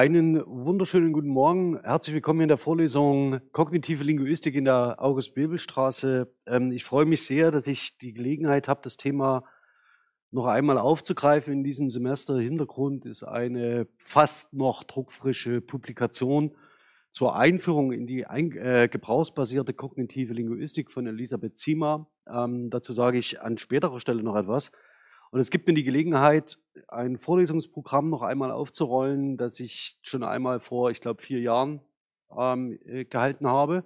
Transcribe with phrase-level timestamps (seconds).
[0.00, 1.78] Einen wunderschönen guten Morgen.
[1.82, 6.32] Herzlich willkommen in der Vorlesung Kognitive Linguistik in der August-Bebel-Straße.
[6.46, 9.44] Ähm, ich freue mich sehr, dass ich die Gelegenheit habe, das Thema
[10.30, 12.38] noch einmal aufzugreifen in diesem Semester.
[12.38, 16.56] Hintergrund ist eine fast noch druckfrische Publikation
[17.10, 22.06] zur Einführung in die äh, gebrauchsbasierte kognitive Linguistik von Elisabeth Ziemer.
[22.26, 24.72] Ähm, dazu sage ich an späterer Stelle noch etwas.
[25.30, 26.58] Und es gibt mir die Gelegenheit,
[26.88, 31.80] ein Vorlesungsprogramm noch einmal aufzurollen, das ich schon einmal vor, ich glaube, vier Jahren
[32.36, 33.84] ähm, äh, gehalten habe.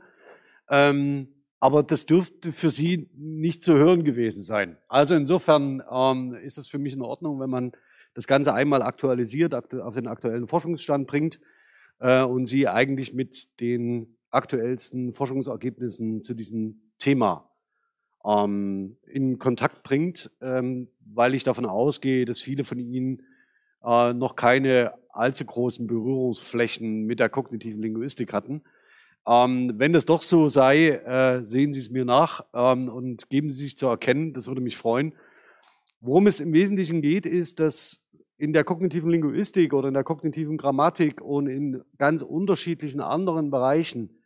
[0.70, 1.28] Ähm,
[1.60, 4.77] aber das dürfte für Sie nicht zu hören gewesen sein.
[4.88, 7.73] Also insofern ähm, ist es für mich in Ordnung, wenn man
[8.15, 11.40] das Ganze einmal aktualisiert, auf den aktuellen Forschungsstand bringt
[12.01, 17.51] äh, und Sie eigentlich mit den aktuellsten Forschungsergebnissen zu diesem Thema
[18.27, 23.23] ähm, in Kontakt bringt, ähm, weil ich davon ausgehe, dass viele von Ihnen
[23.84, 28.63] äh, noch keine allzu großen Berührungsflächen mit der kognitiven Linguistik hatten.
[29.26, 33.51] Ähm, wenn das doch so sei, äh, sehen Sie es mir nach ähm, und geben
[33.51, 35.15] Sie sich zu erkennen, das würde mich freuen.
[36.01, 40.59] Worum es im Wesentlichen geht, ist, dass in der kognitiven Linguistik oder in der kognitiven
[40.59, 44.18] Grammatik und in ganz unterschiedlichen anderen Bereichen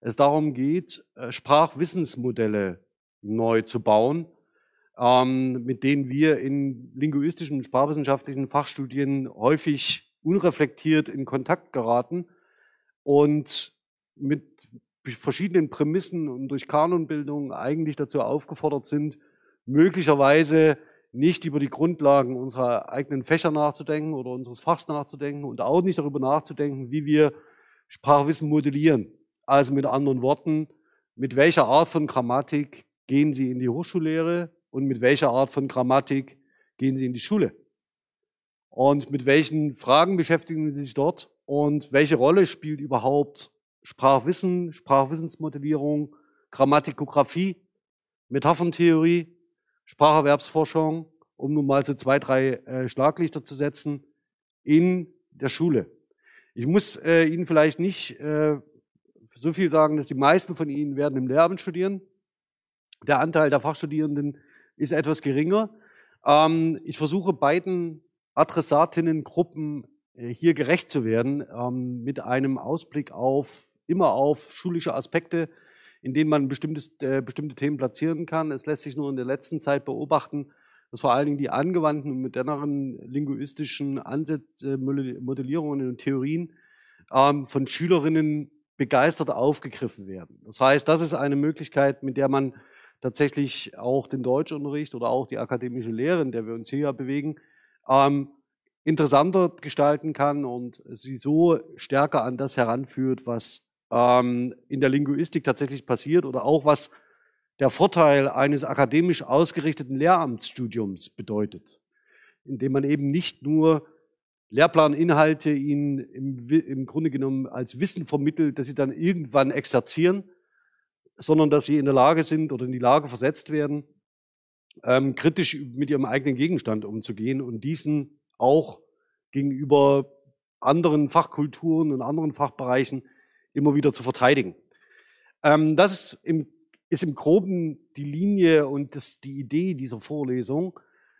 [0.00, 2.85] es darum geht, äh, Sprachwissensmodelle
[3.22, 4.26] neu zu bauen,
[4.98, 12.26] ähm, mit denen wir in linguistischen und sprachwissenschaftlichen Fachstudien häufig unreflektiert in Kontakt geraten
[13.02, 13.72] und
[14.16, 14.68] mit
[15.04, 19.18] verschiedenen Prämissen und durch Kanonbildung eigentlich dazu aufgefordert sind,
[19.66, 20.78] möglicherweise
[21.12, 25.98] nicht über die Grundlagen unserer eigenen Fächer nachzudenken oder unseres Fachs nachzudenken und auch nicht
[25.98, 27.32] darüber nachzudenken, wie wir
[27.88, 29.12] Sprachwissen modellieren.
[29.46, 30.68] Also mit anderen Worten,
[31.14, 35.68] mit welcher Art von Grammatik gehen Sie in die Hochschullehre und mit welcher Art von
[35.68, 36.38] Grammatik
[36.76, 37.54] gehen Sie in die Schule?
[38.68, 41.30] Und mit welchen Fragen beschäftigen Sie sich dort?
[41.46, 46.14] Und welche Rolle spielt überhaupt Sprachwissen, Sprachwissensmodellierung,
[46.50, 47.56] Grammatikografie,
[48.28, 49.34] Metapherntheorie,
[49.84, 51.06] Spracherwerbsforschung,
[51.36, 54.04] um nun mal so zwei, drei äh, Schlaglichter zu setzen,
[54.64, 55.90] in der Schule.
[56.54, 58.58] Ich muss äh, Ihnen vielleicht nicht äh,
[59.34, 62.00] so viel sagen, dass die meisten von Ihnen werden im Lehramt studieren.
[63.06, 64.38] Der Anteil der Fachstudierenden
[64.76, 65.70] ist etwas geringer.
[66.24, 68.02] Ähm, ich versuche beiden
[68.34, 75.48] Adressatinnengruppen äh, hier gerecht zu werden, ähm, mit einem Ausblick auf, immer auf schulische Aspekte,
[76.02, 78.50] in denen man bestimmtes, äh, bestimmte Themen platzieren kann.
[78.50, 80.50] Es lässt sich nur in der letzten Zeit beobachten,
[80.90, 86.52] dass vor allen Dingen die angewandten und moderneren linguistischen Ansätze, Modellierungen und Theorien
[87.12, 90.40] ähm, von Schülerinnen begeistert aufgegriffen werden.
[90.44, 92.54] Das heißt, das ist eine Möglichkeit, mit der man
[93.00, 97.36] tatsächlich auch den Deutschunterricht oder auch die akademische Lehre, in der wir uns hier bewegen,
[97.88, 98.28] ähm,
[98.84, 105.44] interessanter gestalten kann und sie so stärker an das heranführt, was ähm, in der Linguistik
[105.44, 106.90] tatsächlich passiert oder auch was
[107.58, 111.80] der Vorteil eines akademisch ausgerichteten Lehramtsstudiums bedeutet,
[112.44, 113.86] indem man eben nicht nur
[114.50, 120.24] Lehrplaninhalte ihnen im, im Grunde genommen als Wissen vermittelt, dass sie dann irgendwann exerzieren,
[121.16, 123.84] sondern dass sie in der Lage sind oder in die Lage versetzt werden,
[124.84, 128.80] ähm, kritisch mit ihrem eigenen Gegenstand umzugehen und diesen auch
[129.32, 130.12] gegenüber
[130.60, 133.02] anderen Fachkulturen und anderen Fachbereichen
[133.52, 134.54] immer wieder zu verteidigen.
[135.42, 136.48] Ähm, das ist im,
[136.88, 140.78] ist im Groben die Linie und das, die Idee dieser Vorlesung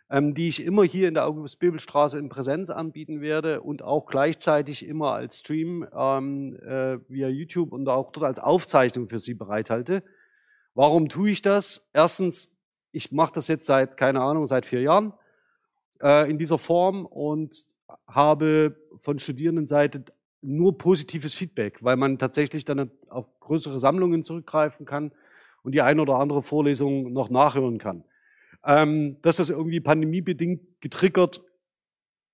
[0.09, 5.13] die ich immer hier in der August-Bibelstraße in Präsenz anbieten werde und auch gleichzeitig immer
[5.13, 10.03] als Stream ähm, äh, via YouTube und auch dort als Aufzeichnung für Sie bereithalte.
[10.75, 11.89] Warum tue ich das?
[11.91, 12.55] Erstens,
[12.91, 15.13] ich mache das jetzt seit, keine Ahnung, seit vier Jahren
[16.01, 17.67] äh, in dieser Form und
[18.07, 20.05] habe von Studierendenseite
[20.41, 25.11] nur positives Feedback, weil man tatsächlich dann auf größere Sammlungen zurückgreifen kann
[25.63, 28.03] und die eine oder andere Vorlesung noch nachhören kann.
[28.67, 31.41] Ähm, dass das irgendwie pandemiebedingt getriggert,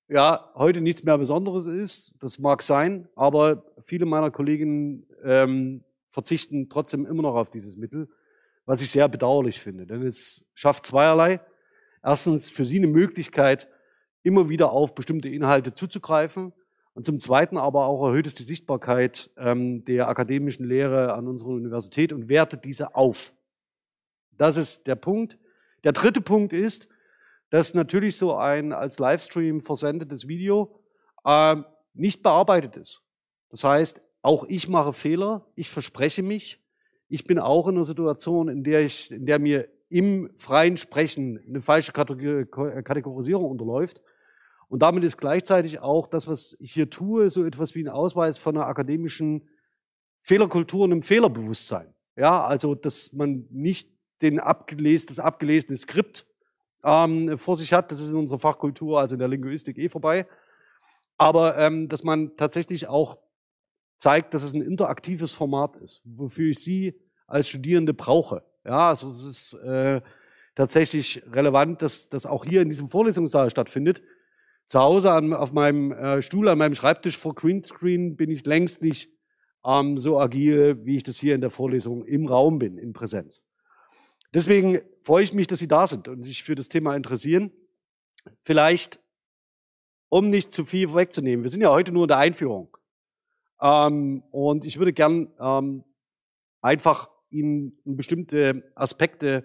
[0.09, 6.69] ja, heute nichts mehr Besonderes ist, das mag sein, aber viele meiner Kolleginnen ähm, verzichten
[6.69, 8.09] trotzdem immer noch auf dieses Mittel,
[8.65, 9.85] was ich sehr bedauerlich finde.
[9.85, 11.39] Denn es schafft zweierlei.
[12.03, 13.67] Erstens für sie eine Möglichkeit,
[14.23, 16.51] immer wieder auf bestimmte Inhalte zuzugreifen.
[16.93, 21.49] Und zum Zweiten aber auch erhöht es die Sichtbarkeit ähm, der akademischen Lehre an unserer
[21.49, 23.35] Universität und wertet diese auf.
[24.31, 25.37] Das ist der Punkt.
[25.83, 26.87] Der dritte Punkt ist,
[27.49, 30.79] dass natürlich so ein als Livestream versendetes Video
[31.23, 31.57] äh,
[31.93, 33.03] nicht bearbeitet ist.
[33.49, 36.63] Das heißt, auch ich mache Fehler, ich verspreche mich.
[37.09, 41.39] Ich bin auch in einer Situation, in der ich, in der mir im freien Sprechen
[41.47, 44.01] eine falsche Kategorisierung unterläuft.
[44.69, 48.39] Und damit ist gleichzeitig auch das, was ich hier tue, so etwas wie ein Ausweis
[48.39, 49.47] von einer akademischen
[50.21, 51.93] Fehlerkultur und einem Fehlerbewusstsein.
[52.15, 53.91] Ja, also, dass man nicht
[54.23, 56.25] den abgeles das abgelesene Skript
[56.83, 57.91] ähm, vor sich hat.
[57.91, 60.25] Das ist in unserer Fachkultur, also in der Linguistik eh vorbei.
[61.17, 63.17] Aber ähm, dass man tatsächlich auch
[63.97, 68.43] zeigt, dass es ein interaktives Format ist, wofür ich Sie als Studierende brauche.
[68.65, 70.01] Ja, also es ist äh,
[70.55, 74.01] tatsächlich relevant, dass das auch hier in diesem Vorlesungssaal stattfindet.
[74.67, 78.81] Zu Hause an, auf meinem äh, Stuhl, an meinem Schreibtisch vor Greenscreen bin ich längst
[78.81, 79.09] nicht
[79.65, 83.43] ähm, so agil, wie ich das hier in der Vorlesung im Raum bin, in Präsenz.
[84.33, 87.51] Deswegen freue ich mich, dass Sie da sind und sich für das Thema interessieren.
[88.41, 88.99] Vielleicht,
[90.09, 92.75] um nicht zu viel vorwegzunehmen, wir sind ja heute nur in der Einführung.
[93.61, 95.83] Ähm, und ich würde gern ähm,
[96.61, 99.43] einfach Ihnen bestimmte Aspekte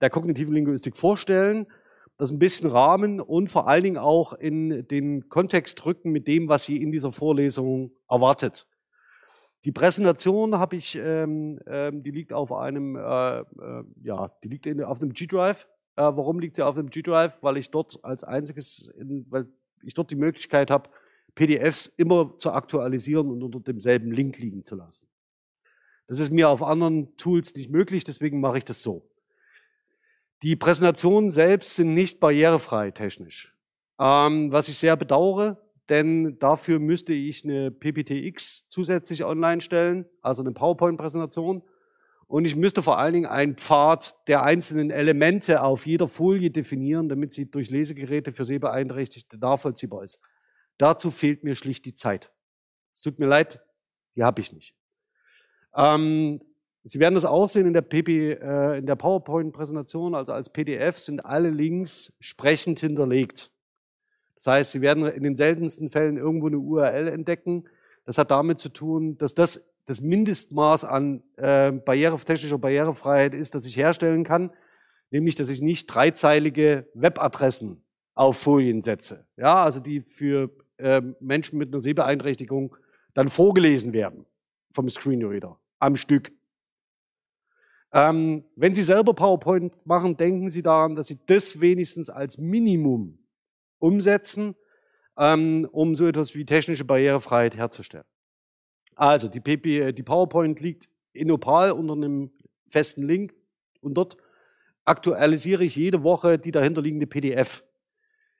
[0.00, 1.66] der kognitiven Linguistik vorstellen,
[2.16, 6.48] das ein bisschen rahmen und vor allen Dingen auch in den Kontext rücken mit dem,
[6.48, 8.66] was Sie in dieser Vorlesung erwartet.
[9.64, 13.44] Die Präsentation habe ich, ähm, ähm, die liegt auf einem, äh, äh,
[14.02, 15.66] ja, die liegt in, auf einem G-Drive.
[15.96, 17.42] Äh, warum liegt sie auf einem G-Drive?
[17.42, 19.46] Weil ich dort als einziges, in, weil
[19.82, 20.90] ich dort die Möglichkeit habe,
[21.34, 25.08] PDFs immer zu aktualisieren und unter demselben Link liegen zu lassen.
[26.06, 29.08] Das ist mir auf anderen Tools nicht möglich, deswegen mache ich das so.
[30.42, 33.56] Die Präsentationen selbst sind nicht barrierefrei technisch,
[33.98, 35.58] ähm, was ich sehr bedauere
[35.88, 41.62] denn dafür müsste ich eine PPTX zusätzlich online stellen, also eine PowerPoint-Präsentation.
[42.26, 47.08] Und ich müsste vor allen Dingen einen Pfad der einzelnen Elemente auf jeder Folie definieren,
[47.08, 50.20] damit sie durch Lesegeräte für Sehbeeinträchtigte nachvollziehbar ist.
[50.78, 52.32] Dazu fehlt mir schlicht die Zeit.
[52.92, 53.60] Es tut mir leid,
[54.16, 54.74] die habe ich nicht.
[55.76, 56.40] Ähm,
[56.86, 60.98] Sie werden das auch sehen in der, PP, äh, in der PowerPoint-Präsentation, also als PDF
[60.98, 63.50] sind alle Links sprechend hinterlegt.
[64.44, 67.64] Das heißt, Sie werden in den seltensten Fällen irgendwo eine URL entdecken.
[68.04, 73.66] Das hat damit zu tun, dass das das Mindestmaß an äh, barrieretechnischer Barrierefreiheit ist, das
[73.66, 74.50] ich herstellen kann,
[75.10, 81.58] nämlich dass ich nicht dreizeilige Webadressen auf Folien setze, ja, also die für äh, Menschen
[81.58, 82.76] mit einer Sehbeeinträchtigung
[83.12, 84.24] dann vorgelesen werden
[84.72, 86.32] vom Screenreader am Stück.
[87.92, 93.18] Ähm, wenn Sie selber PowerPoint machen, denken Sie daran, dass Sie das wenigstens als Minimum
[93.84, 94.56] umsetzen,
[95.18, 98.06] ähm, um so etwas wie technische Barrierefreiheit herzustellen.
[98.96, 102.30] Also die, PP, äh, die PowerPoint liegt in Opal unter einem
[102.68, 103.34] festen Link
[103.82, 104.16] und dort
[104.86, 107.62] aktualisiere ich jede Woche die dahinterliegende PDF.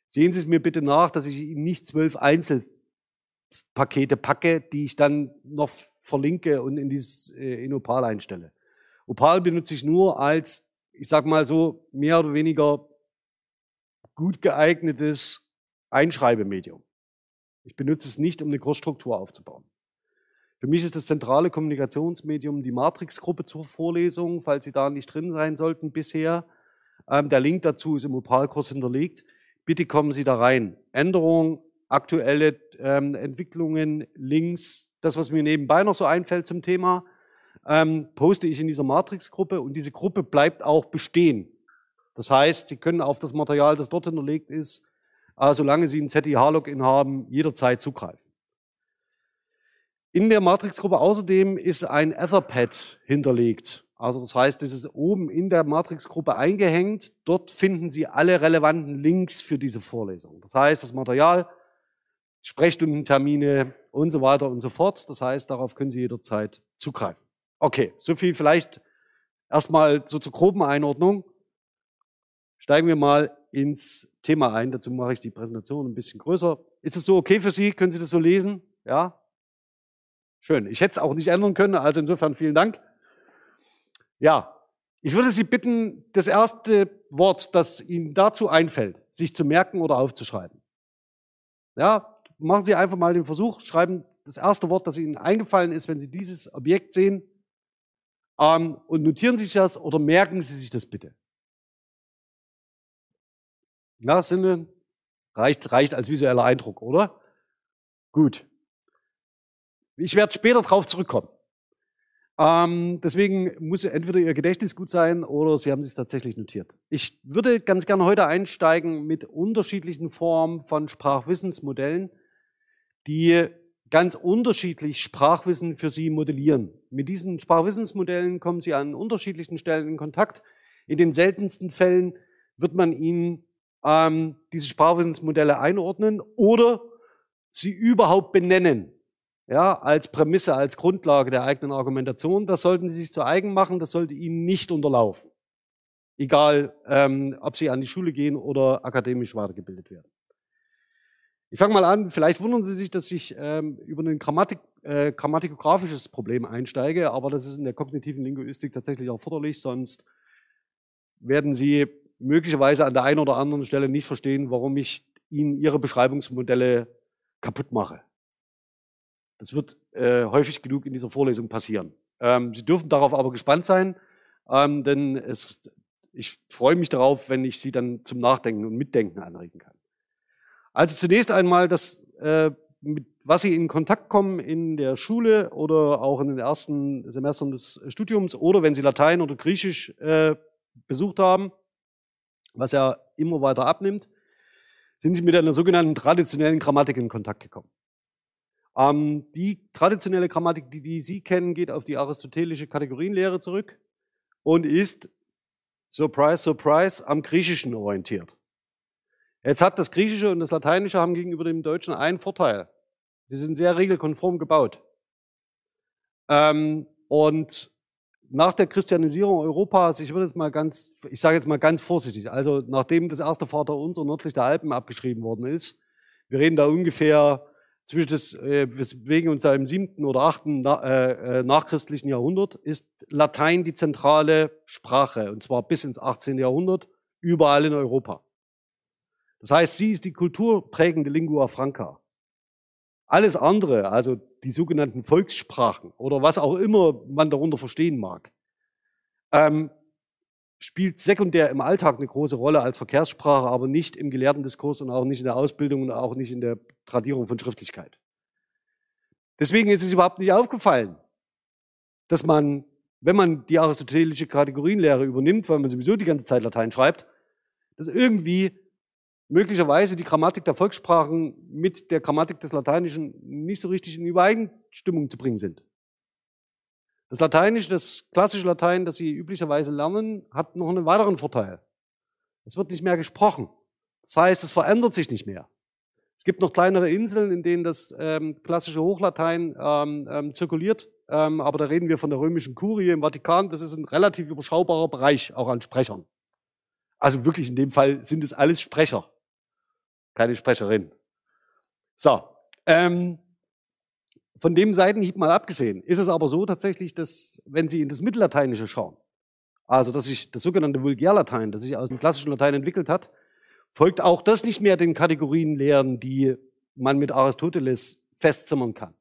[0.06, 4.96] Sehen Sie es mir bitte nach, dass ich Ihnen nicht zwölf Einzelpakete packe, die ich
[4.96, 5.70] dann noch
[6.00, 8.52] verlinke und in dieses äh, in Opal einstelle.
[9.06, 12.86] Opal benutze ich nur als, ich sag mal so, mehr oder weniger
[14.14, 15.52] gut geeignetes
[15.90, 16.82] Einschreibemedium.
[17.64, 19.64] Ich benutze es nicht, um eine Kursstruktur aufzubauen.
[20.58, 25.30] Für mich ist das zentrale Kommunikationsmedium die Matrix-Gruppe zur Vorlesung, falls Sie da nicht drin
[25.30, 26.46] sein sollten bisher.
[27.08, 29.24] Ähm, der Link dazu ist im Opal-Kurs hinterlegt.
[29.64, 30.76] Bitte kommen Sie da rein.
[30.92, 31.58] Änderungen,
[31.88, 37.04] aktuelle ähm, Entwicklungen, Links, das, was mir nebenbei noch so einfällt zum Thema,
[37.66, 41.53] ähm, poste ich in dieser Matrix-Gruppe und diese Gruppe bleibt auch bestehen.
[42.14, 44.82] Das heißt, Sie können auf das Material, das dort hinterlegt ist,
[45.36, 48.24] äh, solange Sie ein ZIH-Login haben, jederzeit zugreifen.
[50.12, 53.84] In der Matrix-Gruppe außerdem ist ein Etherpad hinterlegt.
[53.96, 57.12] Also das heißt, es ist oben in der Matrix-Gruppe eingehängt.
[57.24, 60.40] Dort finden Sie alle relevanten Links für diese Vorlesung.
[60.40, 61.48] Das heißt, das Material,
[62.42, 65.08] Sprechstundentermine und so weiter und so fort.
[65.08, 67.24] Das heißt, darauf können Sie jederzeit zugreifen.
[67.58, 68.80] Okay, so viel vielleicht
[69.50, 71.24] erstmal so zur groben Einordnung.
[72.64, 74.72] Steigen wir mal ins Thema ein.
[74.72, 76.58] Dazu mache ich die Präsentation ein bisschen größer.
[76.80, 77.72] Ist es so okay für Sie?
[77.72, 78.62] Können Sie das so lesen?
[78.86, 79.20] Ja?
[80.40, 80.66] Schön.
[80.68, 82.80] Ich hätte es auch nicht ändern können, also insofern vielen Dank.
[84.18, 84.58] Ja,
[85.02, 89.98] ich würde Sie bitten, das erste Wort, das Ihnen dazu einfällt, sich zu merken oder
[89.98, 90.62] aufzuschreiben.
[91.76, 95.86] Ja, machen Sie einfach mal den Versuch, schreiben das erste Wort, das Ihnen eingefallen ist,
[95.86, 97.22] wenn Sie dieses Objekt sehen,
[98.40, 101.14] ähm, und notieren Sie sich das oder merken Sie sich das bitte.
[104.06, 104.66] Ja, Sinne
[105.34, 107.18] reicht, reicht als visueller Eindruck, oder?
[108.12, 108.46] Gut.
[109.96, 111.28] Ich werde später darauf zurückkommen.
[112.36, 116.76] Ähm, deswegen muss entweder Ihr Gedächtnis gut sein oder Sie haben es tatsächlich notiert.
[116.90, 122.10] Ich würde ganz gerne heute einsteigen mit unterschiedlichen Formen von Sprachwissensmodellen,
[123.06, 123.46] die
[123.88, 126.74] ganz unterschiedlich Sprachwissen für Sie modellieren.
[126.90, 130.42] Mit diesen Sprachwissensmodellen kommen Sie an unterschiedlichen Stellen in Kontakt.
[130.86, 132.18] In den seltensten Fällen
[132.58, 133.46] wird man Ihnen
[133.84, 136.80] ähm, diese Sprachwissensmodelle einordnen oder
[137.52, 138.90] sie überhaupt benennen.
[139.46, 142.46] Ja, als Prämisse, als Grundlage der eigenen Argumentation.
[142.46, 145.30] Das sollten Sie sich zu eigen machen, das sollte Ihnen nicht unterlaufen.
[146.16, 150.10] Egal, ähm, ob Sie an die Schule gehen oder akademisch weitergebildet werden.
[151.50, 155.12] Ich fange mal an, vielleicht wundern Sie sich, dass ich ähm, über ein Grammatik, äh,
[155.12, 160.06] grammatikografisches Problem einsteige, aber das ist in der kognitiven Linguistik tatsächlich erforderlich, sonst
[161.20, 161.86] werden Sie
[162.18, 166.88] möglicherweise an der einen oder anderen Stelle nicht verstehen, warum ich Ihnen Ihre Beschreibungsmodelle
[167.40, 168.00] kaputt mache.
[169.38, 171.92] Das wird äh, häufig genug in dieser Vorlesung passieren.
[172.20, 173.96] Ähm, Sie dürfen darauf aber gespannt sein,
[174.48, 175.62] ähm, denn es,
[176.12, 179.74] ich freue mich darauf, wenn ich Sie dann zum Nachdenken und Mitdenken anregen kann.
[180.72, 186.02] Also zunächst einmal, das, äh, mit was Sie in Kontakt kommen in der Schule oder
[186.02, 190.36] auch in den ersten Semestern des Studiums oder wenn Sie Latein oder Griechisch äh,
[190.86, 191.50] besucht haben,
[192.54, 194.08] was ja immer weiter abnimmt,
[194.98, 197.68] sind Sie mit einer sogenannten traditionellen Grammatik in Kontakt gekommen.
[198.76, 203.78] Ähm, die traditionelle Grammatik, die, die Sie kennen, geht auf die aristotelische Kategorienlehre zurück
[204.42, 205.10] und ist,
[205.90, 208.36] surprise, surprise, am Griechischen orientiert.
[209.44, 212.68] Jetzt hat das Griechische und das Lateinische haben gegenüber dem Deutschen einen Vorteil.
[213.26, 214.82] Sie sind sehr regelkonform gebaut.
[216.28, 217.70] Ähm, und
[218.34, 222.30] nach der Christianisierung Europas, ich würde jetzt mal ganz, ich sage jetzt mal ganz vorsichtig,
[222.30, 225.78] also nachdem das erste Vater unser nördlich der Alpen abgeschrieben worden ist,
[226.28, 227.46] wir reden da ungefähr
[227.86, 232.56] zwischen das, äh, bewegen uns da im siebten oder achten na, äh, äh nachchristlichen Jahrhundert,
[232.56, 236.36] ist Latein die zentrale Sprache, und zwar bis ins 18.
[236.36, 236.88] Jahrhundert,
[237.20, 238.24] überall in Europa.
[239.38, 242.00] Das heißt, sie ist die kulturprägende Lingua Franca.
[243.14, 248.32] Alles andere, also die sogenannten Volkssprachen oder was auch immer man darunter verstehen mag,
[249.30, 249.70] ähm,
[250.58, 255.04] spielt sekundär im Alltag eine große Rolle als Verkehrssprache, aber nicht im Gelehrtendiskurs und auch
[255.04, 258.00] nicht in der Ausbildung und auch nicht in der Tradierung von Schriftlichkeit.
[259.38, 260.96] Deswegen ist es überhaupt nicht aufgefallen,
[262.08, 262.64] dass man,
[263.00, 267.06] wenn man die aristotelische Kategorienlehre übernimmt, weil man sowieso die ganze Zeit Latein schreibt,
[267.76, 268.63] dass irgendwie
[269.28, 275.10] möglicherweise die Grammatik der Volkssprachen mit der Grammatik des Lateinischen nicht so richtig in Übereinstimmung
[275.10, 275.62] zu bringen sind.
[277.10, 281.60] Das Lateinische, das klassische Latein, das Sie üblicherweise lernen, hat noch einen weiteren Vorteil.
[282.44, 283.48] Es wird nicht mehr gesprochen.
[284.02, 285.48] Das heißt, es verändert sich nicht mehr.
[286.16, 291.40] Es gibt noch kleinere Inseln, in denen das ähm, klassische Hochlatein ähm, ähm, zirkuliert, ähm,
[291.40, 293.50] aber da reden wir von der römischen Kurie im Vatikan.
[293.50, 296.04] Das ist ein relativ überschaubarer Bereich, auch an Sprechern.
[296.98, 299.10] Also wirklich in dem Fall sind es alles Sprecher,
[300.14, 300.90] keine Sprecherin.
[301.96, 302.22] So,
[302.66, 303.18] ähm,
[304.38, 308.00] von dem Seitenhieb mal abgesehen, ist es aber so tatsächlich, dass wenn Sie in das
[308.00, 308.96] Mittellateinische schauen,
[309.66, 313.10] also dass sich das sogenannte Vulgärlatein, das sich aus dem klassischen Latein entwickelt hat,
[313.70, 316.36] folgt auch das nicht mehr den Kategorienlehren, die
[316.74, 318.94] man mit Aristoteles festzimmern kann.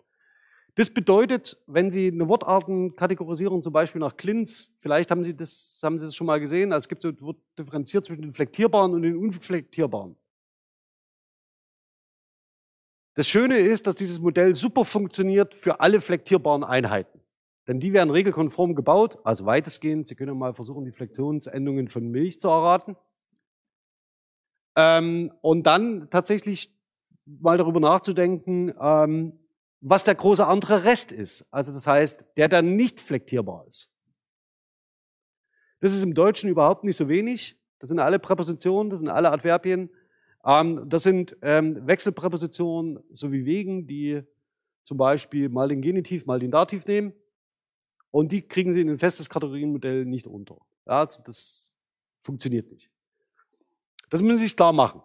[0.75, 5.99] Das bedeutet, wenn Sie eine Wortartenkategorisierung zum Beispiel nach Klins, vielleicht haben Sie das, haben
[5.99, 9.03] Sie das schon mal gesehen, also es gibt so, wird differenziert zwischen den flektierbaren und
[9.03, 10.15] den unflektierbaren.
[13.15, 17.19] Das Schöne ist, dass dieses Modell super funktioniert für alle flektierbaren Einheiten.
[17.67, 20.07] Denn die werden regelkonform gebaut, also weitestgehend.
[20.07, 22.97] Sie können mal versuchen, die Flexionsendungen von Milch zu erraten.
[24.75, 26.75] Ähm, und dann tatsächlich
[27.25, 29.39] mal darüber nachzudenken, ähm,
[29.79, 31.45] was der große andere Rest ist.
[31.51, 33.91] Also das heißt, der dann nicht flektierbar ist.
[35.79, 37.59] Das ist im Deutschen überhaupt nicht so wenig.
[37.79, 39.89] Das sind alle Präpositionen, das sind alle Adverbien.
[40.45, 44.23] Ähm, das sind ähm, Wechselpräpositionen sowie wegen, die
[44.83, 47.13] zum Beispiel mal den Genitiv, mal den Dativ nehmen.
[48.11, 50.57] Und die kriegen Sie in ein festes Kategorienmodell nicht unter.
[50.85, 51.73] Ja, also das
[52.19, 52.89] funktioniert nicht.
[54.09, 55.01] Das müssen Sie sich klar machen.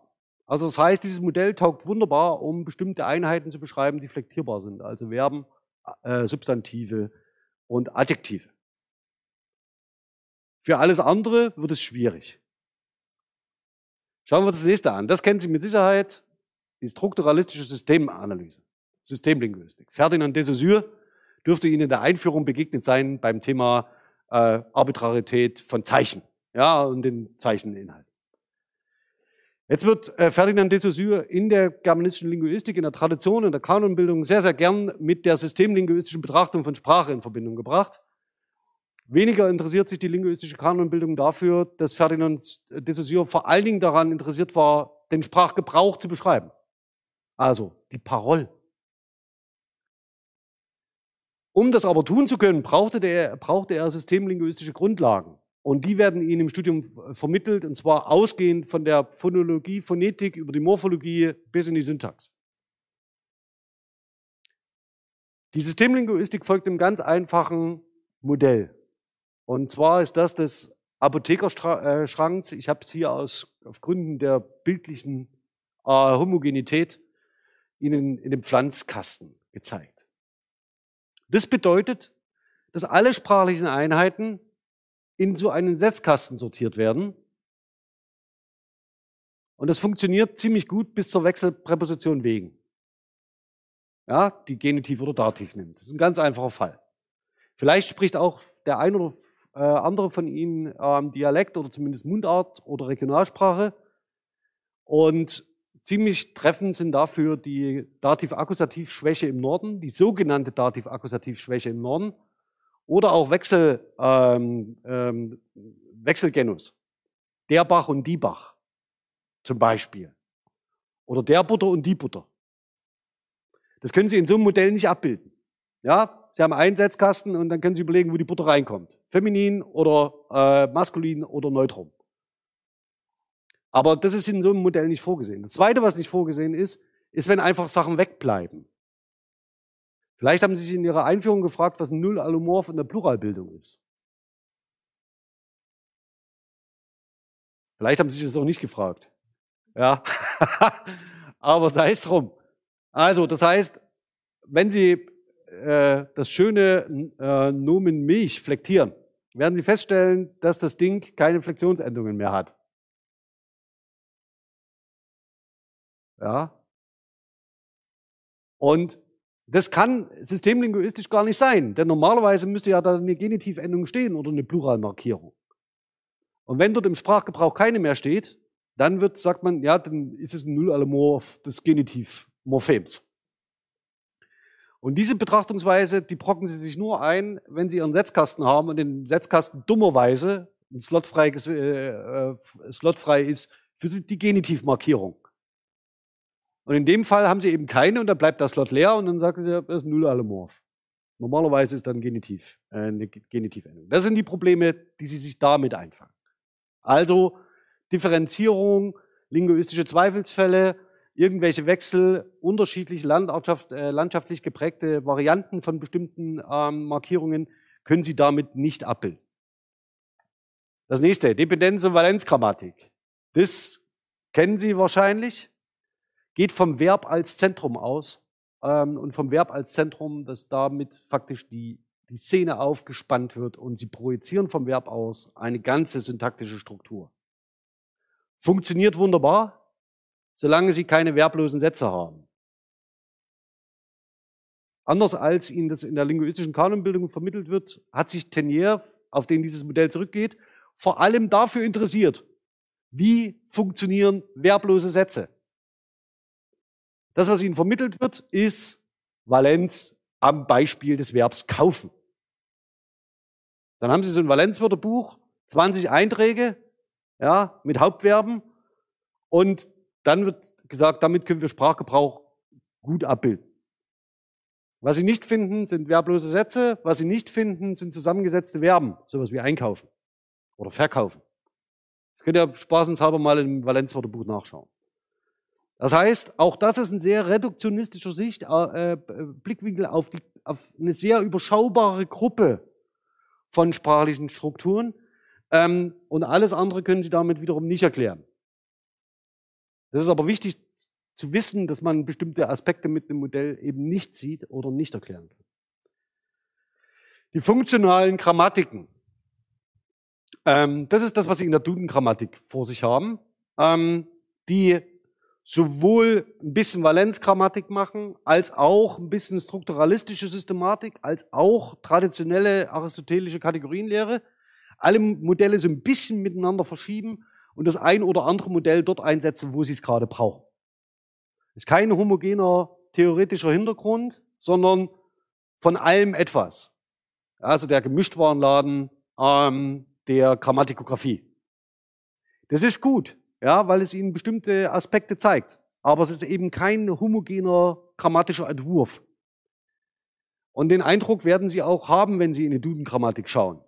[0.47, 4.83] Also das heißt, dieses Modell taugt wunderbar, um bestimmte Einheiten zu beschreiben, die flektierbar sind.
[4.83, 5.47] Also Verben,
[6.03, 7.11] äh, Substantive
[7.67, 8.49] und Adjektive.
[10.61, 12.41] Für alles andere wird es schwierig.
[14.29, 15.09] Schauen wir uns das nächste an.
[15.09, 16.23] Das kennen Sie mit Sicherheit,
[16.83, 18.61] die strukturalistische Systemanalyse,
[19.03, 19.87] Systemlinguistik.
[19.91, 20.85] Ferdinand de Saussure
[21.47, 23.89] dürfte Ihnen in der Einführung begegnet sein beim Thema
[24.31, 26.21] äh, Arbitrarität von Zeichen
[26.53, 28.13] ja, und den Zeicheninhalten.
[29.67, 33.63] Jetzt wird äh, Ferdinand de Saussure in der germanistischen Linguistik, in der Tradition, in der
[33.63, 38.03] Kanonbildung sehr, sehr gern mit der systemlinguistischen Betrachtung von Sprache in Verbindung gebracht.
[39.11, 44.13] Weniger interessiert sich die linguistische Kanonbildung dafür, dass Ferdinand de Saussure vor allen Dingen daran
[44.13, 46.51] interessiert war, den Sprachgebrauch zu beschreiben.
[47.39, 48.51] Also die Parole.
[51.53, 55.39] Um das aber tun zu können, brauchte er, brauchte er systemlinguistische Grundlagen.
[55.63, 56.85] Und die werden Ihnen im Studium
[57.15, 62.37] vermittelt, und zwar ausgehend von der Phonologie, Phonetik über die Morphologie bis in die Syntax.
[65.55, 67.83] Die Systemlinguistik folgt einem ganz einfachen
[68.21, 68.78] Modell.
[69.49, 72.53] Und zwar ist das des Apothekerschranks.
[72.53, 75.27] Ich habe es hier aus, auf Gründen der bildlichen
[75.87, 77.01] äh, Homogenität
[77.81, 80.07] Ihnen in dem Pflanzkasten gezeigt.
[81.29, 82.13] Das bedeutet,
[82.73, 84.39] dass alle sprachlichen Einheiten
[85.17, 87.17] in so einen Setzkasten sortiert werden.
[89.57, 92.59] Und das funktioniert ziemlich gut bis zur Wechselpräposition wegen.
[94.07, 95.77] Ja, die Genitiv oder Dativ nimmt.
[95.77, 96.83] Das ist ein ganz einfacher Fall.
[97.55, 99.15] Vielleicht spricht auch der ein oder
[99.59, 103.75] äh, andere von Ihnen ähm, Dialekt oder zumindest Mundart oder Regionalsprache.
[104.85, 105.45] Und
[105.83, 112.15] ziemlich treffend sind dafür die Dativ-Akkusativ-Schwäche im Norden, die sogenannte Dativ-Akkusativ-Schwäche im Norden
[112.87, 115.41] oder auch Wechsel, ähm, ähm,
[115.93, 116.75] Wechselgenus.
[117.51, 118.55] Der Bach und die Bach
[119.43, 120.15] zum Beispiel.
[121.07, 122.27] Oder der Butter und die Butter.
[123.81, 125.33] Das können Sie in so einem Modell nicht abbilden.
[125.83, 128.97] Ja, Sie haben einen Setzkasten und dann können Sie überlegen, wo die Butter reinkommt.
[129.09, 131.91] Feminin oder äh, maskulin oder neutrum.
[133.73, 135.43] Aber das ist in so einem Modell nicht vorgesehen.
[135.43, 136.81] Das Zweite, was nicht vorgesehen ist,
[137.11, 138.69] ist, wenn einfach Sachen wegbleiben.
[140.19, 143.83] Vielleicht haben Sie sich in Ihrer Einführung gefragt, was ein Null-Allomorph in der Pluralbildung ist.
[147.79, 149.11] Vielleicht haben Sie sich das auch nicht gefragt.
[149.75, 150.05] Ja,
[151.41, 152.31] aber sei es drum.
[152.93, 153.81] Also, das heißt,
[154.47, 155.18] wenn Sie
[155.51, 158.93] äh, das schöne äh, Nomen Milch flektieren,
[159.35, 162.55] werden Sie feststellen, dass das Ding keine Flexionsendungen mehr hat.
[166.21, 166.55] Ja.
[168.59, 168.99] Und
[169.47, 174.31] das kann systemlinguistisch gar nicht sein, denn normalerweise müsste ja da eine Genitivendung stehen oder
[174.31, 175.33] eine Pluralmarkierung.
[176.45, 178.39] Und wenn dort im Sprachgebrauch keine mehr steht,
[178.77, 183.08] dann wird, sagt man, ja, dann ist es ein Nullalomorph des Genitivmorphems.
[184.81, 188.77] Und diese Betrachtungsweise, die brocken Sie sich nur ein, wenn Sie Ihren Setzkasten haben und
[188.77, 192.37] den Setzkasten dummerweise ein slotfrei, äh, äh,
[192.73, 195.17] slotfrei ist für die Genitivmarkierung.
[196.65, 199.07] Und in dem Fall haben sie eben keine und dann bleibt der Slot leer und
[199.07, 200.61] dann sagen sie, das ist null Allomorph.
[201.19, 203.89] Normalerweise ist dann Genitiv, äh, eine Genitivendung.
[203.89, 206.13] Das sind die Probleme, die sie sich damit einfangen.
[206.83, 207.39] Also
[207.91, 208.99] Differenzierung,
[209.31, 210.77] linguistische Zweifelsfälle,
[211.19, 217.49] irgendwelche Wechsel, unterschiedlich landschaft, äh, landschaftlich geprägte Varianten von bestimmten ähm, Markierungen
[217.83, 219.19] können Sie damit nicht abbilden.
[220.87, 222.91] Das nächste, Dependenz- und Valenzgrammatik.
[223.33, 223.81] Das
[224.33, 225.51] kennen Sie wahrscheinlich
[226.35, 228.25] geht vom Verb als Zentrum aus
[228.63, 233.77] ähm, und vom Verb als Zentrum, dass damit faktisch die, die Szene aufgespannt wird und
[233.77, 237.11] sie projizieren vom Verb aus eine ganze syntaktische Struktur.
[238.37, 239.68] Funktioniert wunderbar,
[240.39, 242.25] solange sie keine verblosen Sätze haben.
[244.85, 249.43] Anders als Ihnen das in der linguistischen Kanonbildung vermittelt wird, hat sich Tenier, auf den
[249.43, 250.37] dieses Modell zurückgeht,
[250.77, 252.25] vor allem dafür interessiert,
[252.93, 255.29] wie funktionieren verblose Sätze.
[257.15, 258.81] Das, was Ihnen vermittelt wird, ist
[259.25, 261.91] Valenz am Beispiel des Verbs kaufen.
[263.81, 266.57] Dann haben Sie so ein Valenzwörterbuch, 20 Einträge,
[267.19, 268.41] ja, mit Hauptverben.
[269.31, 269.67] Und
[270.09, 272.23] dann wird gesagt, damit können wir Sprachgebrauch
[272.83, 273.45] gut abbilden.
[274.81, 276.79] Was Sie nicht finden, sind verblose Sätze.
[276.83, 278.97] Was Sie nicht finden, sind zusammengesetzte Verben.
[279.07, 279.89] Sowas wie einkaufen
[280.57, 281.21] oder verkaufen.
[282.15, 284.69] Das könnt ihr spaßenshalber mal im Valenzwörterbuch nachschauen.
[285.79, 290.73] Das heißt, auch das ist ein sehr reduktionistischer Sicht, äh, äh, Blickwinkel auf, die, auf
[290.79, 292.67] eine sehr überschaubare Gruppe
[293.51, 294.95] von sprachlichen Strukturen.
[295.51, 298.25] Ähm, und alles andere können Sie damit wiederum nicht erklären.
[299.91, 300.59] Das ist aber wichtig
[301.15, 305.29] zu wissen, dass man bestimmte Aspekte mit dem Modell eben nicht sieht oder nicht erklären
[305.29, 305.45] kann.
[307.35, 308.89] Die funktionalen Grammatiken.
[310.45, 313.19] Ähm, das ist das, was Sie in der Duden-Grammatik vor sich haben.
[313.59, 314.07] Ähm,
[314.49, 314.81] die
[315.45, 323.41] sowohl ein bisschen Valenzgrammatik machen, als auch ein bisschen strukturalistische Systematik, als auch traditionelle aristotelische
[323.41, 324.23] Kategorienlehre.
[324.77, 327.25] Alle Modelle so ein bisschen miteinander verschieben
[327.59, 330.43] und das ein oder andere Modell dort einsetzen, wo sie es gerade brauchen.
[331.55, 334.89] Ist kein homogener theoretischer Hintergrund, sondern
[335.61, 336.73] von allem etwas.
[337.41, 341.25] Also der Gemischtwarenladen ähm, der Grammatikografie.
[342.49, 345.59] Das ist gut ja, weil es ihnen bestimmte Aspekte zeigt.
[345.83, 349.03] Aber es ist eben kein homogener grammatischer Entwurf.
[350.53, 353.61] Und den Eindruck werden Sie auch haben, wenn Sie in die Duden-Grammatik schauen.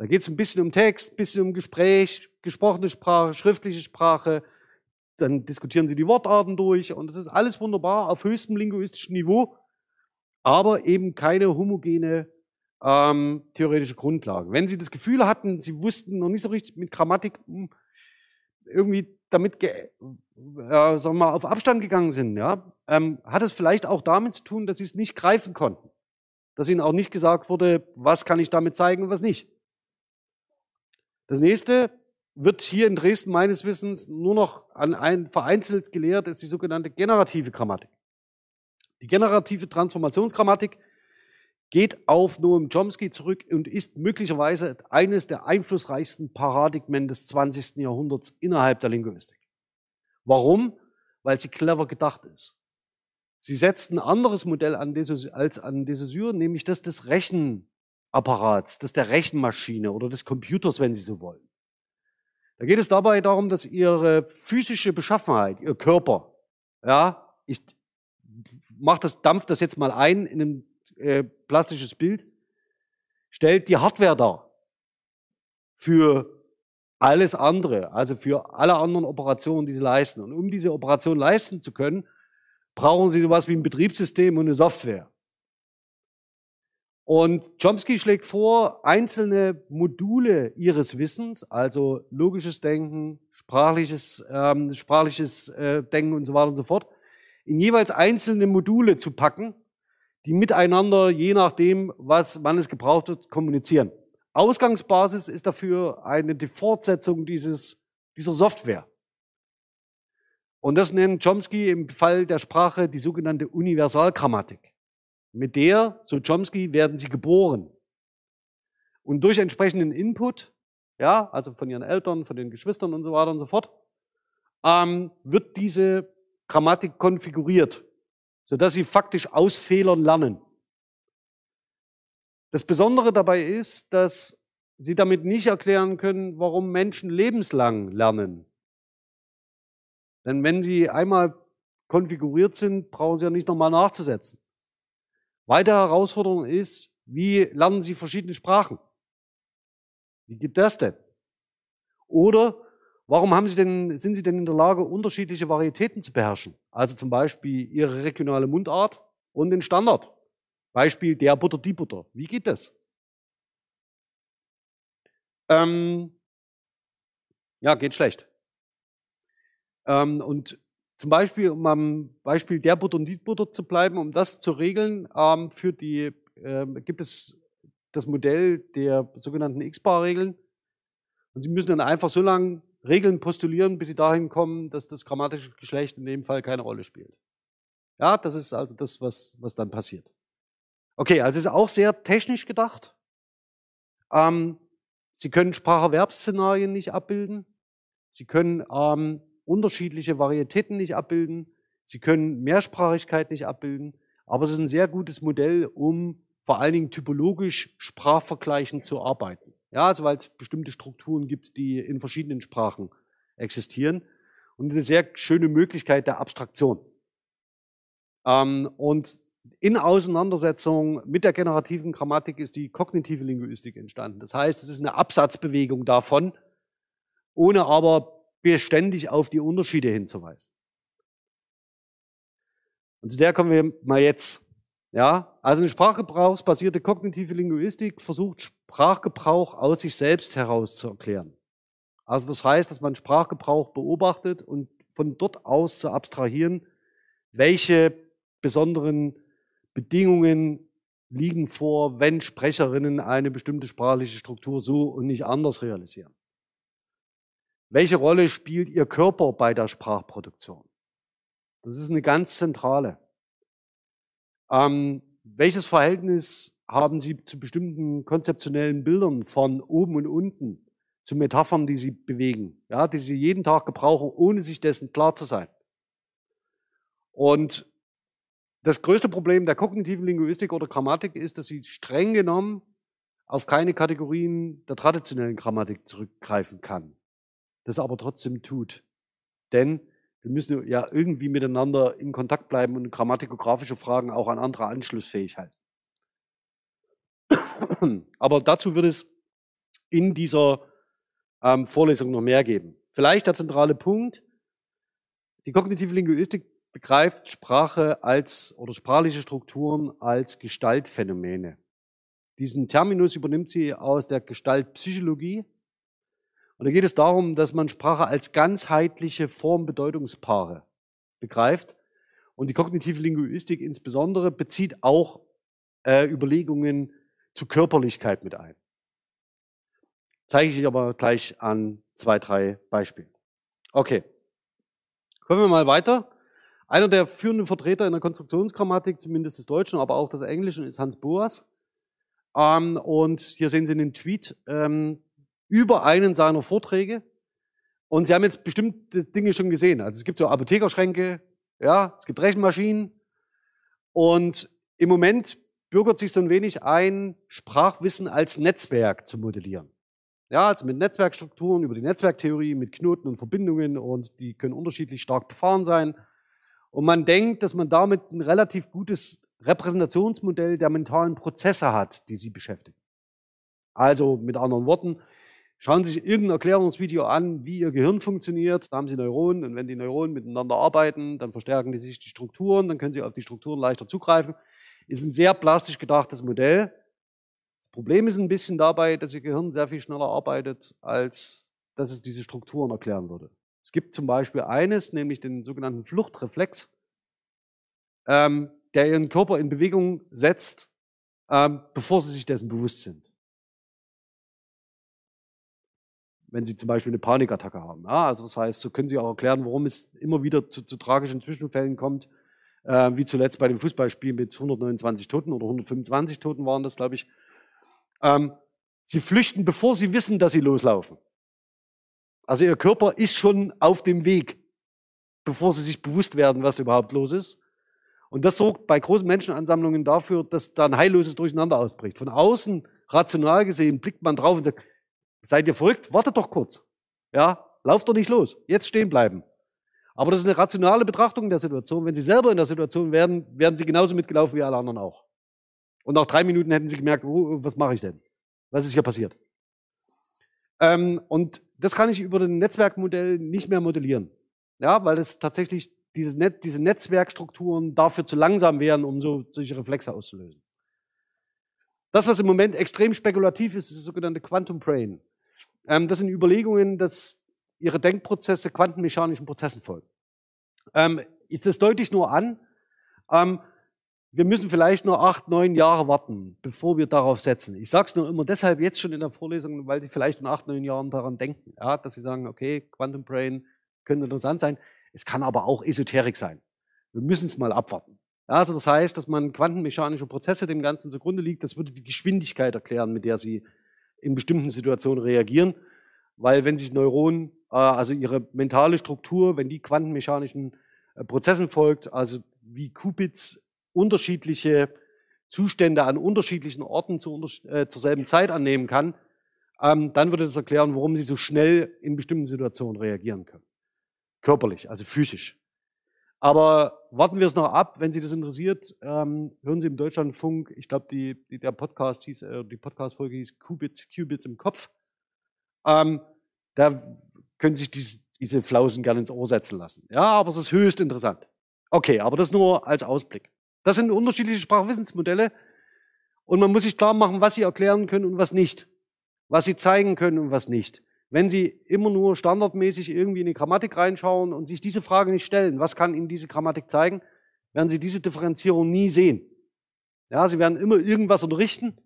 [0.00, 4.42] Da geht es ein bisschen um Text, ein bisschen um Gespräch, gesprochene Sprache, schriftliche Sprache.
[5.18, 9.58] Dann diskutieren sie die Wortarten durch und das ist alles wunderbar auf höchstem linguistischen Niveau,
[10.42, 12.30] aber eben keine homogene
[12.82, 14.50] ähm, theoretische Grundlage.
[14.50, 17.68] Wenn Sie das Gefühl hatten, Sie wussten noch nicht so richtig mit Grammatik hm,
[18.64, 23.84] irgendwie damit äh, sagen wir mal, auf Abstand gegangen sind, ja, ähm, hat es vielleicht
[23.84, 25.90] auch damit zu tun, dass Sie es nicht greifen konnten.
[26.54, 29.59] Dass Ihnen auch nicht gesagt wurde, was kann ich damit zeigen und was nicht.
[31.30, 31.92] Das nächste
[32.34, 36.90] wird hier in Dresden meines Wissens nur noch an ein vereinzelt gelehrt, ist die sogenannte
[36.90, 37.88] generative Grammatik.
[39.00, 40.76] Die generative Transformationsgrammatik
[41.70, 47.76] geht auf Noam Chomsky zurück und ist möglicherweise eines der einflussreichsten Paradigmen des 20.
[47.76, 49.38] Jahrhunderts innerhalb der Linguistik.
[50.24, 50.76] Warum?
[51.22, 52.56] Weil sie clever gedacht ist.
[53.38, 54.96] Sie setzt ein anderes Modell an
[55.32, 57.70] als an de Saussure, nämlich das des Rechen,
[58.12, 61.40] Apparats, das der Rechenmaschine oder des Computers, wenn Sie so wollen.
[62.58, 66.34] Da geht es dabei darum, dass Ihre physische Beschaffenheit, Ihr Körper,
[66.84, 67.62] ja, ich
[68.68, 72.26] mach das, dampf das jetzt mal ein in ein äh, plastisches Bild,
[73.30, 74.50] stellt die Hardware dar
[75.76, 76.40] für
[76.98, 80.22] alles andere, also für alle anderen Operationen, die Sie leisten.
[80.22, 82.06] Und um diese Operation leisten zu können,
[82.74, 85.10] brauchen Sie sowas wie ein Betriebssystem und eine Software.
[87.12, 95.82] Und Chomsky schlägt vor, einzelne Module ihres Wissens, also logisches Denken, sprachliches, ähm, sprachliches äh,
[95.82, 96.86] Denken und so weiter und so fort,
[97.44, 99.56] in jeweils einzelne Module zu packen,
[100.24, 103.90] die miteinander, je nachdem, was, wann es gebraucht wird, kommunizieren.
[104.32, 107.76] Ausgangsbasis ist dafür eine die Fortsetzung dieses,
[108.16, 108.86] dieser Software.
[110.60, 114.69] Und das nennt Chomsky im Fall der Sprache die sogenannte Universalgrammatik.
[115.32, 117.70] Mit der, so Chomsky, werden sie geboren.
[119.02, 120.52] Und durch entsprechenden Input,
[120.98, 123.70] ja, also von ihren Eltern, von den Geschwistern und so weiter und so fort,
[124.64, 126.12] ähm, wird diese
[126.48, 127.84] Grammatik konfiguriert,
[128.44, 130.40] sodass sie faktisch aus Fehlern lernen.
[132.50, 134.36] Das Besondere dabei ist, dass
[134.76, 138.46] sie damit nicht erklären können, warum Menschen lebenslang lernen.
[140.24, 141.34] Denn wenn sie einmal
[141.86, 144.40] konfiguriert sind, brauchen sie ja nicht nochmal nachzusetzen.
[145.50, 148.78] Weitere Herausforderung ist, wie lernen Sie verschiedene Sprachen?
[150.28, 150.94] Wie geht das denn?
[152.06, 152.54] Oder
[153.08, 156.54] warum haben Sie denn, sind Sie denn in der Lage, unterschiedliche Varietäten zu beherrschen?
[156.70, 160.14] Also zum Beispiel Ihre regionale Mundart und den Standard.
[160.72, 162.06] Beispiel der Butter, die Butter.
[162.12, 162.72] Wie geht das?
[165.48, 166.16] Ähm,
[167.58, 168.28] ja, geht schlecht.
[169.84, 170.56] Ähm, und
[171.00, 174.52] zum Beispiel, um am Beispiel der Butter und die Butter zu bleiben, um das zu
[174.52, 177.40] regeln, ähm, für die, äh, gibt es
[177.90, 180.36] das Modell der sogenannten X-Bar-Regeln.
[181.32, 185.06] Und Sie müssen dann einfach so lange Regeln postulieren, bis Sie dahin kommen, dass das
[185.06, 187.16] grammatische Geschlecht in dem Fall keine Rolle spielt.
[187.98, 190.12] Ja, das ist also das, was, was dann passiert.
[190.96, 192.94] Okay, also es ist auch sehr technisch gedacht.
[194.12, 194.58] Ähm,
[195.14, 197.46] Sie können Spracherwerbsszenarien nicht abbilden.
[198.10, 201.48] Sie können ähm, unterschiedliche Varietäten nicht abbilden.
[201.84, 203.94] Sie können Mehrsprachigkeit nicht abbilden.
[204.24, 209.52] Aber es ist ein sehr gutes Modell, um vor allen Dingen typologisch sprachvergleichend zu arbeiten.
[209.72, 212.90] Ja, also weil es bestimmte Strukturen gibt, die in verschiedenen Sprachen
[213.34, 214.04] existieren.
[214.56, 216.78] Und eine sehr schöne Möglichkeit der Abstraktion.
[218.24, 219.18] Ähm, und
[219.58, 224.20] in Auseinandersetzung mit der generativen Grammatik ist die kognitive Linguistik entstanden.
[224.20, 226.34] Das heißt, es ist eine Absatzbewegung davon,
[227.34, 230.52] ohne aber beständig auf die Unterschiede hinzuweisen.
[233.02, 234.46] Und zu der kommen wir mal jetzt.
[234.92, 241.32] Ja, also eine sprachgebrauchsbasierte kognitive Linguistik versucht Sprachgebrauch aus sich selbst heraus zu erklären.
[242.04, 246.66] Also das heißt, dass man Sprachgebrauch beobachtet und von dort aus zu abstrahieren,
[247.30, 247.94] welche
[248.42, 249.16] besonderen
[249.74, 250.68] Bedingungen
[251.08, 256.12] liegen vor, wenn Sprecherinnen eine bestimmte sprachliche Struktur so und nicht anders realisieren.
[257.72, 260.64] Welche Rolle spielt Ihr Körper bei der Sprachproduktion?
[261.62, 262.98] Das ist eine ganz zentrale.
[264.50, 270.66] Ähm, welches Verhältnis haben Sie zu bestimmten konzeptionellen Bildern von oben und unten,
[271.04, 275.14] zu Metaphern, die Sie bewegen, ja, die Sie jeden Tag gebrauchen, ohne sich dessen klar
[275.14, 275.48] zu sein?
[277.12, 277.66] Und
[278.62, 282.62] das größte Problem der kognitiven Linguistik oder Grammatik ist, dass sie streng genommen
[283.26, 286.96] auf keine Kategorien der traditionellen Grammatik zurückgreifen kann
[287.70, 288.84] das aber trotzdem tut.
[289.52, 289.80] Denn
[290.22, 295.38] wir müssen ja irgendwie miteinander in Kontakt bleiben und grammatikografische Fragen auch an andere anschlussfähig
[295.38, 295.54] halten.
[298.18, 299.06] Aber dazu wird es
[299.88, 300.60] in dieser
[301.42, 302.76] ähm, Vorlesung noch mehr geben.
[302.90, 304.22] Vielleicht der zentrale Punkt.
[305.46, 311.56] Die kognitive Linguistik begreift Sprache als oder sprachliche Strukturen als Gestaltphänomene.
[312.38, 315.44] Diesen Terminus übernimmt sie aus der Gestaltpsychologie.
[316.60, 320.62] Und da geht es darum, dass man Sprache als ganzheitliche Formbedeutungspaare
[321.18, 321.74] begreift.
[322.34, 325.20] Und die kognitive Linguistik insbesondere bezieht auch
[325.86, 326.92] äh, Überlegungen
[327.32, 328.54] zu Körperlichkeit mit ein.
[330.26, 333.08] Zeige ich aber gleich an zwei, drei Beispielen.
[333.72, 334.04] Okay.
[335.22, 336.10] Kommen wir mal weiter.
[336.68, 340.78] Einer der führenden Vertreter in der Konstruktionsgrammatik, zumindest des Deutschen, aber auch des Englischen, ist
[340.78, 341.50] Hans Boas.
[342.36, 345.02] Ähm, und hier sehen Sie einen Tweet ähm,
[345.50, 347.02] über einen seiner Vorträge.
[347.88, 349.82] Und Sie haben jetzt bestimmte Dinge schon gesehen.
[349.82, 351.20] Also es gibt so Apothekerschränke,
[351.58, 352.92] ja, es gibt Rechenmaschinen.
[353.92, 355.36] Und im Moment
[355.68, 359.68] bürgert sich so ein wenig ein, Sprachwissen als Netzwerk zu modellieren.
[360.30, 365.02] Ja, also mit Netzwerkstrukturen, über die Netzwerktheorie, mit Knoten und Verbindungen und die können unterschiedlich
[365.02, 365.96] stark befahren sein.
[366.70, 372.14] Und man denkt, dass man damit ein relativ gutes Repräsentationsmodell der mentalen Prozesse hat, die
[372.14, 372.78] sie beschäftigen.
[373.74, 375.00] Also mit anderen Worten,
[375.60, 378.72] schauen Sie sich irgendein Erklärungsvideo an, wie Ihr Gehirn funktioniert.
[378.72, 382.08] Da haben Sie Neuronen und wenn die Neuronen miteinander arbeiten, dann verstärken die sich die
[382.08, 384.34] Strukturen, dann können Sie auf die Strukturen leichter zugreifen.
[384.88, 386.72] Ist ein sehr plastisch gedachtes Modell.
[387.58, 391.92] Das Problem ist ein bisschen dabei, dass Ihr Gehirn sehr viel schneller arbeitet, als dass
[391.92, 393.30] es diese Strukturen erklären würde.
[393.62, 396.68] Es gibt zum Beispiel eines, nämlich den sogenannten Fluchtreflex.
[398.08, 400.68] Ähm, der ihren Körper in Bewegung setzt,
[401.28, 403.09] ähm, bevor sie sich dessen bewusst sind.
[406.32, 407.84] Wenn sie zum Beispiel eine Panikattacke haben.
[407.84, 410.76] Ja, also das heißt, so können sie auch erklären, warum es immer wieder zu, zu
[410.76, 412.08] tragischen Zwischenfällen kommt,
[412.64, 416.94] äh, wie zuletzt bei dem Fußballspiel mit 129 Toten oder 125 Toten waren das, glaube
[416.94, 417.08] ich.
[418.02, 418.32] Ähm,
[418.82, 420.98] sie flüchten, bevor sie wissen, dass sie loslaufen.
[422.26, 424.38] Also ihr Körper ist schon auf dem Weg,
[425.24, 427.38] bevor sie sich bewusst werden, was überhaupt los ist.
[428.10, 431.98] Und das sorgt bei großen Menschenansammlungen dafür, dass da ein heilloses Durcheinander ausbricht.
[431.98, 434.60] Von außen, rational gesehen, blickt man drauf und sagt,
[435.22, 435.92] seid ihr verrückt?
[435.92, 436.62] Wartet doch kurz.
[437.12, 438.36] Ja, lauft doch nicht los.
[438.46, 439.22] Jetzt stehen bleiben.
[439.94, 441.84] Aber das ist eine rationale Betrachtung der Situation.
[441.84, 445.04] Wenn Sie selber in der Situation wären, wären Sie genauso mitgelaufen wie alle anderen auch.
[445.84, 448.00] Und nach drei Minuten hätten Sie gemerkt, oh, was mache ich denn?
[448.50, 449.18] Was ist hier passiert?
[450.60, 454.10] Ähm, und das kann ich über ein Netzwerkmodell nicht mehr modellieren.
[454.58, 459.56] Ja, weil es tatsächlich dieses Net, diese Netzwerkstrukturen dafür zu langsam wären, um so solche
[459.56, 460.42] Reflexe auszulösen.
[461.92, 465.00] Das, was im Moment extrem spekulativ ist, ist das sogenannte Quantum Brain.
[465.66, 467.20] Ähm, das sind Überlegungen, dass
[467.58, 469.86] ihre Denkprozesse quantenmechanischen Prozessen folgen.
[470.74, 472.40] Ähm, das deutlich nur an?
[473.10, 473.40] Ähm,
[474.12, 477.54] wir müssen vielleicht nur acht, neun Jahre warten, bevor wir darauf setzen.
[477.54, 480.26] Ich sage es nur immer deshalb jetzt schon in der Vorlesung, weil Sie vielleicht in
[480.26, 483.46] acht, neun Jahren daran denken, ja, dass Sie sagen, okay, Quantum Brain
[483.84, 484.58] könnte interessant sein.
[484.92, 486.40] Es kann aber auch Esoterik sein.
[486.92, 488.00] Wir müssen es mal abwarten.
[488.28, 491.44] Ja, also das heißt, dass man quantenmechanische Prozesse dem Ganzen zugrunde liegt.
[491.44, 493.44] Das würde die Geschwindigkeit erklären, mit der sie
[494.02, 495.54] in bestimmten Situationen reagieren.
[496.16, 500.54] Weil wenn sich Neuronen, äh, also ihre mentale Struktur, wenn die quantenmechanischen
[500.94, 503.40] äh, Prozessen folgt, also wie Qubits
[503.72, 504.72] unterschiedliche
[505.28, 508.94] Zustände an unterschiedlichen Orten zu, äh, zur selben Zeit annehmen kann,
[509.62, 513.44] ähm, dann würde das erklären, warum sie so schnell in bestimmten Situationen reagieren können
[514.22, 515.36] körperlich, also physisch.
[516.20, 520.52] Aber warten wir es noch ab, wenn Sie das interessiert, ähm, hören Sie im Deutschlandfunk,
[520.54, 524.70] ich glaube, die, die, der Podcast hieß, äh, die Podcast-Folge hieß Qubits, Qubits im Kopf.
[525.66, 526.00] Ähm,
[526.54, 526.82] da
[527.38, 529.86] können sich diese, diese Flausen gerne ins Ohr setzen lassen.
[529.90, 531.26] Ja, aber es ist höchst interessant.
[531.70, 533.30] Okay, aber das nur als Ausblick.
[533.62, 535.32] Das sind unterschiedliche Sprachwissensmodelle
[536.26, 538.68] und man muss sich klar machen, was sie erklären können und was nicht.
[539.28, 540.82] Was sie zeigen können und was nicht.
[541.10, 545.24] Wenn Sie immer nur standardmäßig irgendwie in die Grammatik reinschauen und sich diese Frage nicht
[545.24, 547.02] stellen, was kann Ihnen diese Grammatik zeigen,
[547.52, 549.26] werden Sie diese Differenzierung nie sehen.
[550.08, 551.76] Ja, Sie werden immer irgendwas unterrichten,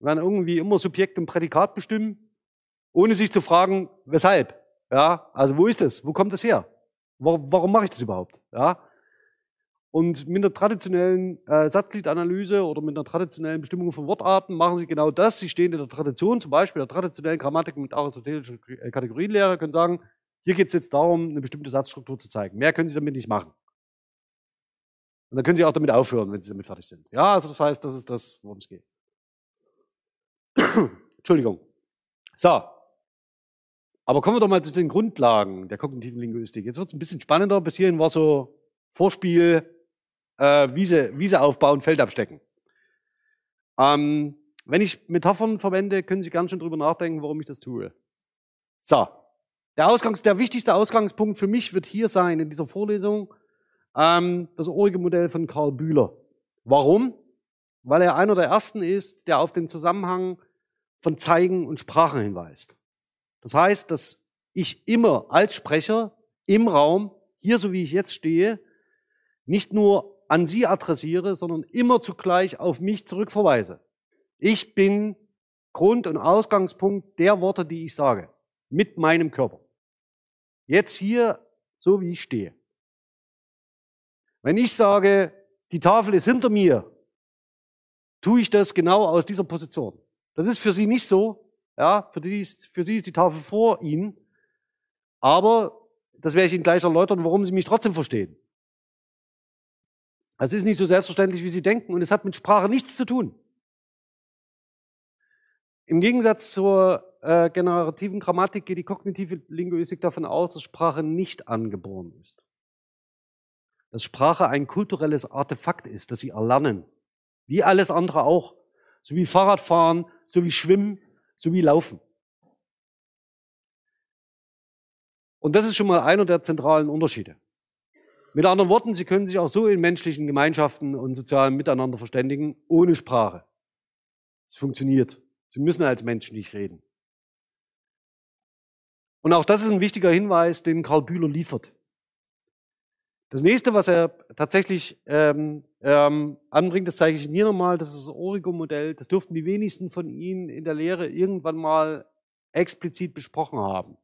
[0.00, 2.30] werden irgendwie immer Subjekt und Prädikat bestimmen,
[2.92, 4.58] ohne sich zu fragen, weshalb.
[4.90, 6.04] Ja, also wo ist es?
[6.04, 6.66] Wo kommt es her?
[7.18, 8.40] Warum, mache ich das überhaupt?
[8.50, 8.82] Ja,
[9.92, 14.86] und mit einer traditionellen äh, Satzgliedanalyse oder mit einer traditionellen Bestimmung von Wortarten machen sie
[14.86, 15.40] genau das.
[15.40, 19.72] Sie stehen in der Tradition, zum Beispiel der traditionellen Grammatik mit aristotelischer äh, Kategorienlehre, können
[19.72, 20.00] sagen,
[20.44, 22.56] hier geht es jetzt darum, eine bestimmte Satzstruktur zu zeigen.
[22.56, 23.52] Mehr können sie damit nicht machen.
[25.30, 27.06] Und dann können sie auch damit aufhören, wenn sie damit fertig sind.
[27.10, 28.84] Ja, also das heißt, das ist das, worum es geht.
[31.18, 31.60] Entschuldigung.
[32.36, 32.62] So.
[34.04, 36.64] Aber kommen wir doch mal zu den Grundlagen der kognitiven Linguistik.
[36.64, 37.60] Jetzt wird es ein bisschen spannender.
[37.60, 38.56] Bis hierhin war so
[38.92, 39.68] Vorspiel,
[40.40, 42.40] äh, Wiese, Wiese aufbauen, Feld abstecken.
[43.78, 47.92] Ähm, wenn ich Metaphern verwende, können Sie ganz schön drüber nachdenken, warum ich das tue.
[48.82, 49.06] So,
[49.76, 53.32] der, Ausgangs-, der wichtigste Ausgangspunkt für mich wird hier sein in dieser Vorlesung
[53.94, 56.16] ähm, das urige Modell von Karl Bühler.
[56.64, 57.14] Warum?
[57.82, 60.40] Weil er einer der ersten ist, der auf den Zusammenhang
[60.96, 62.78] von Zeigen und Sprachen hinweist.
[63.40, 68.60] Das heißt, dass ich immer als Sprecher im Raum, hier so wie ich jetzt stehe,
[69.46, 73.80] nicht nur an Sie adressiere, sondern immer zugleich auf mich zurückverweise.
[74.38, 75.16] Ich bin
[75.72, 78.32] Grund und Ausgangspunkt der Worte, die ich sage,
[78.68, 79.60] mit meinem Körper.
[80.68, 81.44] Jetzt hier,
[81.78, 82.54] so wie ich stehe.
[84.42, 85.32] Wenn ich sage,
[85.72, 86.88] die Tafel ist hinter mir,
[88.20, 90.00] tue ich das genau aus dieser Position.
[90.34, 91.52] Das ist für Sie nicht so.
[91.76, 94.16] Ja, für, die ist, für Sie ist die Tafel vor Ihnen.
[95.18, 98.36] Aber das werde ich Ihnen gleich erläutern, warum Sie mich trotzdem verstehen.
[100.42, 103.04] Es ist nicht so selbstverständlich, wie Sie denken und es hat mit Sprache nichts zu
[103.04, 103.38] tun.
[105.84, 111.48] Im Gegensatz zur äh, generativen Grammatik geht die kognitive Linguistik davon aus, dass Sprache nicht
[111.48, 112.42] angeboren ist.
[113.90, 116.84] Dass Sprache ein kulturelles Artefakt ist, das Sie erlernen.
[117.46, 118.54] Wie alles andere auch.
[119.02, 121.00] So wie Fahrradfahren, so wie Schwimmen,
[121.36, 122.00] so wie Laufen.
[125.38, 127.36] Und das ist schon mal einer der zentralen Unterschiede.
[128.32, 132.56] Mit anderen Worten, Sie können sich auch so in menschlichen Gemeinschaften und sozialen Miteinander verständigen,
[132.68, 133.44] ohne Sprache.
[134.48, 135.20] Es funktioniert.
[135.48, 136.80] Sie müssen als Menschen nicht reden.
[139.22, 141.74] Und auch das ist ein wichtiger Hinweis, den Karl Bühler liefert.
[143.30, 147.94] Das nächste, was er tatsächlich ähm, ähm, anbringt, das zeige ich Ihnen hier nochmal, das
[147.94, 148.94] ist das Origo-Modell.
[148.94, 152.06] Das dürften die wenigsten von Ihnen in der Lehre irgendwann mal
[152.52, 153.96] explizit besprochen haben.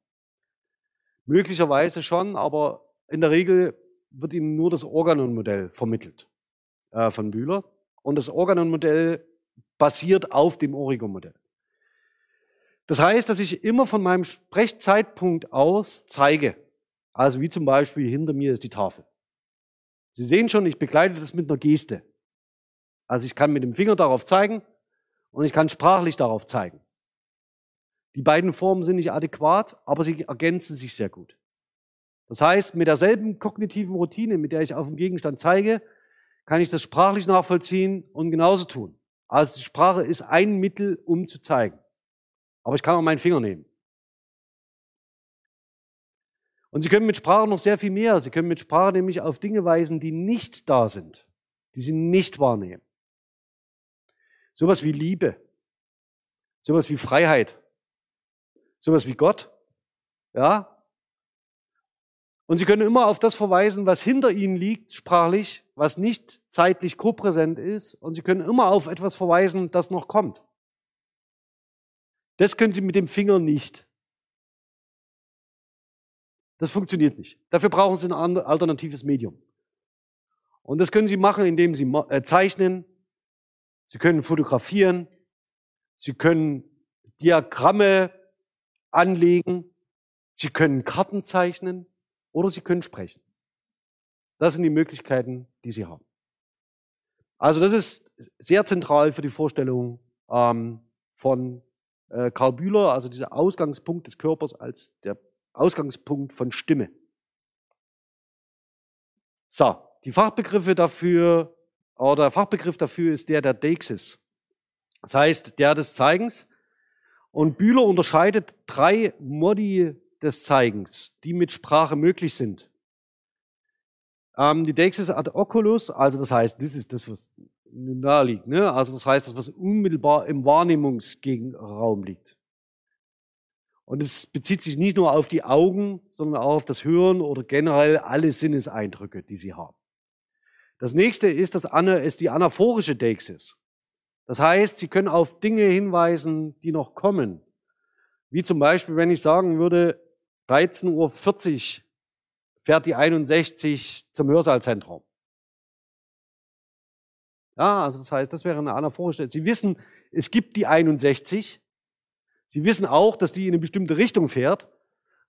[1.24, 3.76] Möglicherweise schon, aber in der Regel
[4.20, 6.28] wird Ihnen nur das Organon-Modell vermittelt
[6.90, 7.64] äh, von Bühler.
[8.02, 9.26] Und das Organon-Modell
[9.78, 11.34] basiert auf dem Origo-Modell.
[12.86, 16.56] Das heißt, dass ich immer von meinem Sprechzeitpunkt aus zeige.
[17.12, 19.04] Also wie zum Beispiel hinter mir ist die Tafel.
[20.12, 22.02] Sie sehen schon, ich begleite das mit einer Geste.
[23.06, 24.62] Also ich kann mit dem Finger darauf zeigen
[25.30, 26.80] und ich kann sprachlich darauf zeigen.
[28.14, 31.36] Die beiden Formen sind nicht adäquat, aber sie ergänzen sich sehr gut.
[32.28, 35.80] Das heißt, mit derselben kognitiven Routine, mit der ich auf dem Gegenstand zeige,
[36.44, 38.98] kann ich das sprachlich nachvollziehen und genauso tun.
[39.28, 41.78] Also die Sprache ist ein Mittel, um zu zeigen.
[42.62, 43.64] Aber ich kann auch meinen Finger nehmen.
[46.70, 48.20] Und Sie können mit Sprache noch sehr viel mehr.
[48.20, 51.26] Sie können mit Sprache nämlich auf Dinge weisen, die nicht da sind,
[51.74, 52.82] die Sie nicht wahrnehmen.
[54.52, 55.40] Sowas wie Liebe,
[56.62, 57.60] sowas wie Freiheit,
[58.78, 59.50] sowas wie Gott,
[60.34, 60.75] ja.
[62.46, 66.96] Und Sie können immer auf das verweisen, was hinter Ihnen liegt, sprachlich, was nicht zeitlich
[66.96, 67.94] kopräsent ist.
[67.94, 70.44] Und Sie können immer auf etwas verweisen, das noch kommt.
[72.36, 73.86] Das können Sie mit dem Finger nicht.
[76.58, 77.38] Das funktioniert nicht.
[77.50, 79.42] Dafür brauchen Sie ein alternatives Medium.
[80.62, 82.84] Und das können Sie machen, indem Sie äh, zeichnen,
[83.86, 85.08] Sie können fotografieren,
[85.98, 86.64] Sie können
[87.20, 88.10] Diagramme
[88.90, 89.74] anlegen,
[90.34, 91.86] Sie können Karten zeichnen
[92.36, 93.22] oder Sie können sprechen.
[94.36, 96.04] Das sind die Möglichkeiten, die Sie haben.
[97.38, 100.80] Also das ist sehr zentral für die Vorstellung ähm,
[101.14, 101.62] von
[102.10, 105.16] äh, Karl Bühler, also dieser Ausgangspunkt des Körpers als der
[105.54, 106.90] Ausgangspunkt von Stimme.
[109.48, 111.56] So, die Fachbegriffe dafür,
[111.94, 114.18] oder der Fachbegriff dafür ist der der Deixis.
[115.00, 116.46] Das heißt, der des Zeigens.
[117.30, 122.70] Und Bühler unterscheidet drei Modi des Zeigens, die mit Sprache möglich sind.
[124.36, 127.30] Ähm, die Deixis ad oculus, also das heißt, das ist das, was
[127.70, 128.46] nahe liegt.
[128.46, 128.72] Ne?
[128.72, 132.36] Also das heißt, das, was unmittelbar im Wahrnehmungsgegenraum liegt.
[133.84, 137.44] Und es bezieht sich nicht nur auf die Augen, sondern auch auf das Hören oder
[137.44, 139.76] generell alle Sinneseindrücke, die sie haben.
[140.78, 141.64] Das nächste ist, das
[142.02, 143.56] ist die anaphorische Deixis.
[144.26, 147.40] Das heißt, Sie können auf Dinge hinweisen, die noch kommen.
[148.28, 150.02] Wie zum Beispiel, wenn ich sagen würde,
[150.48, 151.84] 13.40 Uhr
[152.62, 155.02] fährt die 61 zum Hörsaalzentrum.
[157.56, 159.28] Ja, also das heißt, das wäre eine anaphorische.
[159.28, 159.78] Sie wissen,
[160.12, 161.60] es gibt die 61,
[162.48, 164.68] Sie wissen auch, dass die in eine bestimmte Richtung fährt.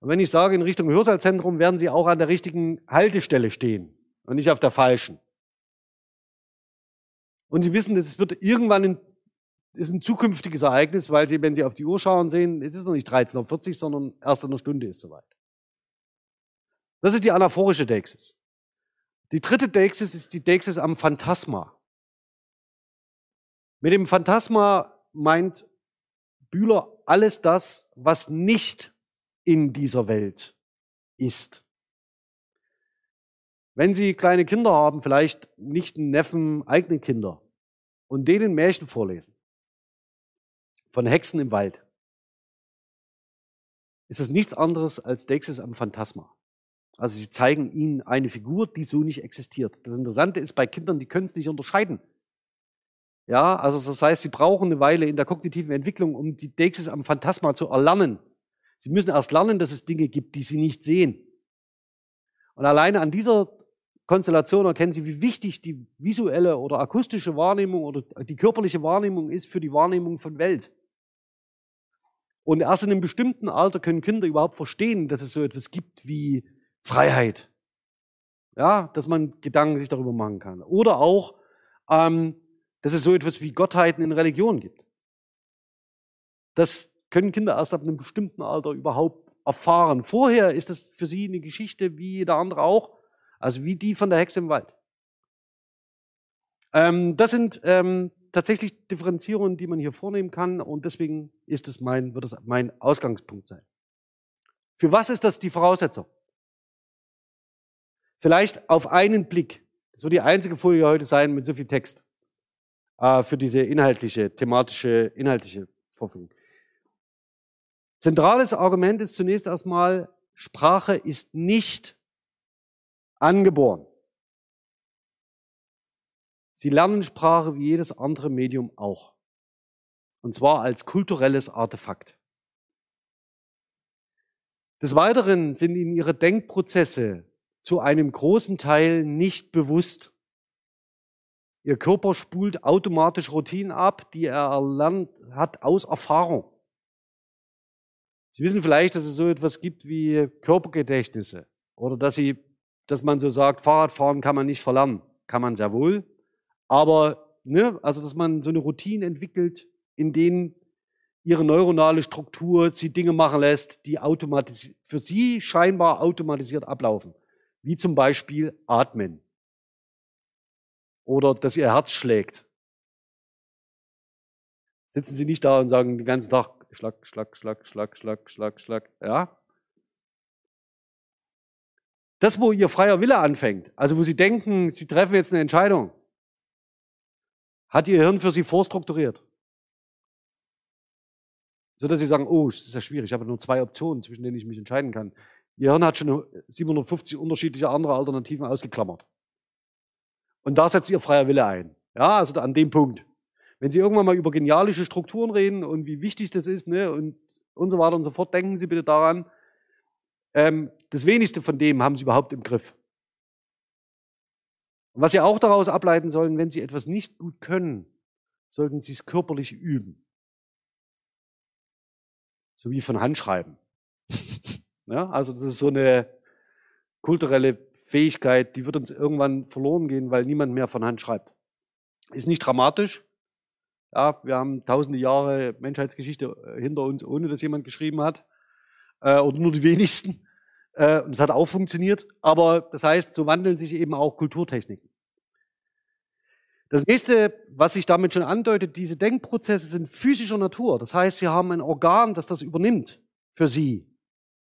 [0.00, 3.92] Und wenn ich sage in Richtung Hörsaalzentrum, werden Sie auch an der richtigen Haltestelle stehen
[4.24, 5.18] und nicht auf der falschen.
[7.48, 9.00] Und Sie wissen, es wird irgendwann ein,
[9.78, 12.84] ist ein zukünftiges Ereignis, weil Sie, wenn Sie auf die Uhr schauen, sehen, es ist
[12.84, 15.24] noch nicht 13.40 Uhr, sondern erst in einer Stunde ist soweit.
[17.00, 18.36] Das ist die anaphorische Deixis.
[19.30, 21.78] Die dritte Deixis ist die Deixis am Phantasma.
[23.80, 25.64] Mit dem Phantasma meint
[26.50, 28.92] Bühler alles das, was nicht
[29.44, 30.56] in dieser Welt
[31.16, 31.64] ist.
[33.74, 37.40] Wenn Sie kleine Kinder haben, vielleicht nicht einen Neffen, eigene Kinder,
[38.08, 39.37] und denen Märchen vorlesen,
[40.90, 41.84] von Hexen im Wald,
[44.08, 46.34] ist es nichts anderes als Dexis am Phantasma.
[46.96, 49.86] Also sie zeigen ihnen eine Figur, die so nicht existiert.
[49.86, 52.00] Das Interessante ist bei Kindern, die können es nicht unterscheiden.
[53.26, 56.88] Ja, also das heißt, sie brauchen eine Weile in der kognitiven Entwicklung, um die Dexis
[56.88, 58.18] am Phantasma zu erlernen.
[58.78, 61.20] Sie müssen erst lernen, dass es Dinge gibt, die sie nicht sehen.
[62.54, 63.52] Und alleine an dieser
[64.06, 69.46] Konstellation erkennen sie, wie wichtig die visuelle oder akustische Wahrnehmung oder die körperliche Wahrnehmung ist
[69.46, 70.72] für die Wahrnehmung von Welt.
[72.48, 76.06] Und erst in einem bestimmten Alter können Kinder überhaupt verstehen, dass es so etwas gibt
[76.06, 76.48] wie
[76.80, 77.50] Freiheit.
[78.56, 80.62] Ja, dass man Gedanken sich darüber machen kann.
[80.62, 81.38] Oder auch,
[81.90, 82.40] ähm,
[82.80, 84.86] dass es so etwas wie Gottheiten in Religion gibt.
[86.54, 90.02] Das können Kinder erst ab einem bestimmten Alter überhaupt erfahren.
[90.02, 92.98] Vorher ist es für sie eine Geschichte wie jeder andere auch,
[93.38, 94.74] also wie die von der Hexe im Wald.
[96.72, 101.80] Ähm, das sind ähm, tatsächlich Differenzierungen, die man hier vornehmen kann und deswegen ist es
[101.80, 103.62] mein, wird es mein Ausgangspunkt sein.
[104.76, 106.06] Für was ist das die Voraussetzung?
[108.18, 109.64] Vielleicht auf einen Blick.
[109.92, 112.04] Das wird die einzige Folie heute sein mit so viel Text
[112.98, 116.30] äh, für diese inhaltliche, thematische, inhaltliche Vorführung.
[118.00, 121.96] Zentrales Argument ist zunächst erstmal, Sprache ist nicht
[123.18, 123.86] angeboren.
[126.60, 129.14] Sie lernen Sprache wie jedes andere Medium auch.
[130.22, 132.18] Und zwar als kulturelles Artefakt.
[134.82, 137.24] Des Weiteren sind ihnen ihre Denkprozesse
[137.60, 140.12] zu einem großen Teil nicht bewusst.
[141.62, 146.50] Ihr Körper spult automatisch Routinen ab, die er erlernt hat aus Erfahrung.
[148.32, 151.46] Sie wissen vielleicht, dass es so etwas gibt wie Körpergedächtnisse
[151.76, 152.36] oder dass sie,
[152.88, 155.02] dass man so sagt, Fahrradfahren kann man nicht verlernen.
[155.28, 156.04] Kann man sehr wohl.
[156.68, 159.66] Aber, ne, also, dass man so eine Routine entwickelt,
[159.96, 160.54] in denen
[161.24, 167.14] ihre neuronale Struktur sie Dinge machen lässt, die für sie scheinbar automatisiert ablaufen
[167.62, 169.22] wie zum Beispiel Atmen
[171.04, 172.46] oder dass ihr Herz schlägt.
[174.86, 178.60] Sitzen Sie nicht da und sagen den ganzen Tag Schlag, Schlag, Schlag, Schlag, Schlag, Schlag,
[178.60, 179.36] Schlag, ja?
[182.20, 185.92] Das, wo Ihr freier Wille anfängt, also wo Sie denken, Sie treffen jetzt eine Entscheidung,
[187.68, 189.22] hat Ihr Hirn für Sie vorstrukturiert.
[191.76, 194.22] So dass Sie sagen, oh, das ist ja schwierig, ich habe nur zwei Optionen, zwischen
[194.22, 195.12] denen ich mich entscheiden kann.
[195.56, 199.06] Ihr Hirn hat schon 750 unterschiedliche andere Alternativen ausgeklammert.
[200.42, 201.74] Und da setzt ihr freier Wille ein.
[201.94, 203.04] Ja, also an dem Punkt.
[203.60, 207.16] Wenn Sie irgendwann mal über genialische Strukturen reden und wie wichtig das ist, ne, und,
[207.54, 209.24] und so weiter und so fort, denken Sie bitte daran,
[210.34, 212.74] ähm, das wenigste von dem haben Sie überhaupt im Griff.
[214.98, 217.86] Und was Sie auch daraus ableiten sollen, wenn Sie etwas nicht gut können,
[218.48, 220.04] sollten Sie es körperlich üben.
[222.56, 223.56] So wie von Handschreiben.
[224.86, 226.08] Ja, also das ist so eine
[227.02, 231.34] kulturelle Fähigkeit, die wird uns irgendwann verloren gehen, weil niemand mehr von Hand schreibt.
[232.10, 233.04] Ist nicht dramatisch.
[233.92, 238.24] Ja, wir haben tausende Jahre Menschheitsgeschichte äh, hinter uns, ohne dass jemand geschrieben hat.
[239.02, 240.26] Äh, oder nur die wenigsten.
[240.72, 242.06] Äh, und es hat auch funktioniert.
[242.22, 244.87] Aber das heißt, so wandeln sich eben auch Kulturtechniken.
[246.70, 250.78] Das nächste, was sich damit schon andeutet, diese Denkprozesse sind physischer Natur.
[250.78, 253.00] Das heißt, sie haben ein Organ, das das übernimmt
[253.32, 253.86] für sie.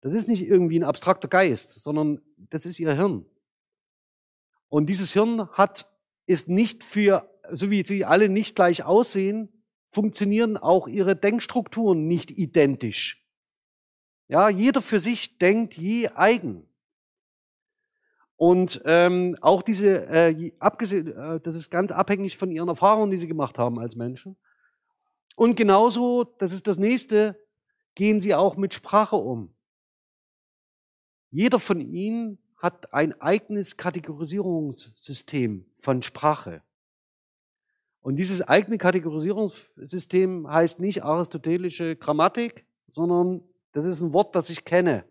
[0.02, 3.26] Das ist nicht irgendwie ein abstrakter Geist, sondern das ist ihr Hirn.
[4.70, 5.92] Und dieses Hirn hat,
[6.26, 9.50] ist nicht für, so wie sie alle nicht gleich aussehen,
[9.90, 13.26] funktionieren auch ihre Denkstrukturen nicht identisch.
[14.28, 16.68] Ja, jeder für sich denkt je eigen.
[18.38, 23.18] Und ähm, auch diese, äh, abgesehen, äh, das ist ganz abhängig von ihren Erfahrungen, die
[23.18, 24.36] sie gemacht haben als Menschen.
[25.36, 27.40] Und genauso, das ist das nächste,
[27.96, 29.54] gehen sie auch mit Sprache um.
[31.32, 36.62] Jeder von ihnen hat ein eigenes Kategorisierungssystem von Sprache.
[38.02, 44.64] Und dieses eigene Kategorisierungssystem heißt nicht aristotelische Grammatik, sondern das ist ein Wort, das ich
[44.64, 45.06] kenne.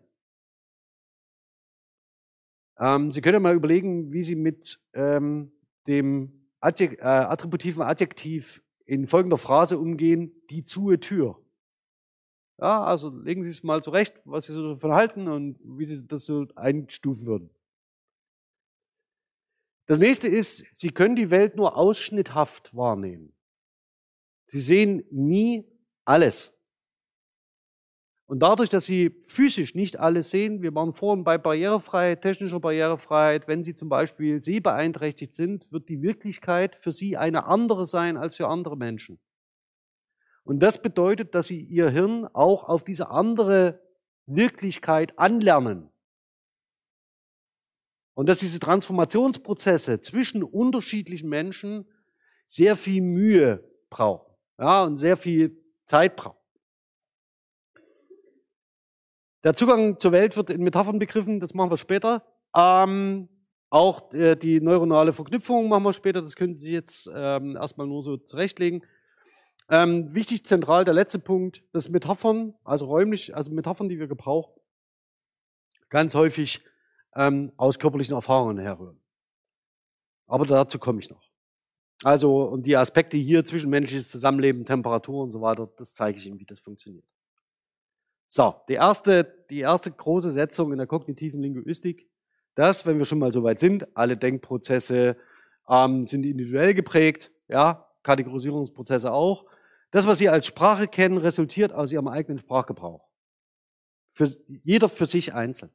[2.79, 5.51] Ähm, Sie können mal überlegen, wie Sie mit ähm,
[5.87, 11.41] dem Adjek äh, attributiven Adjektiv in folgender Phrase umgehen, die zuhe Tür.
[12.57, 16.07] Ja, also legen Sie es mal zurecht, was Sie so davon halten und wie Sie
[16.07, 17.49] das so einstufen würden.
[19.87, 23.33] Das nächste ist, Sie können die Welt nur ausschnitthaft wahrnehmen.
[24.47, 25.65] Sie sehen nie
[26.05, 26.54] alles.
[28.27, 33.47] Und dadurch, dass Sie physisch nicht alles sehen, wir waren vorhin bei Barrierefreiheit, technischer Barrierefreiheit,
[33.47, 38.35] wenn Sie zum Beispiel sehbeeinträchtigt sind, wird die Wirklichkeit für Sie eine andere sein als
[38.35, 39.19] für andere Menschen.
[40.43, 43.81] Und das bedeutet, dass Sie Ihr Hirn auch auf diese andere
[44.25, 45.89] Wirklichkeit anlernen.
[48.15, 51.85] Und dass diese Transformationsprozesse zwischen unterschiedlichen Menschen
[52.47, 56.44] sehr viel Mühe brauchen ja, und sehr viel Zeit brauchen.
[59.45, 62.25] Der Zugang zur Welt wird in Metaphern begriffen, das machen wir später.
[62.55, 63.29] Ähm,
[63.69, 68.01] auch äh, die neuronale Verknüpfung machen wir später, das können Sie jetzt ähm, erstmal nur
[68.01, 68.83] so zurechtlegen.
[69.69, 74.51] Ähm, wichtig, zentral, der letzte Punkt, das Metaphern, also räumlich, also Metaphern, die wir gebrauchen,
[75.89, 76.61] ganz häufig
[77.15, 78.99] ähm, aus körperlichen Erfahrungen herrühren.
[80.25, 81.21] Aber dazu komme ich noch.
[82.03, 86.39] Also, und die Aspekte hier, zwischenmenschliches Zusammenleben, Temperatur und so weiter, das zeige ich Ihnen,
[86.39, 87.05] wie das funktioniert.
[88.35, 92.09] So, die erste, die erste große Setzung in der kognitiven Linguistik,
[92.53, 95.15] dass, wenn wir schon mal so weit sind, alle Denkprozesse
[95.69, 99.45] ähm, sind individuell geprägt, ja, Kategorisierungsprozesse auch.
[99.91, 103.07] Das, was Sie als Sprache kennen, resultiert aus Ihrem eigenen Sprachgebrauch.
[104.09, 104.27] Für,
[104.63, 105.71] jeder für sich einzeln.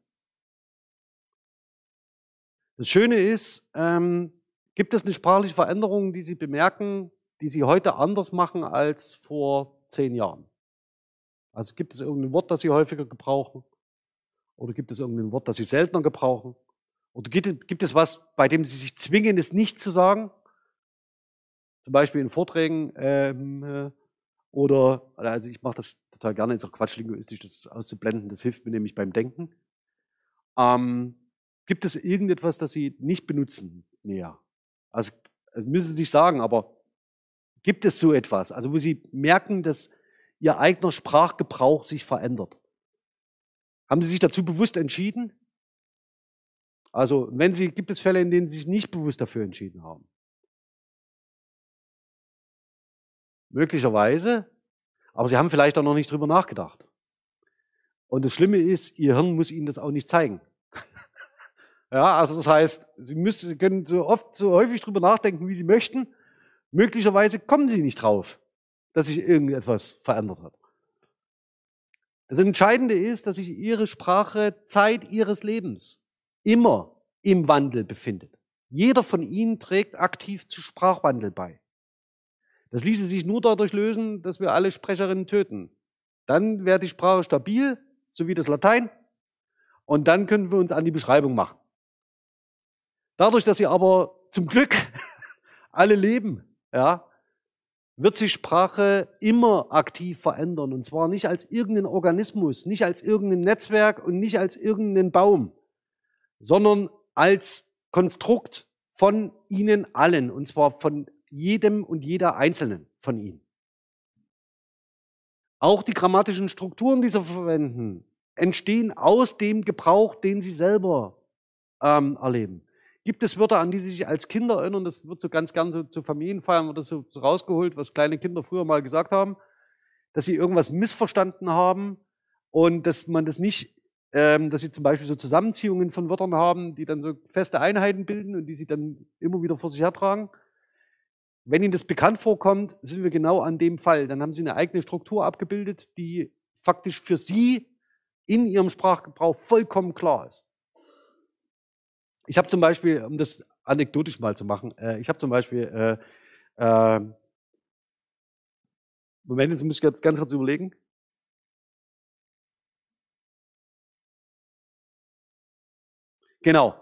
[2.77, 4.35] Das Schöne ist, ähm,
[4.75, 9.81] gibt es eine sprachliche Veränderung, die Sie bemerken, die Sie heute anders machen als vor
[9.89, 10.49] zehn Jahren?
[11.53, 13.64] Also gibt es irgendein Wort, das Sie häufiger gebrauchen?
[14.57, 16.55] Oder gibt es irgendein Wort, das Sie seltener gebrauchen?
[17.12, 20.30] Oder gibt, gibt es was, bei dem Sie sich zwingen, es nicht zu sagen?
[21.82, 23.90] Zum Beispiel in Vorträgen ähm, äh,
[24.53, 28.72] oder, also ich mache das total gerne, ist auch quatschlinguistisch, das auszublenden, das hilft mir
[28.72, 29.55] nämlich beim Denken.
[30.59, 31.14] Ähm,
[31.66, 34.38] gibt es irgendetwas, das Sie nicht benutzen mehr?
[34.92, 35.12] Also
[35.55, 36.76] müssen Sie nicht sagen, aber
[37.62, 38.53] gibt es so etwas?
[38.53, 39.90] Also wo Sie merken, dass
[40.41, 42.59] ihr eigener Sprachgebrauch sich verändert.
[43.88, 45.32] Haben Sie sich dazu bewusst entschieden?
[46.93, 50.09] Also, wenn Sie, gibt es Fälle, in denen Sie sich nicht bewusst dafür entschieden haben?
[53.51, 54.51] Möglicherweise,
[55.12, 56.88] aber Sie haben vielleicht auch noch nicht drüber nachgedacht.
[58.07, 60.41] Und das Schlimme ist, Ihr Hirn muss Ihnen das auch nicht zeigen.
[61.93, 65.55] ja, also das heißt, Sie müssen, Sie können so oft, so häufig drüber nachdenken, wie
[65.55, 66.09] Sie möchten.
[66.70, 68.39] Möglicherweise kommen Sie nicht drauf
[68.93, 70.55] dass sich irgendetwas verändert hat.
[72.28, 76.01] Das Entscheidende ist, dass sich ihre Sprache Zeit ihres Lebens
[76.43, 78.38] immer im Wandel befindet.
[78.68, 81.61] Jeder von ihnen trägt aktiv zu Sprachwandel bei.
[82.70, 85.76] Das ließe sich nur dadurch lösen, dass wir alle Sprecherinnen töten.
[86.26, 87.76] Dann wäre die Sprache stabil,
[88.11, 88.91] so wie das Latein,
[89.84, 91.59] und dann können wir uns an die Beschreibung machen.
[93.16, 94.76] Dadurch, dass sie aber zum Glück
[95.72, 97.10] alle leben, ja,
[98.03, 100.72] wird sich Sprache immer aktiv verändern.
[100.72, 105.53] Und zwar nicht als irgendein Organismus, nicht als irgendein Netzwerk und nicht als irgendein Baum,
[106.38, 110.30] sondern als Konstrukt von Ihnen allen.
[110.30, 113.40] Und zwar von jedem und jeder Einzelnen von Ihnen.
[115.59, 121.18] Auch die grammatischen Strukturen, die Sie verwenden, entstehen aus dem Gebrauch, den Sie selber
[121.82, 122.62] ähm, erleben.
[123.05, 124.84] Gibt es Wörter, an die Sie sich als Kinder erinnern?
[124.84, 128.42] Das wird so ganz gern so zu Familienfeiern oder so, so rausgeholt, was kleine Kinder
[128.42, 129.36] früher mal gesagt haben,
[130.12, 131.98] dass sie irgendwas missverstanden haben
[132.51, 133.74] und dass man das nicht,
[134.12, 138.05] ähm, dass sie zum Beispiel so Zusammenziehungen von Wörtern haben, die dann so feste Einheiten
[138.05, 140.28] bilden und die sie dann immer wieder vor sich hertragen.
[141.44, 144.07] Wenn Ihnen das bekannt vorkommt, sind wir genau an dem Fall.
[144.07, 147.66] Dann haben Sie eine eigene Struktur abgebildet, die faktisch für Sie
[148.26, 150.44] in Ihrem Sprachgebrauch vollkommen klar ist.
[152.31, 155.99] Ich habe zum Beispiel, um das anekdotisch mal zu machen, äh, ich habe zum Beispiel,
[156.57, 157.01] äh, äh,
[159.24, 160.70] Moment, jetzt muss ich jetzt ganz kurz überlegen.
[166.43, 166.76] Genau.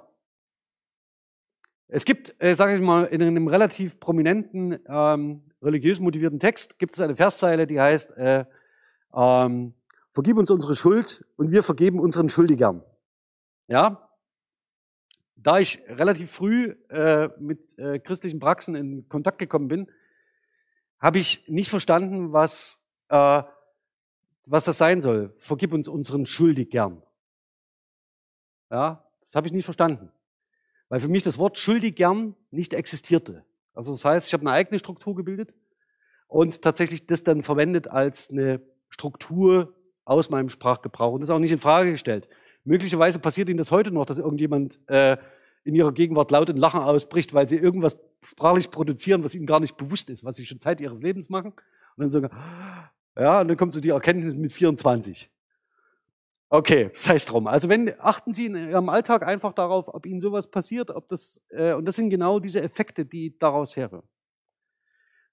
[1.87, 6.93] Es gibt, äh, sage ich mal, in einem relativ prominenten, ähm, religiös motivierten Text gibt
[6.93, 8.45] es eine Verszeile, die heißt, äh,
[9.15, 9.73] ähm,
[10.13, 12.85] vergib uns unsere Schuld und wir vergeben unseren Schuldigern.
[13.67, 14.08] Ja?
[15.41, 19.91] Da ich relativ früh äh, mit äh, christlichen Praxen in Kontakt gekommen bin,
[20.99, 23.43] habe ich nicht verstanden, was, äh,
[24.47, 25.33] was das sein soll.
[25.37, 27.03] Vergib uns unseren Schuldig gern.
[28.71, 30.11] Ja, das habe ich nicht verstanden.
[30.89, 33.45] Weil für mich das Wort schuldig gern nicht existierte.
[33.75, 35.55] Also das heißt, ich habe eine eigene Struktur gebildet
[36.27, 39.75] und tatsächlich das dann verwendet als eine Struktur
[40.05, 42.29] aus meinem Sprachgebrauch und das auch nicht in Frage gestellt.
[42.65, 45.17] Möglicherweise passiert Ihnen das heute noch, dass irgendjemand äh,
[45.65, 49.61] in ihrer Gegenwart laut in Lachen ausbricht, weil sie irgendwas sprachlich produzieren, was ihnen gar
[49.61, 51.53] nicht bewusst ist, was sie schon Zeit ihres Lebens machen.
[51.53, 52.31] Und dann sagen,
[53.17, 55.31] ja, und dann kommt so die Erkenntnis mit 24.
[56.51, 57.47] Okay, sei es drum.
[57.47, 61.43] Also wenn achten Sie in Ihrem Alltag einfach darauf, ob Ihnen sowas passiert, ob das
[61.51, 64.09] äh, und das sind genau diese Effekte, die daraus herrühren.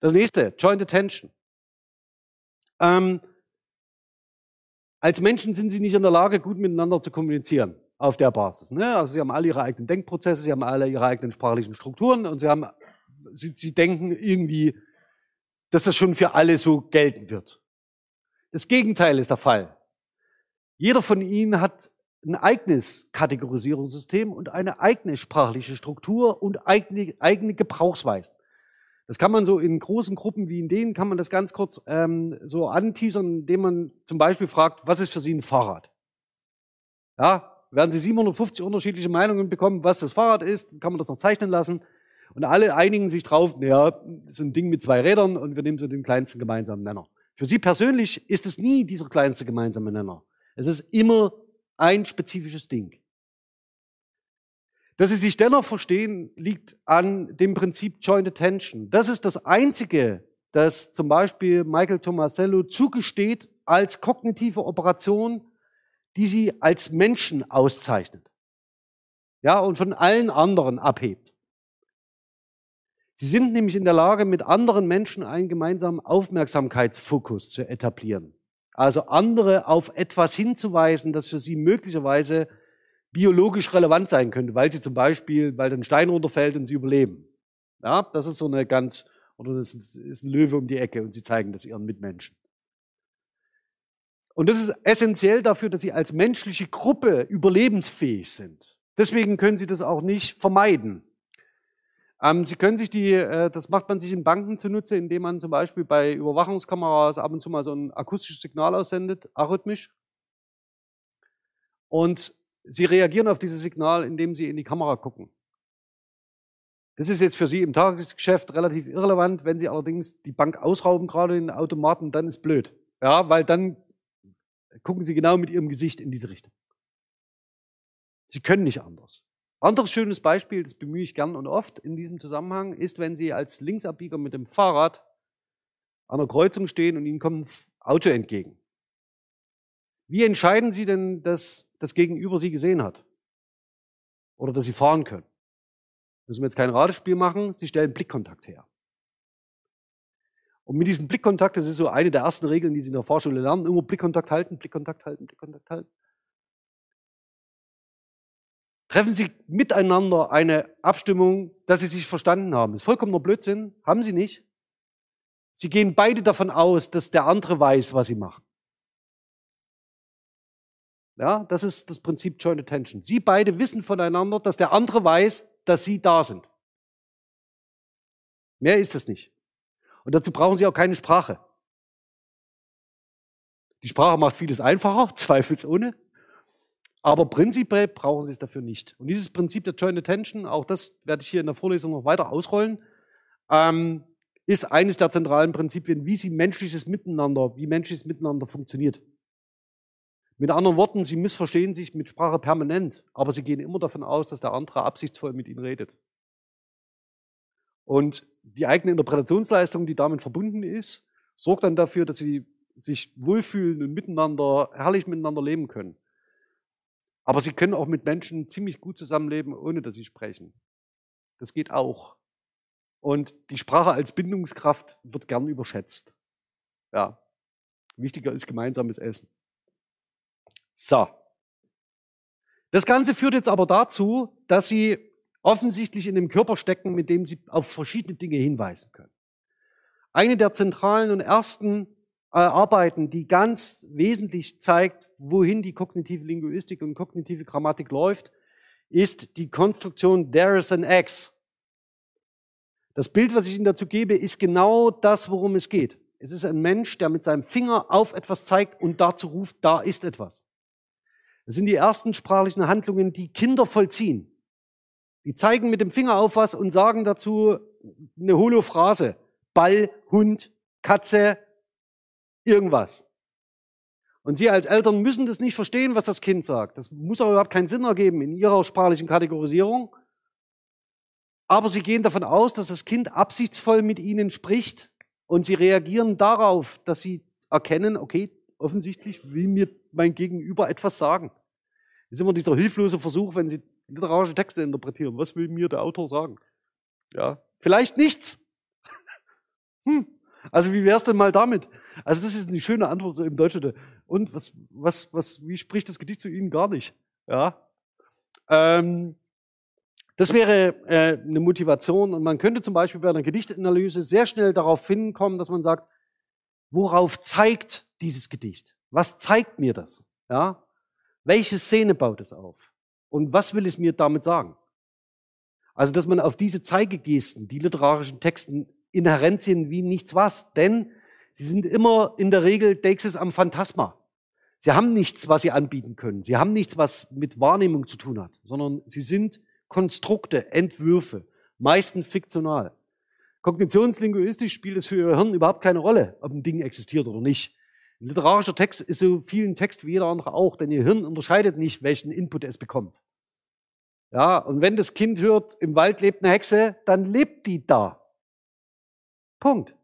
[0.01, 1.31] Das nächste, Joint Attention.
[2.81, 3.21] Ähm,
[5.05, 8.71] als Menschen sind Sie nicht in der Lage, gut miteinander zu kommunizieren auf der Basis.
[8.71, 8.95] Ne?
[8.95, 12.39] Also Sie haben alle Ihre eigenen Denkprozesse, Sie haben alle Ihre eigenen sprachlichen Strukturen und
[12.39, 12.65] Sie haben,
[13.31, 14.75] Sie, Sie denken irgendwie,
[15.69, 17.61] dass das schon für alle so gelten wird.
[18.49, 19.77] Das Gegenteil ist der Fall.
[20.77, 21.91] Jeder von ihnen hat
[22.25, 28.33] ein eigenes Kategorisierungssystem und eine eigene sprachliche Struktur und eigene, eigene Gebrauchsweisen.
[29.07, 31.81] Das kann man so in großen Gruppen wie in denen, kann man das ganz kurz
[31.85, 35.91] ähm, so anteasern, indem man zum Beispiel fragt, was ist für Sie ein Fahrrad?
[37.17, 41.17] Ja, werden Sie 750 unterschiedliche Meinungen bekommen, was das Fahrrad ist, kann man das noch
[41.17, 41.81] zeichnen lassen.
[42.33, 45.77] Und alle einigen sich drauf, naja, so ein Ding mit zwei Rädern und wir nehmen
[45.77, 47.07] so den kleinsten gemeinsamen Nenner.
[47.35, 50.23] Für Sie persönlich ist es nie dieser kleinste gemeinsame Nenner.
[50.55, 51.33] Es ist immer
[51.77, 52.97] ein spezifisches Ding.
[54.97, 58.89] Dass sie sich dennoch verstehen, liegt an dem Prinzip Joint Attention.
[58.89, 65.45] Das ist das Einzige, das zum Beispiel Michael Tomasello zugesteht als kognitive Operation,
[66.15, 68.31] die sie als Menschen auszeichnet.
[69.41, 71.33] Ja, und von allen anderen abhebt.
[73.15, 78.33] Sie sind nämlich in der Lage, mit anderen Menschen einen gemeinsamen Aufmerksamkeitsfokus zu etablieren.
[78.73, 82.47] Also andere auf etwas hinzuweisen, das für sie möglicherweise
[83.15, 87.25] biologisch relevant sein könnte, weil sie zum Beispiel, weil ein Stein runterfällt und sie überleben.
[87.81, 89.05] Ja, das ist so eine ganz,
[89.37, 92.35] oder das ist ein Löwe um die Ecke und sie zeigen das ihren Mitmenschen.
[94.33, 98.77] Und das ist essentiell dafür, dass sie als menschliche Gruppe überlebensfähig sind.
[98.97, 101.01] Deswegen können sie das auch nicht vermeiden.
[102.21, 105.39] Ähm, Sie können sich die, äh, das macht man sich in Banken zunutze, indem man
[105.39, 109.89] zum Beispiel bei Überwachungskameras ab und zu mal so ein akustisches Signal aussendet, arrhythmisch.
[111.87, 112.33] Und
[112.67, 115.29] Sie reagieren auf dieses Signal, indem Sie in die Kamera gucken.
[116.97, 119.43] Das ist jetzt für Sie im Tagesgeschäft relativ irrelevant.
[119.43, 122.73] Wenn Sie allerdings die Bank ausrauben, gerade in den Automaten, dann ist blöd.
[123.01, 123.77] Ja, weil dann
[124.83, 126.53] gucken Sie genau mit Ihrem Gesicht in diese Richtung.
[128.27, 129.23] Sie können nicht anders.
[129.59, 133.33] Anderes schönes Beispiel, das bemühe ich gern und oft in diesem Zusammenhang, ist, wenn Sie
[133.33, 135.03] als Linksabbieger mit dem Fahrrad
[136.07, 137.49] an der Kreuzung stehen und Ihnen kommt ein
[137.79, 138.57] Auto entgegen.
[140.07, 143.03] Wie entscheiden Sie denn, dass das Gegenüber Sie gesehen hat?
[144.37, 145.25] Oder dass Sie fahren können?
[146.27, 148.67] Müssen wir jetzt kein Radespiel machen, Sie stellen Blickkontakt her.
[150.63, 153.03] Und mit diesem Blickkontakt, das ist so eine der ersten Regeln, die Sie in der
[153.03, 155.91] Fahrschule lernen, immer Blickkontakt halten, Blickkontakt halten, Blickkontakt halten.
[158.87, 162.73] Treffen Sie miteinander eine Abstimmung, dass Sie sich verstanden haben.
[162.73, 163.75] Das ist vollkommener Blödsinn.
[163.83, 164.45] Haben Sie nicht.
[165.53, 168.44] Sie gehen beide davon aus, dass der andere weiß, was Sie machen.
[171.17, 173.01] Ja, das ist das Prinzip Joint Attention.
[173.01, 176.47] Sie beide wissen voneinander, dass der andere weiß, dass Sie da sind.
[178.59, 179.31] Mehr ist es nicht.
[180.03, 181.39] Und dazu brauchen Sie auch keine Sprache.
[183.81, 185.95] Die Sprache macht vieles einfacher, zweifelsohne.
[187.01, 188.95] Aber prinzipiell brauchen Sie es dafür nicht.
[188.99, 192.03] Und dieses Prinzip der Joint Attention, auch das werde ich hier in der Vorlesung noch
[192.03, 192.83] weiter ausrollen,
[193.49, 194.03] ähm,
[194.47, 199.01] ist eines der zentralen Prinzipien, wie Sie menschliches Miteinander, wie menschliches Miteinander funktioniert.
[200.37, 204.27] Mit anderen Worten, Sie missverstehen sich mit Sprache permanent, aber Sie gehen immer davon aus,
[204.27, 205.97] dass der andere absichtsvoll mit Ihnen redet.
[207.85, 213.81] Und die eigene Interpretationsleistung, die damit verbunden ist, sorgt dann dafür, dass Sie sich wohlfühlen
[213.83, 215.97] und miteinander, herrlich miteinander leben können.
[217.23, 220.53] Aber sie können auch mit Menschen ziemlich gut zusammenleben, ohne dass sie sprechen.
[221.39, 222.17] Das geht auch.
[222.99, 226.15] Und die Sprache als Bindungskraft wird gern überschätzt.
[226.93, 227.19] Ja.
[227.97, 229.29] Wichtiger ist gemeinsames Essen.
[230.75, 231.07] So.
[232.71, 234.97] Das Ganze führt jetzt aber dazu, dass sie
[235.41, 239.11] offensichtlich in dem Körper stecken, mit dem sie auf verschiedene Dinge hinweisen können.
[240.11, 241.87] Eine der zentralen und ersten
[242.31, 248.31] äh, Arbeiten, die ganz wesentlich zeigt, wohin die kognitive Linguistik und kognitive Grammatik läuft,
[248.89, 251.33] ist die Konstruktion There is an X.
[252.93, 255.99] Das Bild, was ich Ihnen dazu gebe, ist genau das, worum es geht.
[256.17, 259.81] Es ist ein Mensch, der mit seinem Finger auf etwas zeigt und dazu ruft, da
[259.81, 260.44] ist etwas.
[261.45, 264.31] Das sind die ersten sprachlichen Handlungen, die Kinder vollziehen.
[265.23, 267.59] Die zeigen mit dem Finger auf was und sagen dazu
[268.19, 269.15] eine Holophrase.
[269.53, 271.37] Ball, Hund, Katze,
[272.43, 273.03] irgendwas.
[274.23, 276.77] Und Sie als Eltern müssen das nicht verstehen, was das Kind sagt.
[276.77, 279.95] Das muss auch überhaupt keinen Sinn ergeben in Ihrer sprachlichen Kategorisierung.
[281.47, 284.91] Aber Sie gehen davon aus, dass das Kind absichtsvoll mit Ihnen spricht,
[285.27, 291.31] Und sie reagieren darauf, dass sie erkennen, okay, offensichtlich will mir mein Gegenüber etwas sagen.
[292.09, 295.17] Das ist immer dieser hilflose Versuch, wenn Sie literarische Texte interpretieren.
[295.17, 296.37] Was will mir der Autor sagen?
[297.13, 298.41] Ja, vielleicht nichts.
[299.87, 300.07] Hm.
[300.51, 301.67] Also wie wär's denn mal damit?
[302.03, 303.73] Also das ist eine schöne Antwort im Deutschen.
[304.07, 306.49] Und was, was, was, wie spricht das Gedicht zu Ihnen?
[306.49, 306.95] Gar nicht.
[307.27, 307.69] Ja.
[308.49, 309.15] Ähm,
[310.17, 314.53] das wäre äh, eine Motivation und man könnte zum Beispiel bei einer Gedichtanalyse sehr schnell
[314.53, 315.87] darauf hinkommen, dass man sagt,
[316.71, 318.74] worauf zeigt dieses Gedicht?
[318.91, 320.03] Was zeigt mir das?
[320.29, 320.63] Ja?
[321.23, 322.71] Welche Szene baut es auf?
[323.09, 324.55] Und was will es mir damit sagen?
[325.73, 330.91] Also, dass man auf diese Zeigegesten, die literarischen Texten inhärent sind wie nichts was, denn
[331.33, 333.99] sie sind immer in der Regel Dexes am Phantasma.
[334.59, 336.23] Sie haben nichts, was sie anbieten können.
[336.23, 341.27] Sie haben nichts, was mit Wahrnehmung zu tun hat, sondern sie sind Konstrukte, Entwürfe,
[341.57, 342.71] meistens fiktional.
[343.41, 347.54] Kognitionslinguistisch spielt es für Ihr Hirn überhaupt keine Rolle, ob ein Ding existiert oder nicht.
[348.01, 351.05] Ein literarischer Text ist so viel ein Text wie jeder andere auch, denn Ihr Hirn
[351.05, 353.01] unterscheidet nicht, welchen Input es bekommt.
[354.11, 358.01] Ja, und wenn das Kind hört, im Wald lebt eine Hexe, dann lebt die da.
[359.39, 359.75] Punkt.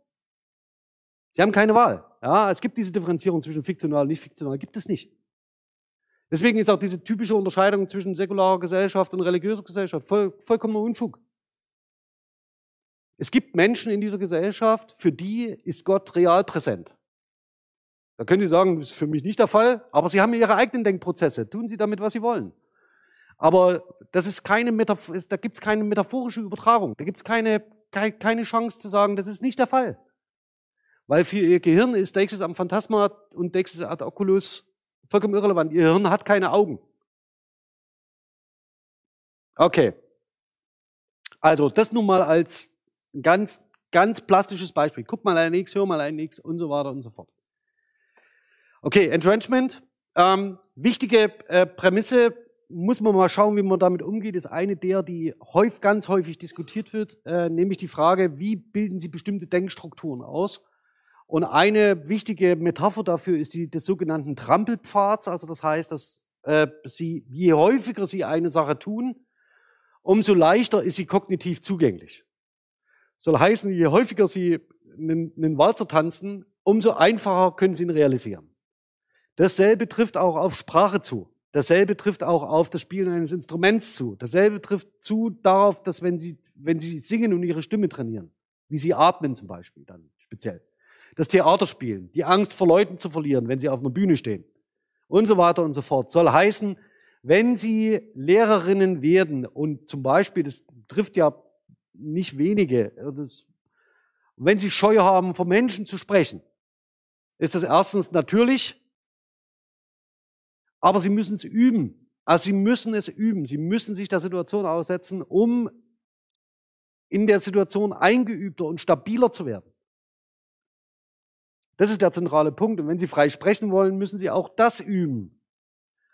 [1.32, 2.05] Sie haben keine Wahl.
[2.22, 5.12] Ja, es gibt diese Differenzierung zwischen fiktional und nicht fiktional, gibt es nicht.
[6.30, 11.20] Deswegen ist auch diese typische Unterscheidung zwischen säkularer Gesellschaft und religiöser Gesellschaft voll, vollkommener Unfug.
[13.18, 16.95] Es gibt Menschen in dieser Gesellschaft, für die ist Gott real präsent.
[18.22, 20.53] Da können Sie sagen, das ist für mich nicht der Fall, aber Sie haben Ihre
[20.53, 21.49] eigenen Denkprozesse.
[21.49, 22.53] Tun Sie damit, was Sie wollen.
[23.39, 26.93] Aber das ist keine da gibt es keine metaphorische Übertragung.
[26.97, 29.99] Da gibt es keine, keine Chance zu sagen, das ist nicht der Fall.
[31.07, 34.72] Weil für Ihr Gehirn ist Deixis am Phantasma und Deixis ad oculus
[35.09, 35.74] vollkommen irrelevant.
[35.74, 36.78] Ihr Hirn hat keine Augen.
[39.55, 39.95] Okay.
[41.39, 42.78] Also das nun mal als
[43.19, 45.05] ganz, ganz plastisches Beispiel.
[45.05, 47.28] Guck mal ein X, hör mal ein X und so weiter und so fort.
[48.82, 49.84] Okay, Entrenchment.
[50.15, 52.36] Ähm, wichtige äh, Prämisse,
[52.67, 56.38] muss man mal schauen, wie man damit umgeht, ist eine der, die häufig, ganz häufig
[56.38, 60.65] diskutiert wird, äh, nämlich die Frage, wie bilden Sie bestimmte Denkstrukturen aus?
[61.27, 65.27] Und eine wichtige Metapher dafür ist die des sogenannten Trampelpfads.
[65.27, 69.15] Also das heißt, dass äh, Sie, je häufiger Sie eine Sache tun,
[70.01, 72.25] umso leichter ist sie kognitiv zugänglich.
[73.17, 74.59] Soll heißen, je häufiger Sie
[74.97, 78.50] einen, einen Walzer tanzen, umso einfacher können Sie ihn realisieren.
[79.41, 81.27] Dasselbe trifft auch auf Sprache zu.
[81.51, 84.15] Dasselbe trifft auch auf das Spielen eines Instruments zu.
[84.15, 88.29] Dasselbe trifft zu darauf, dass wenn Sie, wenn Sie singen und Ihre Stimme trainieren,
[88.69, 90.61] wie Sie atmen zum Beispiel dann speziell.
[91.15, 94.43] Das Theater spielen, die Angst vor Leuten zu verlieren, wenn Sie auf einer Bühne stehen
[95.07, 96.11] und so weiter und so fort.
[96.11, 96.77] Soll heißen,
[97.23, 101.33] wenn Sie Lehrerinnen werden und zum Beispiel, das trifft ja
[101.93, 103.47] nicht wenige, das,
[104.35, 106.43] wenn Sie Scheu haben, vor Menschen zu sprechen,
[107.39, 108.80] ist das erstens natürlich,
[110.82, 112.09] aber sie müssen es üben.
[112.25, 113.45] Also sie müssen es üben.
[113.45, 115.69] Sie müssen sich der Situation aussetzen, um
[117.07, 119.71] in der Situation eingeübter und stabiler zu werden.
[121.77, 122.79] Das ist der zentrale Punkt.
[122.79, 125.41] Und wenn Sie frei sprechen wollen, müssen Sie auch das üben.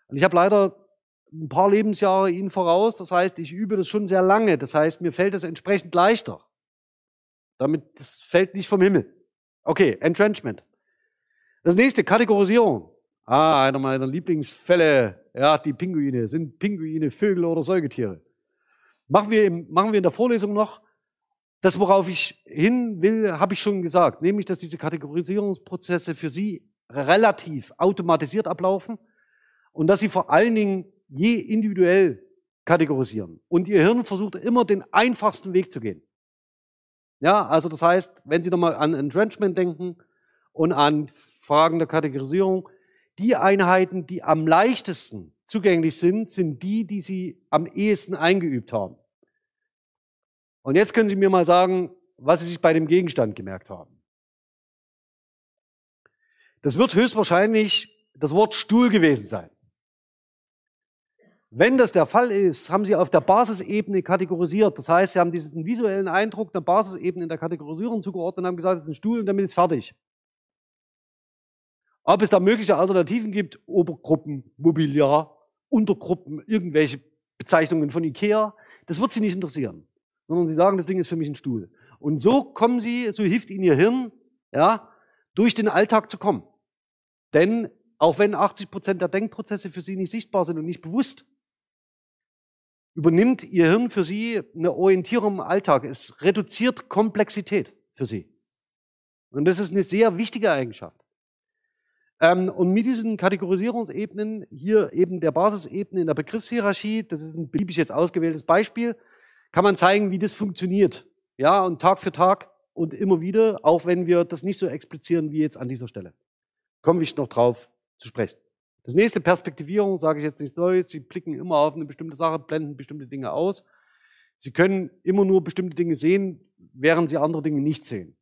[0.07, 0.87] Und ich habe leider
[1.31, 2.97] ein paar Lebensjahre Ihnen voraus.
[2.97, 4.57] Das heißt, ich übe das schon sehr lange.
[4.57, 6.43] Das heißt, mir fällt es entsprechend leichter.
[7.57, 9.13] Damit, das fällt nicht vom Himmel.
[9.63, 10.63] Okay, Entrenchment.
[11.63, 12.96] Das nächste, Kategorisierung.
[13.29, 15.21] Ah, einer meiner Lieblingsfälle.
[15.33, 16.29] Ja, die Pinguine.
[16.29, 18.21] Sind Pinguine Vögel oder Säugetiere?
[19.09, 20.81] Machen wir, im, machen wir in der Vorlesung noch.
[21.59, 24.21] Das, worauf ich hin will, habe ich schon gesagt.
[24.21, 28.97] Nämlich, dass diese Kategorisierungsprozesse für Sie relativ automatisiert ablaufen
[29.73, 32.23] und dass Sie vor allen Dingen je individuell
[32.63, 33.41] kategorisieren.
[33.49, 36.01] Und Ihr Hirn versucht immer den einfachsten Weg zu gehen.
[37.19, 39.97] Ja, also das heißt, wenn Sie nochmal an Entrenchment denken
[40.53, 42.69] und an Fragen der Kategorisierung,
[43.19, 48.97] die Einheiten, die am leichtesten zugänglich sind, sind die, die Sie am ehesten eingeübt haben.
[50.61, 53.97] Und jetzt können Sie mir mal sagen, was Sie sich bei dem Gegenstand gemerkt haben.
[56.61, 59.49] Das wird höchstwahrscheinlich das Wort Stuhl gewesen sein.
[61.49, 64.77] Wenn das der Fall ist, haben Sie auf der Basisebene kategorisiert.
[64.77, 68.57] Das heißt, Sie haben diesen visuellen Eindruck der Basisebene in der Kategorisierung zugeordnet und haben
[68.57, 69.95] gesagt, das ist ein Stuhl und damit ist fertig.
[72.09, 75.37] Ob es da mögliche Alternativen gibt, Obergruppen, Mobiliar,
[75.67, 77.01] Untergruppen, irgendwelche
[77.37, 78.55] Bezeichnungen von Ikea,
[78.85, 79.85] das wird Sie nicht interessieren.
[80.29, 81.69] Sondern Sie sagen, das Ding ist für mich ein Stuhl.
[81.99, 84.13] Und so kommen Sie, so hilft Ihnen Ihr Hirn,
[84.53, 84.89] ja,
[85.35, 86.43] durch den Alltag zu kommen.
[87.33, 91.25] Denn auch wenn 80 Prozent der Denkprozesse für Sie nicht sichtbar sind und nicht bewusst,
[92.93, 95.83] übernimmt Ihr Hirn für Sie eine Orientierung im Alltag.
[95.83, 98.33] Es reduziert Komplexität für Sie.
[99.29, 101.03] Und das ist eine sehr wichtige Eigenschaft.
[102.19, 107.49] Ähm, und mit diesen Kategorisierungsebenen, hier eben der Basisebene in der Begriffshierarchie, das ist ein
[107.49, 108.95] beliebig jetzt ausgewähltes Beispiel,
[109.51, 111.07] kann man zeigen, wie das funktioniert.
[111.37, 115.31] Ja, und Tag für Tag und immer wieder, auch wenn wir das nicht so explizieren
[115.31, 116.13] wie jetzt an dieser Stelle.
[116.81, 118.37] Komme ich noch drauf zu sprechen.
[118.83, 122.39] Das nächste Perspektivierung, sage ich jetzt nichts Neues, Sie blicken immer auf eine bestimmte Sache,
[122.39, 123.63] blenden bestimmte Dinge aus.
[124.37, 126.39] Sie können immer nur bestimmte Dinge sehen,
[126.73, 128.15] während Sie andere Dinge nicht sehen.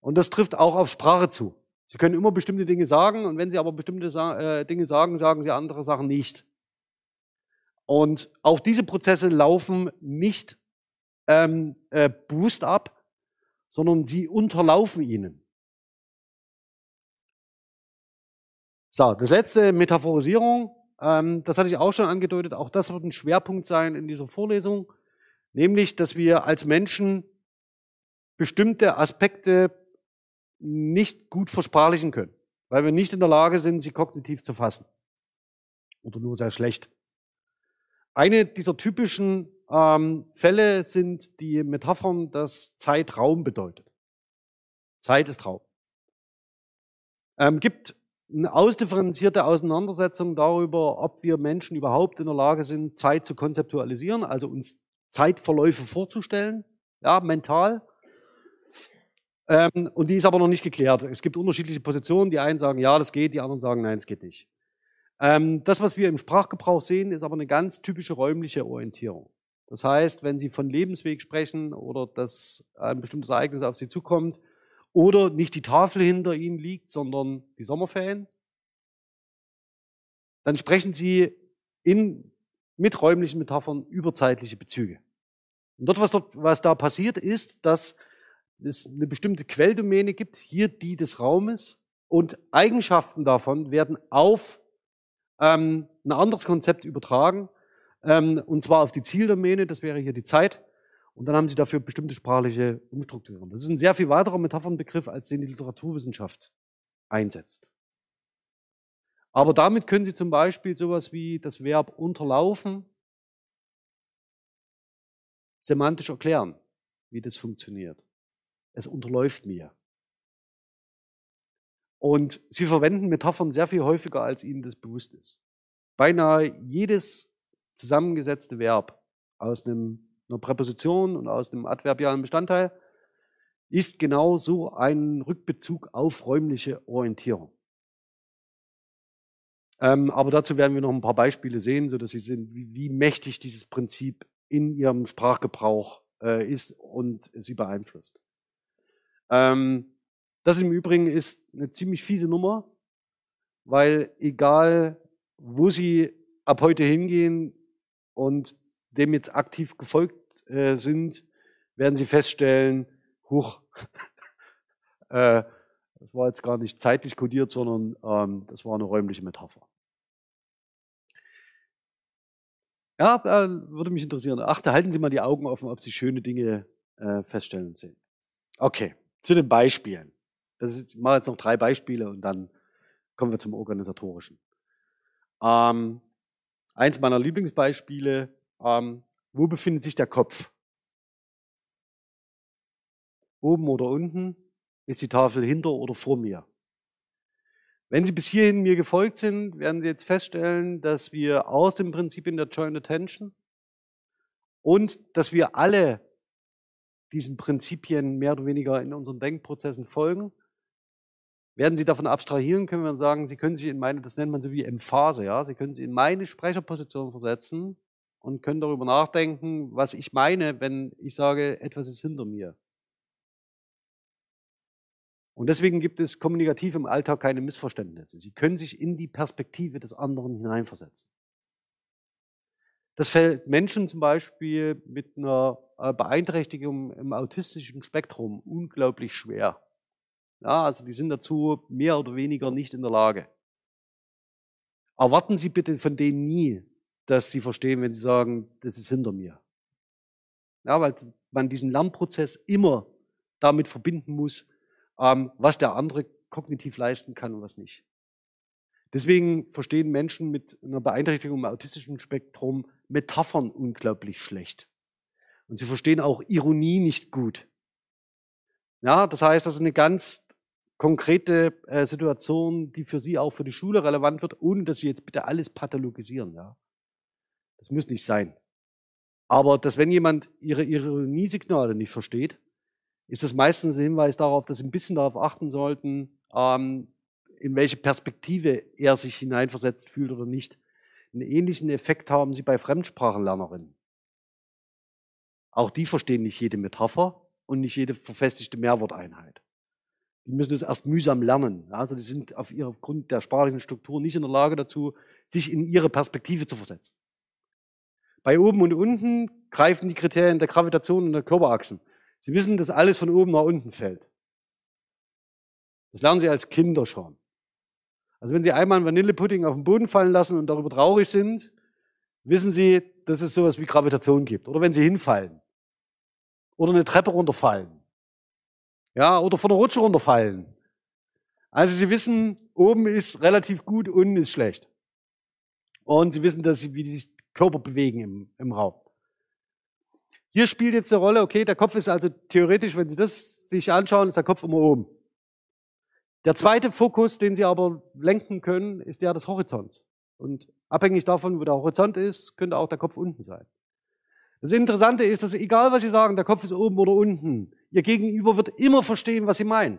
[0.00, 1.54] Und das trifft auch auf Sprache zu.
[1.90, 5.42] Sie können immer bestimmte Dinge sagen und wenn Sie aber bestimmte äh, Dinge sagen, sagen
[5.42, 6.44] Sie andere Sachen nicht.
[7.86, 10.58] Und auch diese Prozesse laufen nicht
[11.26, 12.94] ähm, äh, bewusst ab,
[13.70, 15.42] sondern sie unterlaufen ihnen.
[18.90, 23.12] So, das letzte Metaphorisierung, ähm, das hatte ich auch schon angedeutet, auch das wird ein
[23.12, 24.92] Schwerpunkt sein in dieser Vorlesung,
[25.54, 27.24] nämlich, dass wir als Menschen
[28.36, 29.87] bestimmte Aspekte
[30.58, 32.34] nicht gut versprachlichen können,
[32.68, 34.86] weil wir nicht in der Lage sind, sie kognitiv zu fassen.
[36.02, 36.90] Oder nur sehr schlecht.
[38.14, 43.86] Eine dieser typischen ähm, Fälle sind die Metaphern, dass Zeit Raum bedeutet.
[45.00, 45.60] Zeit ist Raum.
[47.38, 47.94] Ähm, gibt
[48.32, 54.24] eine ausdifferenzierte Auseinandersetzung darüber, ob wir Menschen überhaupt in der Lage sind, Zeit zu konzeptualisieren,
[54.24, 56.64] also uns Zeitverläufe vorzustellen,
[57.00, 57.82] ja, mental.
[59.48, 61.02] Ähm, und die ist aber noch nicht geklärt.
[61.04, 62.30] Es gibt unterschiedliche Positionen.
[62.30, 64.46] Die einen sagen, ja, das geht, die anderen sagen, nein, es geht nicht.
[65.20, 69.30] Ähm, das, was wir im Sprachgebrauch sehen, ist aber eine ganz typische räumliche Orientierung.
[69.66, 74.38] Das heißt, wenn Sie von Lebensweg sprechen oder dass ein bestimmtes Ereignis auf Sie zukommt
[74.92, 78.26] oder nicht die Tafel hinter Ihnen liegt, sondern die Sommerferien,
[80.44, 81.34] dann sprechen Sie
[81.82, 82.32] in,
[82.76, 85.00] mit räumlichen Metaphern über zeitliche Bezüge.
[85.78, 87.96] Und dort was, dort, was da passiert, ist, dass
[88.62, 94.60] es eine bestimmte Quelldomäne gibt, hier die des Raumes, und Eigenschaften davon werden auf
[95.40, 97.50] ähm, ein anderes Konzept übertragen,
[98.02, 100.62] ähm, und zwar auf die Zieldomäne, das wäre hier die Zeit.
[101.14, 103.50] Und dann haben sie dafür bestimmte sprachliche Umstrukturierungen.
[103.50, 106.52] Das ist ein sehr viel weiterer Metaphernbegriff, als den die Literaturwissenschaft
[107.08, 107.72] einsetzt.
[109.32, 112.84] Aber damit können Sie zum Beispiel sowas wie das Verb unterlaufen
[115.60, 116.54] semantisch erklären,
[117.10, 118.07] wie das funktioniert.
[118.78, 119.72] Es unterläuft mir.
[121.98, 125.40] Und Sie verwenden Metaphern sehr viel häufiger, als Ihnen das bewusst ist.
[125.96, 127.36] Beinahe jedes
[127.74, 129.02] zusammengesetzte Verb
[129.38, 132.70] aus einem, einer Präposition und aus einem adverbialen Bestandteil
[133.68, 137.50] ist genau so ein Rückbezug auf räumliche Orientierung.
[139.80, 142.72] Ähm, aber dazu werden wir noch ein paar Beispiele sehen, so dass Sie sehen, wie,
[142.74, 148.20] wie mächtig dieses Prinzip in Ihrem Sprachgebrauch äh, ist und Sie beeinflusst.
[149.30, 149.92] Ähm,
[150.44, 152.70] das im Übrigen ist eine ziemlich fiese Nummer,
[153.64, 154.96] weil egal,
[155.36, 156.12] wo Sie
[156.44, 157.54] ab heute hingehen,
[158.18, 158.56] und
[158.90, 161.22] dem jetzt aktiv gefolgt äh, sind,
[161.76, 162.86] werden sie feststellen,
[163.30, 163.62] huch,
[165.10, 165.44] äh,
[166.00, 169.60] das war jetzt gar nicht zeitlich kodiert, sondern ähm, das war eine räumliche Metapher.
[172.98, 174.40] Ja, äh, würde mich interessieren.
[174.40, 176.66] Achte, halten Sie mal die Augen offen, ob Sie schöne Dinge
[176.96, 177.96] äh, feststellen und sehen.
[178.58, 178.96] Okay,
[179.28, 180.10] zu den Beispielen.
[180.58, 182.50] Das ist, ich mache jetzt noch drei Beispiele und dann
[183.14, 184.38] kommen wir zum Organisatorischen.
[185.42, 186.00] Ähm,
[186.74, 189.02] eins meiner Lieblingsbeispiele, ähm,
[189.34, 190.50] wo befindet sich der Kopf?
[193.40, 194.34] Oben oder unten?
[194.86, 196.46] Ist die Tafel hinter oder vor mir?
[197.90, 201.90] Wenn Sie bis hierhin mir gefolgt sind, werden Sie jetzt feststellen, dass wir aus dem
[201.90, 203.34] Prinzip in der Joint Attention
[204.62, 206.07] und dass wir alle
[207.12, 210.32] diesen Prinzipien mehr oder weniger in unseren Denkprozessen folgen
[211.58, 214.40] werden Sie davon abstrahieren, können wir sagen, Sie können sich in meine, das nennt man
[214.40, 217.76] so wie Emphase, ja, Sie können sich in meine Sprecherposition versetzen
[218.20, 222.56] und können darüber nachdenken, was ich meine, wenn ich sage, etwas ist hinter mir.
[225.34, 228.18] Und deswegen gibt es kommunikativ im Alltag keine Missverständnisse.
[228.18, 231.10] Sie können sich in die Perspektive des anderen hineinversetzen.
[232.98, 239.62] Das fällt Menschen zum Beispiel mit einer äh, Beeinträchtigung im autistischen Spektrum unglaublich schwer.
[240.40, 243.28] Ja, also die sind dazu mehr oder weniger nicht in der Lage.
[244.96, 246.64] Erwarten Sie bitte von denen nie,
[247.06, 249.40] dass sie verstehen, wenn sie sagen, das ist hinter mir.
[250.64, 250.92] Ja, weil
[251.30, 252.84] man diesen Lernprozess immer
[253.38, 254.44] damit verbinden muss,
[254.98, 257.84] ähm, was der andere kognitiv leisten kann und was nicht.
[258.92, 264.66] Deswegen verstehen Menschen mit einer Beeinträchtigung im autistischen Spektrum Metaphern unglaublich schlecht.
[265.48, 267.46] Und sie verstehen auch Ironie nicht gut.
[268.80, 270.26] Ja, das heißt, das ist eine ganz
[270.76, 274.86] konkrete äh, Situation, die für Sie auch für die Schule relevant wird, ohne dass Sie
[274.86, 276.32] jetzt bitte alles pathologisieren.
[276.34, 276.56] Ja,
[277.58, 278.36] das muss nicht sein.
[279.26, 282.38] Aber dass wenn jemand Ihre Ironiesignale nicht versteht,
[283.08, 286.94] ist das meistens ein Hinweis darauf, dass Sie ein bisschen darauf achten sollten, ähm,
[287.40, 290.58] in welche Perspektive er sich hineinversetzt fühlt oder nicht.
[291.20, 293.74] Einen ähnlichen Effekt haben Sie bei Fremdsprachenlernerinnen.
[295.50, 299.42] Auch die verstehen nicht jede Metapher und nicht jede verfestigte Mehrworteinheit.
[300.26, 301.72] Die müssen es erst mühsam lernen.
[301.72, 304.94] Also die sind auf ihrem Grund der sprachlichen Struktur nicht in der Lage dazu,
[305.26, 306.94] sich in ihre Perspektive zu versetzen.
[308.22, 311.80] Bei oben und unten greifen die Kriterien der Gravitation und der Körperachsen.
[312.20, 314.08] Sie wissen, dass alles von oben nach unten fällt.
[315.90, 317.18] Das lernen Sie als Kinder schon.
[318.20, 321.52] Also wenn Sie einmal einen Vanillepudding auf den Boden fallen lassen und darüber traurig sind,
[322.24, 324.48] wissen Sie, dass es sowas wie Gravitation gibt.
[324.48, 325.40] Oder wenn Sie hinfallen.
[326.56, 327.70] Oder eine Treppe runterfallen.
[328.94, 330.46] Ja, oder von der Rutsche runterfallen.
[331.50, 334.68] Also Sie wissen, oben ist relativ gut, unten ist schlecht.
[335.84, 337.02] Und Sie wissen, dass Sie, wie die
[337.32, 338.74] Körper bewegen im, im Raum.
[340.30, 343.72] Hier spielt jetzt eine Rolle, okay, der Kopf ist also theoretisch, wenn Sie das sich
[343.72, 344.86] anschauen, ist der Kopf immer oben.
[346.28, 349.82] Der zweite Fokus, den Sie aber lenken können, ist der des Horizonts.
[350.18, 353.46] Und abhängig davon, wo der Horizont ist, könnte auch der Kopf unten sein.
[354.42, 357.80] Das Interessante ist, dass egal was Sie sagen, der Kopf ist oben oder unten, Ihr
[357.80, 359.78] Gegenüber wird immer verstehen, was Sie meinen.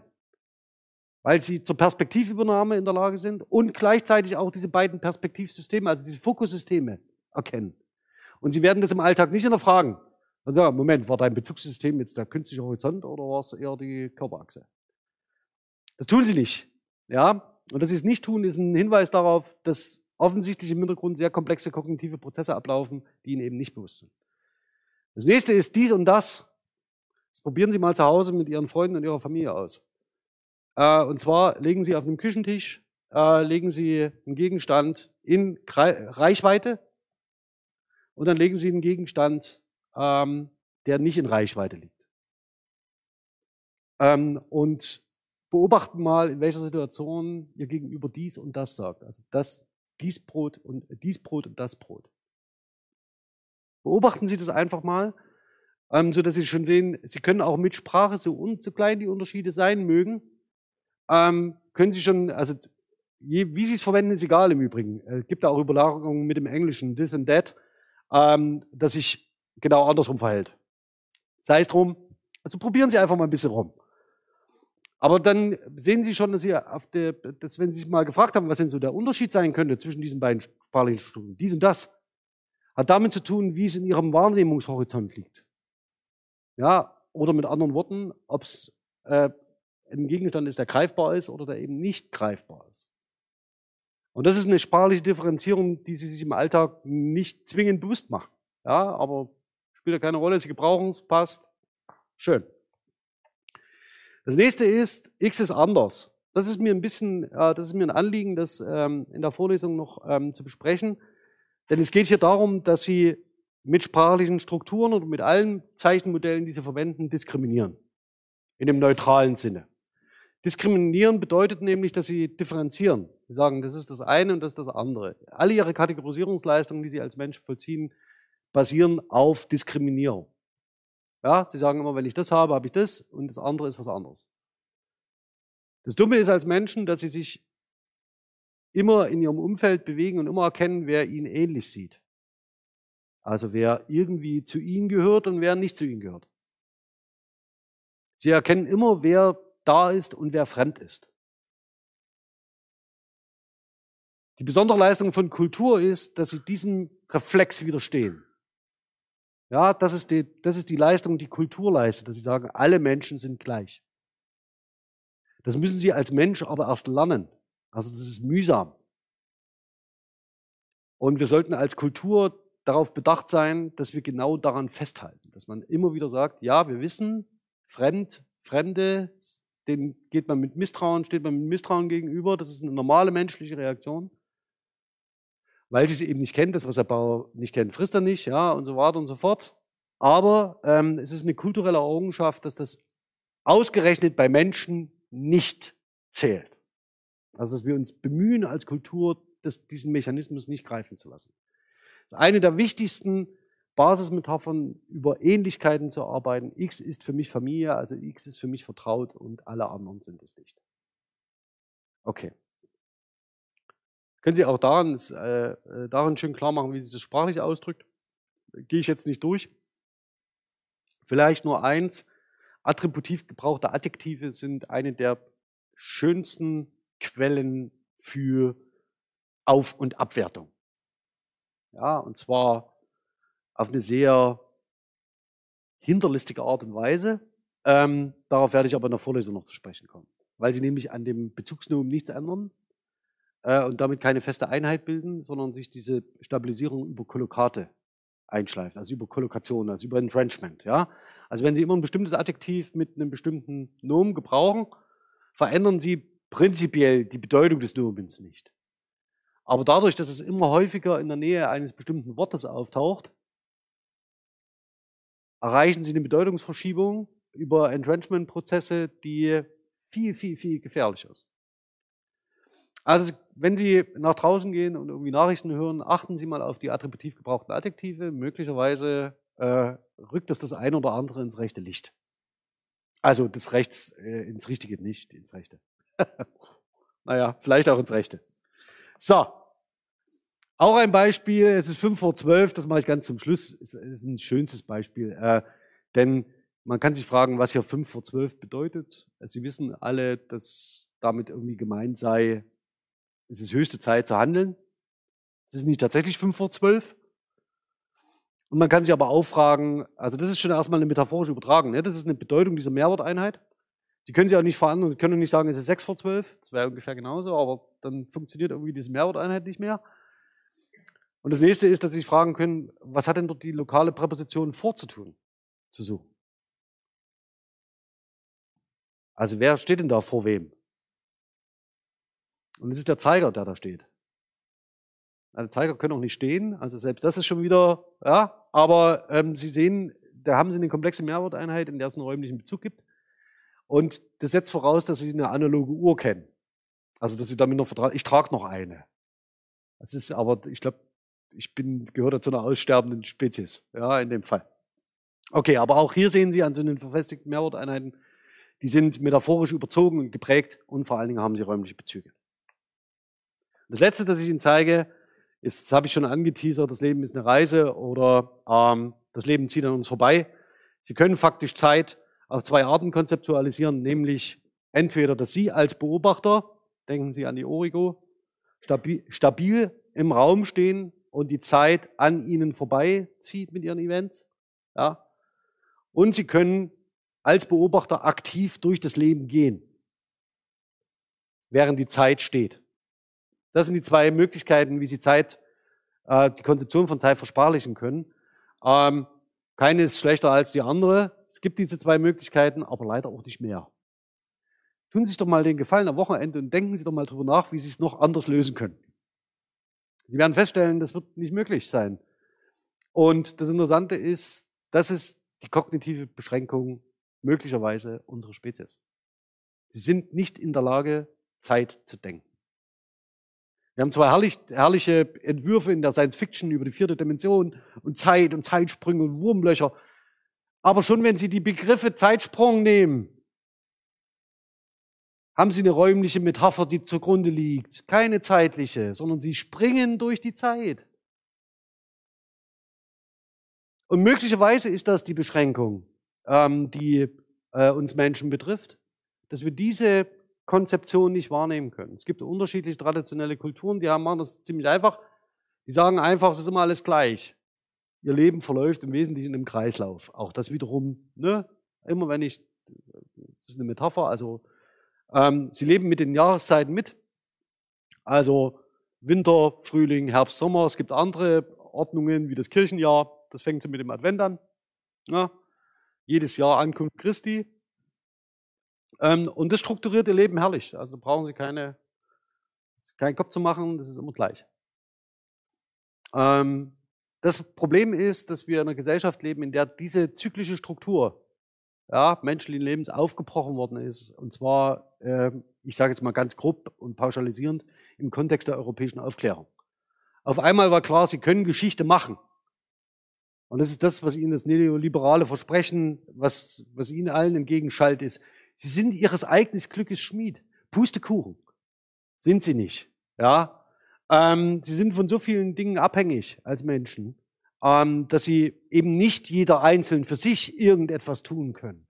[1.21, 6.03] Weil Sie zur Perspektivübernahme in der Lage sind und gleichzeitig auch diese beiden Perspektivsysteme, also
[6.03, 6.99] diese Fokussysteme
[7.31, 7.75] erkennen.
[8.39, 9.97] Und Sie werden das im Alltag nicht hinterfragen.
[10.45, 14.09] Und sagen, Moment, war dein Bezugssystem jetzt der künstliche Horizont oder war es eher die
[14.09, 14.65] Körperachse?
[15.99, 16.65] Das tun Sie nicht.
[17.09, 17.59] Ja?
[17.73, 21.29] Und dass Sie es nicht tun, ist ein Hinweis darauf, dass offensichtlich im Hintergrund sehr
[21.29, 24.11] komplexe kognitive Prozesse ablaufen, die Ihnen eben nicht bewusst sind.
[25.13, 26.49] Das nächste ist dies und das.
[27.31, 29.85] Das probieren Sie mal zu Hause mit Ihren Freunden und Ihrer Familie aus.
[30.77, 32.81] Äh, und zwar legen Sie auf dem Küchentisch,
[33.13, 36.79] äh, legen Sie einen Gegenstand in Reichweite
[38.15, 39.61] und dann legen Sie einen Gegenstand,
[39.97, 40.49] ähm,
[40.85, 42.07] der nicht in Reichweite liegt.
[43.99, 45.08] Ähm, und
[45.49, 49.03] beobachten mal, in welcher Situation Ihr Gegenüber dies und das sagt.
[49.03, 49.67] Also das,
[49.99, 52.09] dies Brot und dies Brot und das Brot.
[53.83, 55.13] Beobachten Sie das einfach mal,
[55.91, 58.99] ähm, so dass Sie schon sehen, Sie können auch mit Sprache, so, un, so klein
[58.99, 60.21] die Unterschiede sein mögen,
[61.09, 62.53] ähm, können Sie schon, also
[63.19, 65.01] je, wie Sie es verwenden, ist egal im Übrigen.
[65.07, 67.55] Es gibt da auch Überlagerungen mit dem Englischen, this and that,
[68.11, 70.55] ähm, dass sich genau andersrum verhält.
[71.41, 71.95] Sei es drum,
[72.43, 73.73] also probieren Sie einfach mal ein bisschen rum.
[74.99, 78.35] Aber dann sehen Sie schon, dass Sie auf der, dass wenn Sie sich mal gefragt
[78.35, 81.63] haben, was denn so der Unterschied sein könnte zwischen diesen beiden sprachlichen Strukturen, dies und
[81.63, 81.89] das,
[82.75, 85.45] hat damit zu tun, wie es in ihrem Wahrnehmungshorizont liegt.
[86.57, 89.29] Ja, oder mit anderen Worten, ob es äh,
[89.91, 92.89] ein Gegenstand ist, der greifbar ist oder der eben nicht greifbar ist.
[94.13, 98.31] Und das ist eine sprachliche Differenzierung, die Sie sich im Alltag nicht zwingend bewusst machen.
[98.65, 99.29] Ja, aber
[99.71, 101.49] spielt ja keine Rolle, Sie gebrauchen es, passt.
[102.17, 102.43] Schön.
[104.25, 106.11] Das nächste ist, X ist anders.
[106.33, 109.31] Das ist mir ein bisschen, äh, das ist mir ein Anliegen, das ähm, in der
[109.31, 110.97] Vorlesung noch ähm, zu besprechen.
[111.69, 113.17] Denn es geht hier darum, dass Sie
[113.63, 117.77] mit sprachlichen Strukturen oder mit allen Zeichenmodellen, die Sie verwenden, diskriminieren.
[118.57, 119.67] In dem neutralen Sinne.
[120.45, 123.09] Diskriminieren bedeutet nämlich, dass Sie differenzieren.
[123.27, 125.15] Sie sagen, das ist das eine und das ist das andere.
[125.31, 127.93] Alle Ihre Kategorisierungsleistungen, die Sie als Mensch vollziehen,
[128.53, 130.27] basieren auf Diskriminierung.
[131.23, 133.79] Ja, Sie sagen immer, wenn ich das habe, habe ich das und das andere ist
[133.79, 134.27] was anderes.
[135.83, 137.45] Das Dumme ist als Menschen, dass Sie sich
[138.71, 142.01] immer in ihrem Umfeld bewegen und immer erkennen, wer ihnen ähnlich sieht.
[143.23, 146.27] Also wer irgendwie zu ihnen gehört und wer nicht zu ihnen gehört.
[148.17, 151.11] Sie erkennen immer, wer da ist und wer fremd ist.
[154.39, 158.23] Die besondere Leistung von Kultur ist, dass sie diesem Reflex widerstehen.
[159.49, 162.79] Ja, das ist die, das ist die Leistung, die Kultur leistet, dass sie sagen, alle
[162.79, 163.83] Menschen sind gleich.
[165.43, 167.27] Das müssen sie als Mensch aber erst lernen.
[167.71, 168.75] Also das ist mühsam.
[170.99, 175.63] Und wir sollten als Kultur darauf bedacht sein, dass wir genau daran festhalten, dass man
[175.63, 177.27] immer wieder sagt, ja, wir wissen,
[177.67, 179.15] Fremd, Fremde,
[179.67, 183.57] denen geht man mit Misstrauen, steht man mit Misstrauen gegenüber, das ist eine normale menschliche
[183.57, 184.11] Reaktion.
[185.69, 188.25] Weil sie sie eben nicht kennt, das, was der Bauer nicht kennt, frisst er nicht,
[188.25, 189.55] ja, und so weiter und so fort.
[189.99, 192.79] Aber ähm, es ist eine kulturelle Errungenschaft, dass das
[193.43, 195.75] ausgerechnet bei Menschen nicht
[196.11, 196.57] zählt.
[197.33, 201.33] Also dass wir uns bemühen als Kultur, das, diesen Mechanismus nicht greifen zu lassen.
[202.03, 203.27] Das ist eine der wichtigsten
[203.75, 206.51] Basismetaphern über Ähnlichkeiten zu arbeiten.
[206.55, 210.21] X ist für mich Familie, also X ist für mich vertraut und alle anderen sind
[210.21, 210.61] es nicht.
[212.03, 212.33] Okay.
[214.21, 217.85] Können Sie auch daran, äh, äh, daran schön klar machen, wie sich das sprachlich ausdrückt?
[218.53, 219.49] Gehe ich jetzt nicht durch.
[221.03, 222.05] Vielleicht nur eins.
[222.63, 225.17] Attributiv gebrauchte Adjektive sind eine der
[225.75, 228.55] schönsten Quellen für
[229.45, 230.51] Auf- und Abwertung.
[231.71, 232.77] Ja, und zwar
[233.53, 234.39] auf eine sehr
[235.79, 237.21] hinterlistige Art und Weise.
[237.63, 240.07] Ähm, darauf werde ich aber in der Vorlesung noch zu sprechen kommen,
[240.37, 242.51] weil sie nämlich an dem Bezugsnomen nichts ändern
[243.57, 247.69] und damit keine feste Einheit bilden, sondern sich diese Stabilisierung über Kollokate
[248.27, 250.63] einschleifen, also über Kollokation, also über Entrenchment.
[250.63, 250.89] Ja?
[251.29, 254.67] Also wenn Sie immer ein bestimmtes Adjektiv mit einem bestimmten Nomen gebrauchen,
[255.33, 255.97] verändern Sie
[256.29, 258.53] prinzipiell die Bedeutung des Nomens nicht.
[259.45, 263.11] Aber dadurch, dass es immer häufiger in der Nähe eines bestimmten Wortes auftaucht,
[265.41, 269.41] erreichen Sie eine Bedeutungsverschiebung über Entrenchment-Prozesse, die
[269.85, 271.27] viel, viel, viel gefährlicher ist.
[272.83, 276.71] Also wenn Sie nach draußen gehen und irgendwie Nachrichten hören, achten Sie mal auf die
[276.71, 278.11] attributiv gebrauchten Adjektive.
[278.11, 281.93] Möglicherweise äh, rückt das das eine oder andere ins rechte Licht.
[283.01, 285.59] Also das Rechts äh, ins Richtige, nicht ins Rechte.
[287.05, 288.19] naja, vielleicht auch ins Rechte.
[288.97, 289.25] So.
[290.57, 293.73] Auch ein Beispiel, es ist 5 vor 12, das mache ich ganz zum Schluss, es
[293.73, 295.13] ist ein schönstes Beispiel.
[295.13, 295.41] Äh,
[295.95, 296.25] denn
[296.65, 299.07] man kann sich fragen, was hier 5 vor 12 bedeutet.
[299.21, 302.43] Sie wissen alle, dass damit irgendwie gemeint sei,
[303.29, 304.55] es ist höchste Zeit zu handeln.
[305.47, 306.95] Es ist nicht tatsächlich fünf vor zwölf.
[308.49, 311.71] Und man kann sich aber auch fragen, also das ist schon erstmal eine metaphorische Übertragung,
[311.71, 311.83] ne?
[311.83, 313.39] das ist eine Bedeutung dieser Mehrworteinheit.
[314.07, 316.35] Die können Sie auch nicht verändern, Sie können nicht sagen, es ist sechs vor zwölf,
[316.39, 319.83] das wäre ungefähr genauso, aber dann funktioniert irgendwie diese Mehrworteinheit nicht mehr.
[321.21, 323.91] Und das nächste ist, dass Sie sich fragen können, was hat denn dort die lokale
[323.91, 325.15] Präposition vorzutun,
[325.69, 326.09] zu suchen?
[329.13, 330.51] Also wer steht denn da vor wem?
[332.59, 333.87] Und es ist der Zeiger, der da steht.
[335.33, 339.35] Also Zeiger können auch nicht stehen, also selbst das ist schon wieder, ja, aber ähm,
[339.35, 342.83] Sie sehen, da haben Sie eine komplexe Mehrworteinheit, in der es einen räumlichen Bezug gibt.
[343.67, 346.27] Und das setzt voraus, dass Sie eine analoge Uhr kennen.
[346.99, 347.91] Also, dass Sie damit noch vertrauen.
[347.93, 348.83] Ich trage noch eine.
[349.77, 350.79] Das ist aber, ich glaube,
[351.31, 354.45] ich bin, gehöre zu einer aussterbenden Spezies, ja, in dem Fall.
[355.31, 357.95] Okay, aber auch hier sehen Sie an so einen verfestigten Mehrworteinheiten,
[358.61, 362.11] die sind metaphorisch überzogen und geprägt und vor allen Dingen haben sie räumliche Bezüge.
[363.69, 364.87] Das letzte, das ich Ihnen zeige,
[365.41, 369.47] ist, das habe ich schon angeteasert, das Leben ist eine Reise oder ähm, das Leben
[369.47, 370.27] zieht an uns vorbei.
[370.81, 371.97] Sie können faktisch Zeit
[372.27, 374.41] auf zwei Arten konzeptualisieren, nämlich
[374.71, 376.49] entweder, dass Sie als Beobachter,
[376.87, 378.03] denken Sie an die Origo,
[378.59, 384.25] stabil, stabil im Raum stehen und die Zeit an Ihnen vorbeizieht mit Ihren Events.
[384.75, 385.05] Ja.
[385.91, 386.71] Und Sie können
[387.21, 389.61] als Beobachter aktiv durch das Leben gehen,
[391.51, 392.63] während die Zeit steht.
[393.53, 395.39] Das sind die zwei Möglichkeiten, wie Sie Zeit,
[396.05, 398.13] äh, die Konzeption von Zeit versprachlichen können.
[398.63, 399.07] Ähm,
[399.55, 401.25] keine ist schlechter als die andere.
[401.27, 403.69] Es gibt diese zwei Möglichkeiten, aber leider auch nicht mehr.
[404.91, 407.23] Tun Sie sich doch mal den Gefallen am Wochenende und denken Sie doch mal drüber
[407.23, 408.77] nach, wie Sie es noch anders lösen können.
[410.07, 411.99] Sie werden feststellen, das wird nicht möglich sein.
[412.91, 416.81] Und das Interessante ist, das ist die kognitive Beschränkung
[417.21, 418.79] möglicherweise unserer Spezies.
[419.69, 421.07] Sie sind nicht in der Lage,
[421.39, 422.28] Zeit zu denken.
[423.79, 427.97] Wir haben zwar herrlich, herrliche Entwürfe in der Science Fiction über die vierte Dimension und
[427.97, 429.71] Zeit und Zeitsprünge und Wurmlöcher.
[430.61, 433.07] Aber schon wenn Sie die Begriffe Zeitsprung nehmen,
[435.33, 437.87] haben Sie eine räumliche Metapher, die zugrunde liegt.
[437.87, 440.85] Keine zeitliche, sondern Sie springen durch die Zeit.
[443.87, 445.87] Und möglicherweise ist das die Beschränkung,
[446.25, 447.07] ähm, die
[447.53, 448.77] äh, uns Menschen betrifft,
[449.29, 450.05] dass wir diese
[450.49, 451.95] Konzeption nicht wahrnehmen können.
[451.95, 454.99] Es gibt unterschiedliche traditionelle Kulturen, die machen das ziemlich einfach.
[455.67, 457.35] Die sagen einfach, es ist immer alles gleich.
[458.01, 460.11] Ihr Leben verläuft im Wesentlichen im Kreislauf.
[460.15, 461.47] Auch das wiederum, ne,
[461.85, 464.41] immer wenn ich, das ist eine Metapher, also
[465.13, 466.95] ähm, sie leben mit den Jahreszeiten mit.
[468.03, 468.59] Also
[469.01, 470.65] Winter, Frühling, Herbst, Sommer.
[470.65, 473.27] Es gibt andere Ordnungen wie das Kirchenjahr.
[473.29, 474.39] Das fängt so mit dem Advent an.
[475.09, 475.29] Ja.
[476.07, 477.45] Jedes Jahr Ankunft Christi.
[479.01, 480.77] Ähm, und das strukturiert ihr Leben herrlich.
[480.77, 481.77] Also brauchen Sie keine,
[482.97, 484.45] keinen Kopf zu machen, das ist immer gleich.
[486.13, 486.73] Ähm,
[487.21, 491.25] das Problem ist, dass wir in einer Gesellschaft leben, in der diese zyklische Struktur
[491.91, 494.11] ja, menschlichen Lebens aufgebrochen worden ist.
[494.11, 495.31] Und zwar, äh,
[495.63, 497.65] ich sage jetzt mal ganz grob und pauschalisierend,
[497.97, 499.47] im Kontext der europäischen Aufklärung.
[500.23, 502.17] Auf einmal war klar, sie können Geschichte machen.
[503.47, 508.21] Und das ist das, was Ihnen das neoliberale Versprechen, was, was Ihnen allen entgegenschallt, ist.
[508.59, 510.43] Sie sind Ihres eigenen Glückes Schmied.
[510.69, 511.37] Pustekuchen.
[512.17, 512.89] Sind Sie nicht.
[513.17, 513.63] Ja.
[514.11, 517.17] Ähm, Sie sind von so vielen Dingen abhängig als Menschen,
[517.63, 521.87] ähm, dass Sie eben nicht jeder einzeln für sich irgendetwas tun können.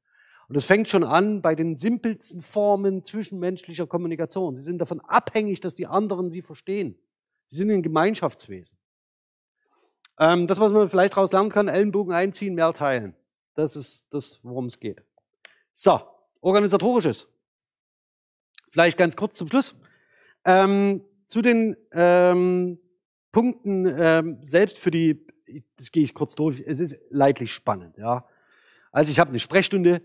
[0.48, 4.56] Und das fängt schon an bei den simpelsten Formen zwischenmenschlicher Kommunikation.
[4.56, 7.00] Sie sind davon abhängig, dass die anderen sie verstehen.
[7.48, 8.78] Sie sind ein Gemeinschaftswesen.
[10.20, 13.16] Ähm, das, was man vielleicht daraus lernen kann, Ellenbogen einziehen, mehr teilen.
[13.56, 15.02] Das ist das, worum es geht.
[15.74, 16.02] So,
[16.42, 17.28] organisatorisches.
[18.72, 19.76] Vielleicht ganz kurz zum Schluss.
[20.46, 22.80] Ähm, zu den ähm,
[23.32, 25.26] Punkten ähm, selbst für die,
[25.78, 27.98] das gehe ich kurz durch, es ist leidlich spannend.
[27.98, 28.28] Ja.
[28.92, 30.02] Also ich habe eine Sprechstunde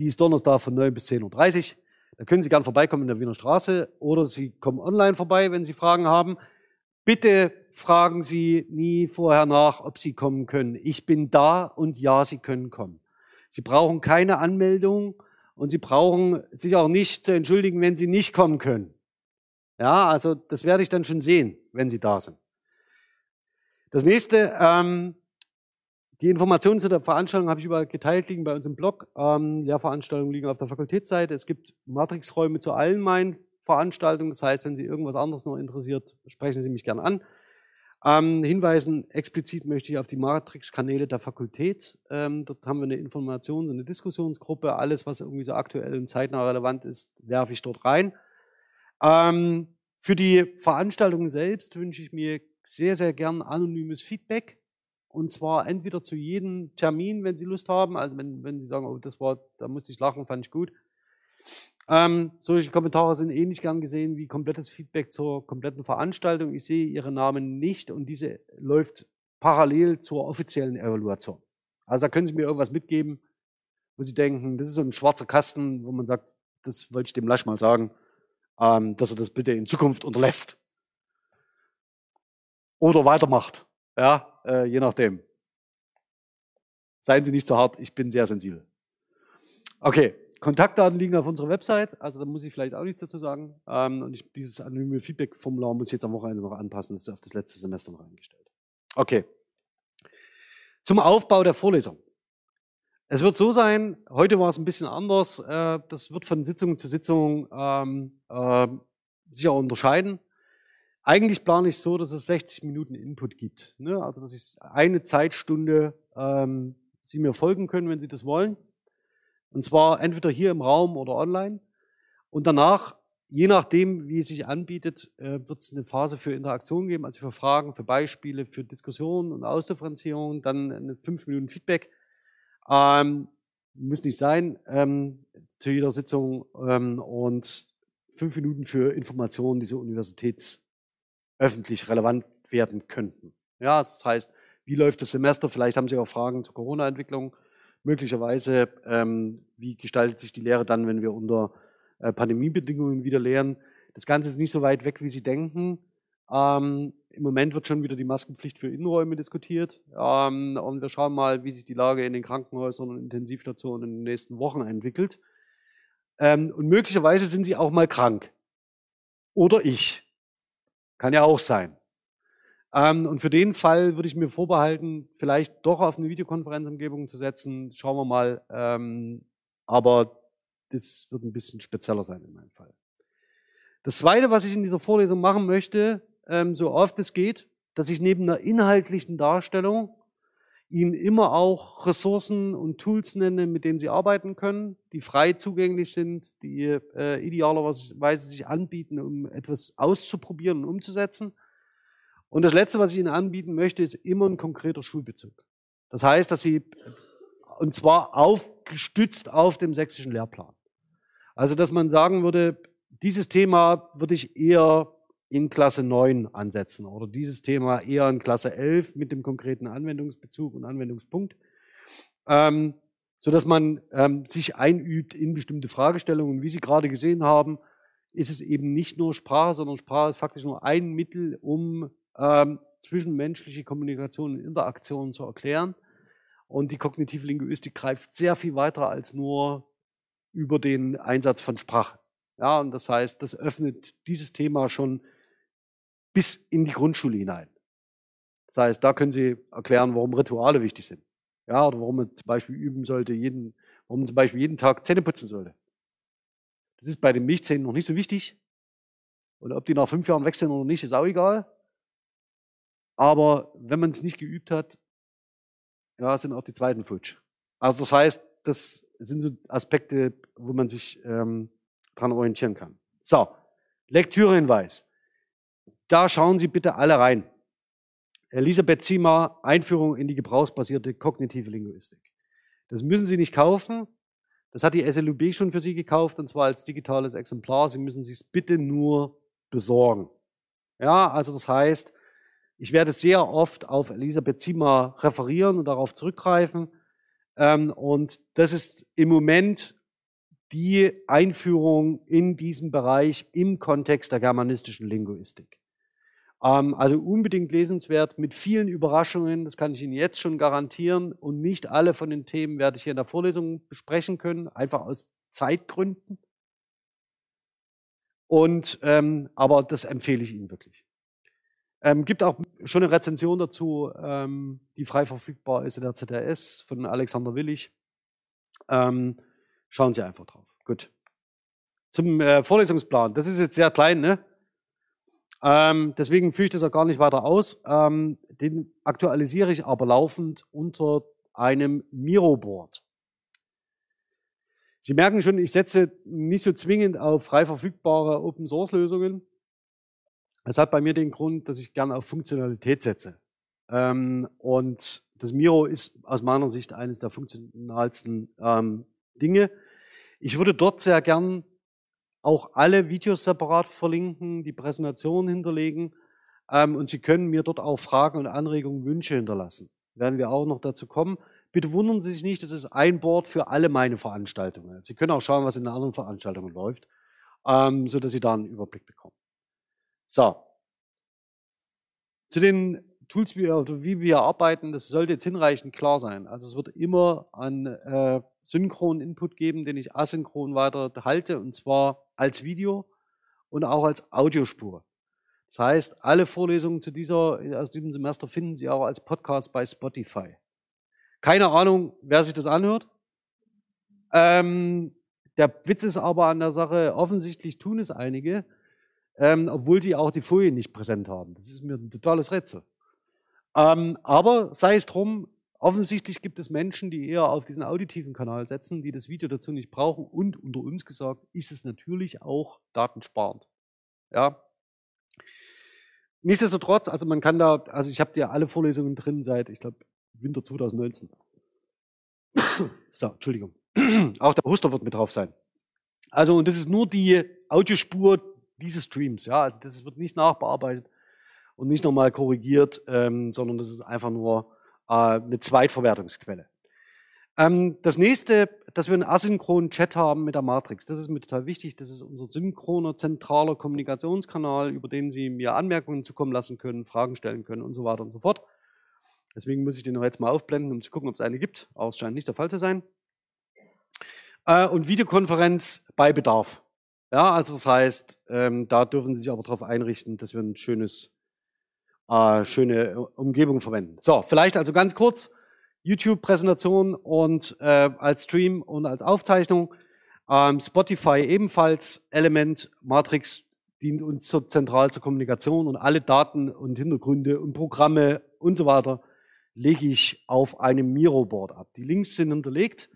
[0.00, 1.76] die ist Donnerstag von 9 bis 10.30 Uhr.
[2.16, 5.62] Da können Sie gern vorbeikommen in der Wiener Straße oder Sie kommen online vorbei, wenn
[5.62, 6.38] Sie Fragen haben.
[7.04, 10.78] Bitte fragen Sie nie vorher nach, ob Sie kommen können.
[10.82, 13.00] Ich bin da und ja, Sie können kommen.
[13.50, 15.22] Sie brauchen keine Anmeldung
[15.60, 18.94] und Sie brauchen sich auch nicht zu entschuldigen, wenn Sie nicht kommen können.
[19.78, 22.38] Ja, also das werde ich dann schon sehen, wenn Sie da sind.
[23.90, 25.16] Das nächste, ähm,
[26.22, 29.08] die Informationen zu der Veranstaltung habe ich überall geteilt, liegen bei uns im Blog.
[29.14, 31.34] Ähm, Lehrveranstaltungen liegen auf der Fakultätsseite.
[31.34, 34.30] Es gibt Matrixräume zu allen meinen Veranstaltungen.
[34.30, 37.22] Das heißt, wenn Sie irgendwas anderes noch interessiert, sprechen Sie mich gerne an.
[38.02, 41.98] Ähm, hinweisen explizit möchte ich auf die Matrix-Kanäle der Fakultät.
[42.08, 44.76] Ähm, dort haben wir eine Informations- und eine Diskussionsgruppe.
[44.76, 48.14] Alles, was irgendwie so aktuell und zeitnah relevant ist, werfe ich dort rein.
[49.02, 49.68] Ähm,
[49.98, 54.58] für die Veranstaltung selbst wünsche ich mir sehr, sehr gern anonymes Feedback.
[55.08, 57.98] Und zwar entweder zu jedem Termin, wenn Sie Lust haben.
[57.98, 60.72] Also wenn, wenn Sie sagen, oh, das war, da musste ich lachen, fand ich gut.
[61.92, 66.54] Ähm, solche Kommentare sind ähnlich eh gern gesehen wie komplettes Feedback zur kompletten Veranstaltung.
[66.54, 69.08] Ich sehe Ihre Namen nicht und diese läuft
[69.40, 71.42] parallel zur offiziellen Evaluation.
[71.86, 73.20] Also da können Sie mir irgendwas mitgeben,
[73.96, 77.12] wo Sie denken, das ist so ein schwarzer Kasten, wo man sagt, das wollte ich
[77.12, 77.90] dem Lasch mal sagen,
[78.60, 80.56] ähm, dass er das bitte in Zukunft unterlässt.
[82.78, 83.66] Oder weitermacht.
[83.98, 85.24] Ja, äh, je nachdem.
[87.00, 88.64] Seien Sie nicht zu hart, ich bin sehr sensibel.
[89.80, 93.54] Okay, Kontaktdaten liegen auf unserer Website, also da muss ich vielleicht auch nichts dazu sagen.
[93.66, 97.10] Ähm, und ich, dieses anonyme Feedback-Formular muss ich jetzt am Wochenende noch anpassen, das ist
[97.10, 98.42] auf das letzte Semester noch eingestellt.
[98.94, 99.24] Okay.
[100.82, 101.98] Zum Aufbau der Vorlesung.
[103.08, 106.78] Es wird so sein, heute war es ein bisschen anders, äh, das wird von Sitzung
[106.78, 108.68] zu Sitzung ähm, äh,
[109.30, 110.20] sicher unterscheiden.
[111.02, 113.74] Eigentlich plane ich so, dass es 60 Minuten Input gibt.
[113.78, 114.02] Ne?
[114.02, 118.56] Also dass ich eine Zeitstunde ähm, Sie mir folgen können, wenn Sie das wollen.
[119.52, 121.60] Und zwar entweder hier im Raum oder online.
[122.30, 122.96] Und danach,
[123.28, 127.20] je nachdem, wie es sich anbietet, äh, wird es eine Phase für Interaktion geben, also
[127.20, 131.90] für Fragen, für Beispiele, für Diskussionen und Ausdifferenzierung, dann eine fünf Minuten Feedback.
[132.68, 133.28] Ähm,
[133.74, 135.24] muss nicht sein ähm,
[135.58, 137.74] zu jeder Sitzung ähm, und
[138.10, 140.66] fünf Minuten für Informationen, diese Universitäts
[141.38, 143.32] öffentlich relevant werden könnten.
[143.58, 144.32] Ja, das heißt,
[144.64, 145.48] wie läuft das Semester?
[145.48, 147.34] Vielleicht haben Sie auch Fragen zur Corona-Entwicklung.
[147.82, 151.52] Möglicherweise, ähm, wie gestaltet sich die Lehre dann, wenn wir unter
[151.98, 153.56] äh, Pandemiebedingungen wieder lehren?
[153.94, 155.78] Das Ganze ist nicht so weit weg, wie Sie denken.
[156.30, 159.80] Ähm, Im Moment wird schon wieder die Maskenpflicht für Innenräume diskutiert.
[159.98, 163.96] Ähm, und wir schauen mal, wie sich die Lage in den Krankenhäusern und Intensivstationen in
[163.96, 165.18] den nächsten Wochen entwickelt.
[166.18, 168.32] Ähm, und möglicherweise sind Sie auch mal krank.
[169.34, 170.06] Oder ich.
[170.98, 171.76] Kann ja auch sein.
[172.72, 177.16] Ähm, und für den Fall würde ich mir vorbehalten, vielleicht doch auf eine Videokonferenzumgebung zu
[177.16, 177.72] setzen.
[177.72, 178.42] Schauen wir mal.
[178.50, 179.24] Ähm,
[179.66, 180.20] aber
[180.70, 182.72] das wird ein bisschen spezieller sein in meinem Fall.
[183.82, 187.88] Das Zweite, was ich in dieser Vorlesung machen möchte, ähm, so oft es geht, dass
[187.88, 189.94] ich neben einer inhaltlichen Darstellung
[190.68, 195.92] Ihnen immer auch Ressourcen und Tools nenne, mit denen Sie arbeiten können, die frei zugänglich
[195.92, 201.32] sind, die äh, idealerweise sich anbieten, um etwas auszuprobieren und umzusetzen.
[202.30, 205.44] Und das Letzte, was ich Ihnen anbieten möchte, ist immer ein konkreter Schulbezug.
[205.90, 206.62] Das heißt, dass Sie,
[207.58, 210.54] und zwar aufgestützt auf dem sächsischen Lehrplan.
[211.34, 212.62] Also, dass man sagen würde,
[213.02, 214.94] dieses Thema würde ich eher
[215.28, 220.54] in Klasse 9 ansetzen oder dieses Thema eher in Klasse 11 mit dem konkreten Anwendungsbezug
[220.54, 221.36] und Anwendungspunkt,
[222.26, 222.74] ähm,
[223.16, 226.42] so dass man ähm, sich einübt in bestimmte Fragestellungen.
[226.42, 227.58] Wie Sie gerade gesehen haben,
[228.12, 231.90] ist es eben nicht nur Sprache, sondern Sprache ist faktisch nur ein Mittel, um
[232.20, 235.74] ähm, zwischenmenschliche Kommunikation und Interaktion zu erklären.
[236.46, 239.68] Und die kognitive Linguistik greift sehr viel weiter als nur
[240.32, 241.98] über den Einsatz von Sprache.
[242.38, 245.00] Ja, und das heißt, das öffnet dieses Thema schon
[246.12, 247.48] bis in die Grundschule hinein.
[248.46, 251.02] Das heißt, da können Sie erklären, warum Rituale wichtig sind.
[251.46, 253.54] Ja, oder warum man zum Beispiel üben sollte, jeden,
[253.86, 255.54] warum man zum Beispiel jeden Tag Zähne putzen sollte.
[256.78, 258.40] Das ist bei den Milchzähnen noch nicht so wichtig.
[259.38, 261.46] Und ob die nach fünf Jahren wechseln oder nicht, ist auch egal.
[263.00, 264.78] Aber wenn man es nicht geübt hat,
[265.98, 267.16] ja, sind auch die zweiten futsch.
[267.58, 271.48] Also das heißt, das sind so Aspekte, wo man sich ähm,
[271.94, 272.78] dran orientieren kann.
[273.02, 273.26] So,
[273.88, 274.86] Lektürehinweis.
[275.88, 277.24] Da schauen Sie bitte alle rein.
[278.28, 282.00] Elisabeth Ziemer, Einführung in die gebrauchsbasierte kognitive Linguistik.
[282.68, 283.88] Das müssen Sie nicht kaufen.
[284.50, 287.70] Das hat die SLUB schon für Sie gekauft, und zwar als digitales Exemplar.
[287.70, 289.18] Sie müssen sich es bitte nur
[289.48, 290.10] besorgen.
[290.78, 291.94] Ja, also das heißt,
[292.60, 296.68] ich werde sehr oft auf Elisabeth Ziemer referieren und darauf zurückgreifen.
[297.36, 299.74] Ähm, und das ist im Moment
[300.52, 305.58] die Einführung in diesem Bereich im Kontext der germanistischen Linguistik.
[306.42, 311.12] Ähm, also unbedingt lesenswert mit vielen Überraschungen, das kann ich Ihnen jetzt schon garantieren.
[311.12, 314.82] Und nicht alle von den Themen werde ich hier in der Vorlesung besprechen können, einfach
[314.82, 316.18] aus Zeitgründen.
[318.26, 320.84] Und, ähm, aber das empfehle ich Ihnen wirklich.
[321.82, 326.62] Ähm, gibt auch schon eine Rezension dazu, ähm, die frei verfügbar ist in der ZRS
[326.62, 327.72] von Alexander Willig.
[328.68, 329.18] Ähm,
[329.68, 330.46] schauen Sie einfach drauf.
[330.64, 330.92] Gut.
[331.90, 333.14] Zum äh, Vorlesungsplan.
[333.14, 334.24] Das ist jetzt sehr klein, ne?
[335.42, 337.60] Ähm, deswegen führe ich das auch gar nicht weiter aus.
[337.66, 341.02] Ähm, den aktualisiere ich aber laufend unter
[341.32, 342.82] einem Miro-Board.
[344.82, 349.22] Sie merken schon, ich setze nicht so zwingend auf frei verfügbare Open-Source-Lösungen.
[350.44, 353.18] Das hat bei mir den Grund, dass ich gerne auf Funktionalität setze.
[353.68, 358.86] Ähm, und das Miro ist aus meiner Sicht eines der funktionalsten ähm,
[359.20, 359.50] Dinge.
[360.18, 361.44] Ich würde dort sehr gern
[362.22, 365.94] auch alle Videos separat verlinken, die Präsentation hinterlegen.
[366.50, 369.70] Ähm, und Sie können mir dort auch Fragen und Anregungen, Wünsche hinterlassen.
[369.94, 371.18] Werden wir auch noch dazu kommen.
[371.52, 374.82] Bitte wundern Sie sich nicht, das ist ein Board für alle meine Veranstaltungen.
[374.84, 376.86] Sie können auch schauen, was in den anderen Veranstaltungen läuft,
[377.46, 379.14] ähm, so dass Sie da einen Überblick bekommen.
[380.10, 380.34] So.
[382.30, 386.26] Zu den Tools, wie, wie wir arbeiten, das sollte jetzt hinreichend klar sein.
[386.26, 391.54] Also es wird immer einen äh, synchronen Input geben, den ich asynchron weiter halte, und
[391.54, 392.90] zwar als Video
[393.50, 394.84] und auch als Audiospur.
[395.50, 399.64] Das heißt, alle Vorlesungen zu dieser, aus diesem Semester finden Sie auch als Podcast bei
[399.64, 400.36] Spotify.
[401.20, 402.88] Keine Ahnung, wer sich das anhört.
[404.12, 404.92] Ähm,
[405.36, 408.44] der Witz ist aber an der Sache, offensichtlich tun es einige,
[409.20, 411.34] ähm, obwohl sie auch die Folien nicht präsent haben.
[411.34, 412.62] Das ist mir ein totales Rätsel.
[413.54, 415.28] Ähm, aber sei es drum,
[415.58, 419.52] offensichtlich gibt es Menschen, die eher auf diesen auditiven Kanal setzen, die das Video dazu
[419.52, 423.46] nicht brauchen und unter uns gesagt ist es natürlich auch datensparend.
[424.10, 424.42] Ja.
[426.22, 429.76] Nichtsdestotrotz, also man kann da, also ich habe ja alle Vorlesungen drin seit, ich glaube,
[430.14, 431.10] Winter 2019.
[432.92, 433.54] so, Entschuldigung.
[434.18, 435.32] auch der Hoster wird mit drauf sein.
[436.10, 438.20] Also, und das ist nur die Audiospur
[438.60, 439.42] dieses Streams, ja.
[439.42, 440.88] Also das wird nicht nachbearbeitet
[441.56, 444.52] und nicht nochmal korrigiert, ähm, sondern das ist einfach nur
[444.88, 446.46] äh, eine Zweitverwertungsquelle.
[447.36, 450.84] Ähm, das nächste, dass wir einen asynchronen Chat haben mit der Matrix.
[450.86, 451.76] Das ist mir total wichtig.
[451.76, 457.16] Das ist unser synchroner, zentraler Kommunikationskanal, über den Sie mir Anmerkungen zukommen lassen können, Fragen
[457.16, 458.42] stellen können und so weiter und so fort.
[459.34, 461.68] Deswegen muss ich den noch jetzt mal aufblenden, um zu gucken, ob es eine gibt.
[461.74, 462.82] Aber es scheint nicht der Fall zu sein.
[464.46, 466.62] Äh, und Videokonferenz bei Bedarf.
[467.12, 470.56] Ja, also das heißt, ähm, da dürfen Sie sich aber darauf einrichten, dass wir ein
[470.56, 471.10] schönes
[472.08, 473.96] äh, schöne Umgebung verwenden.
[474.00, 475.30] So, vielleicht also ganz kurz
[475.82, 479.74] YouTube-Präsentation und äh, als Stream und als Aufzeichnung.
[480.28, 483.44] Ähm, Spotify ebenfalls Element Matrix
[483.82, 488.66] dient uns zur, zentral zur Kommunikation und alle Daten und Hintergründe und Programme und so
[488.66, 489.00] weiter
[489.54, 491.68] lege ich auf einem Miro-Board ab.
[491.76, 492.90] Die Links sind hinterlegt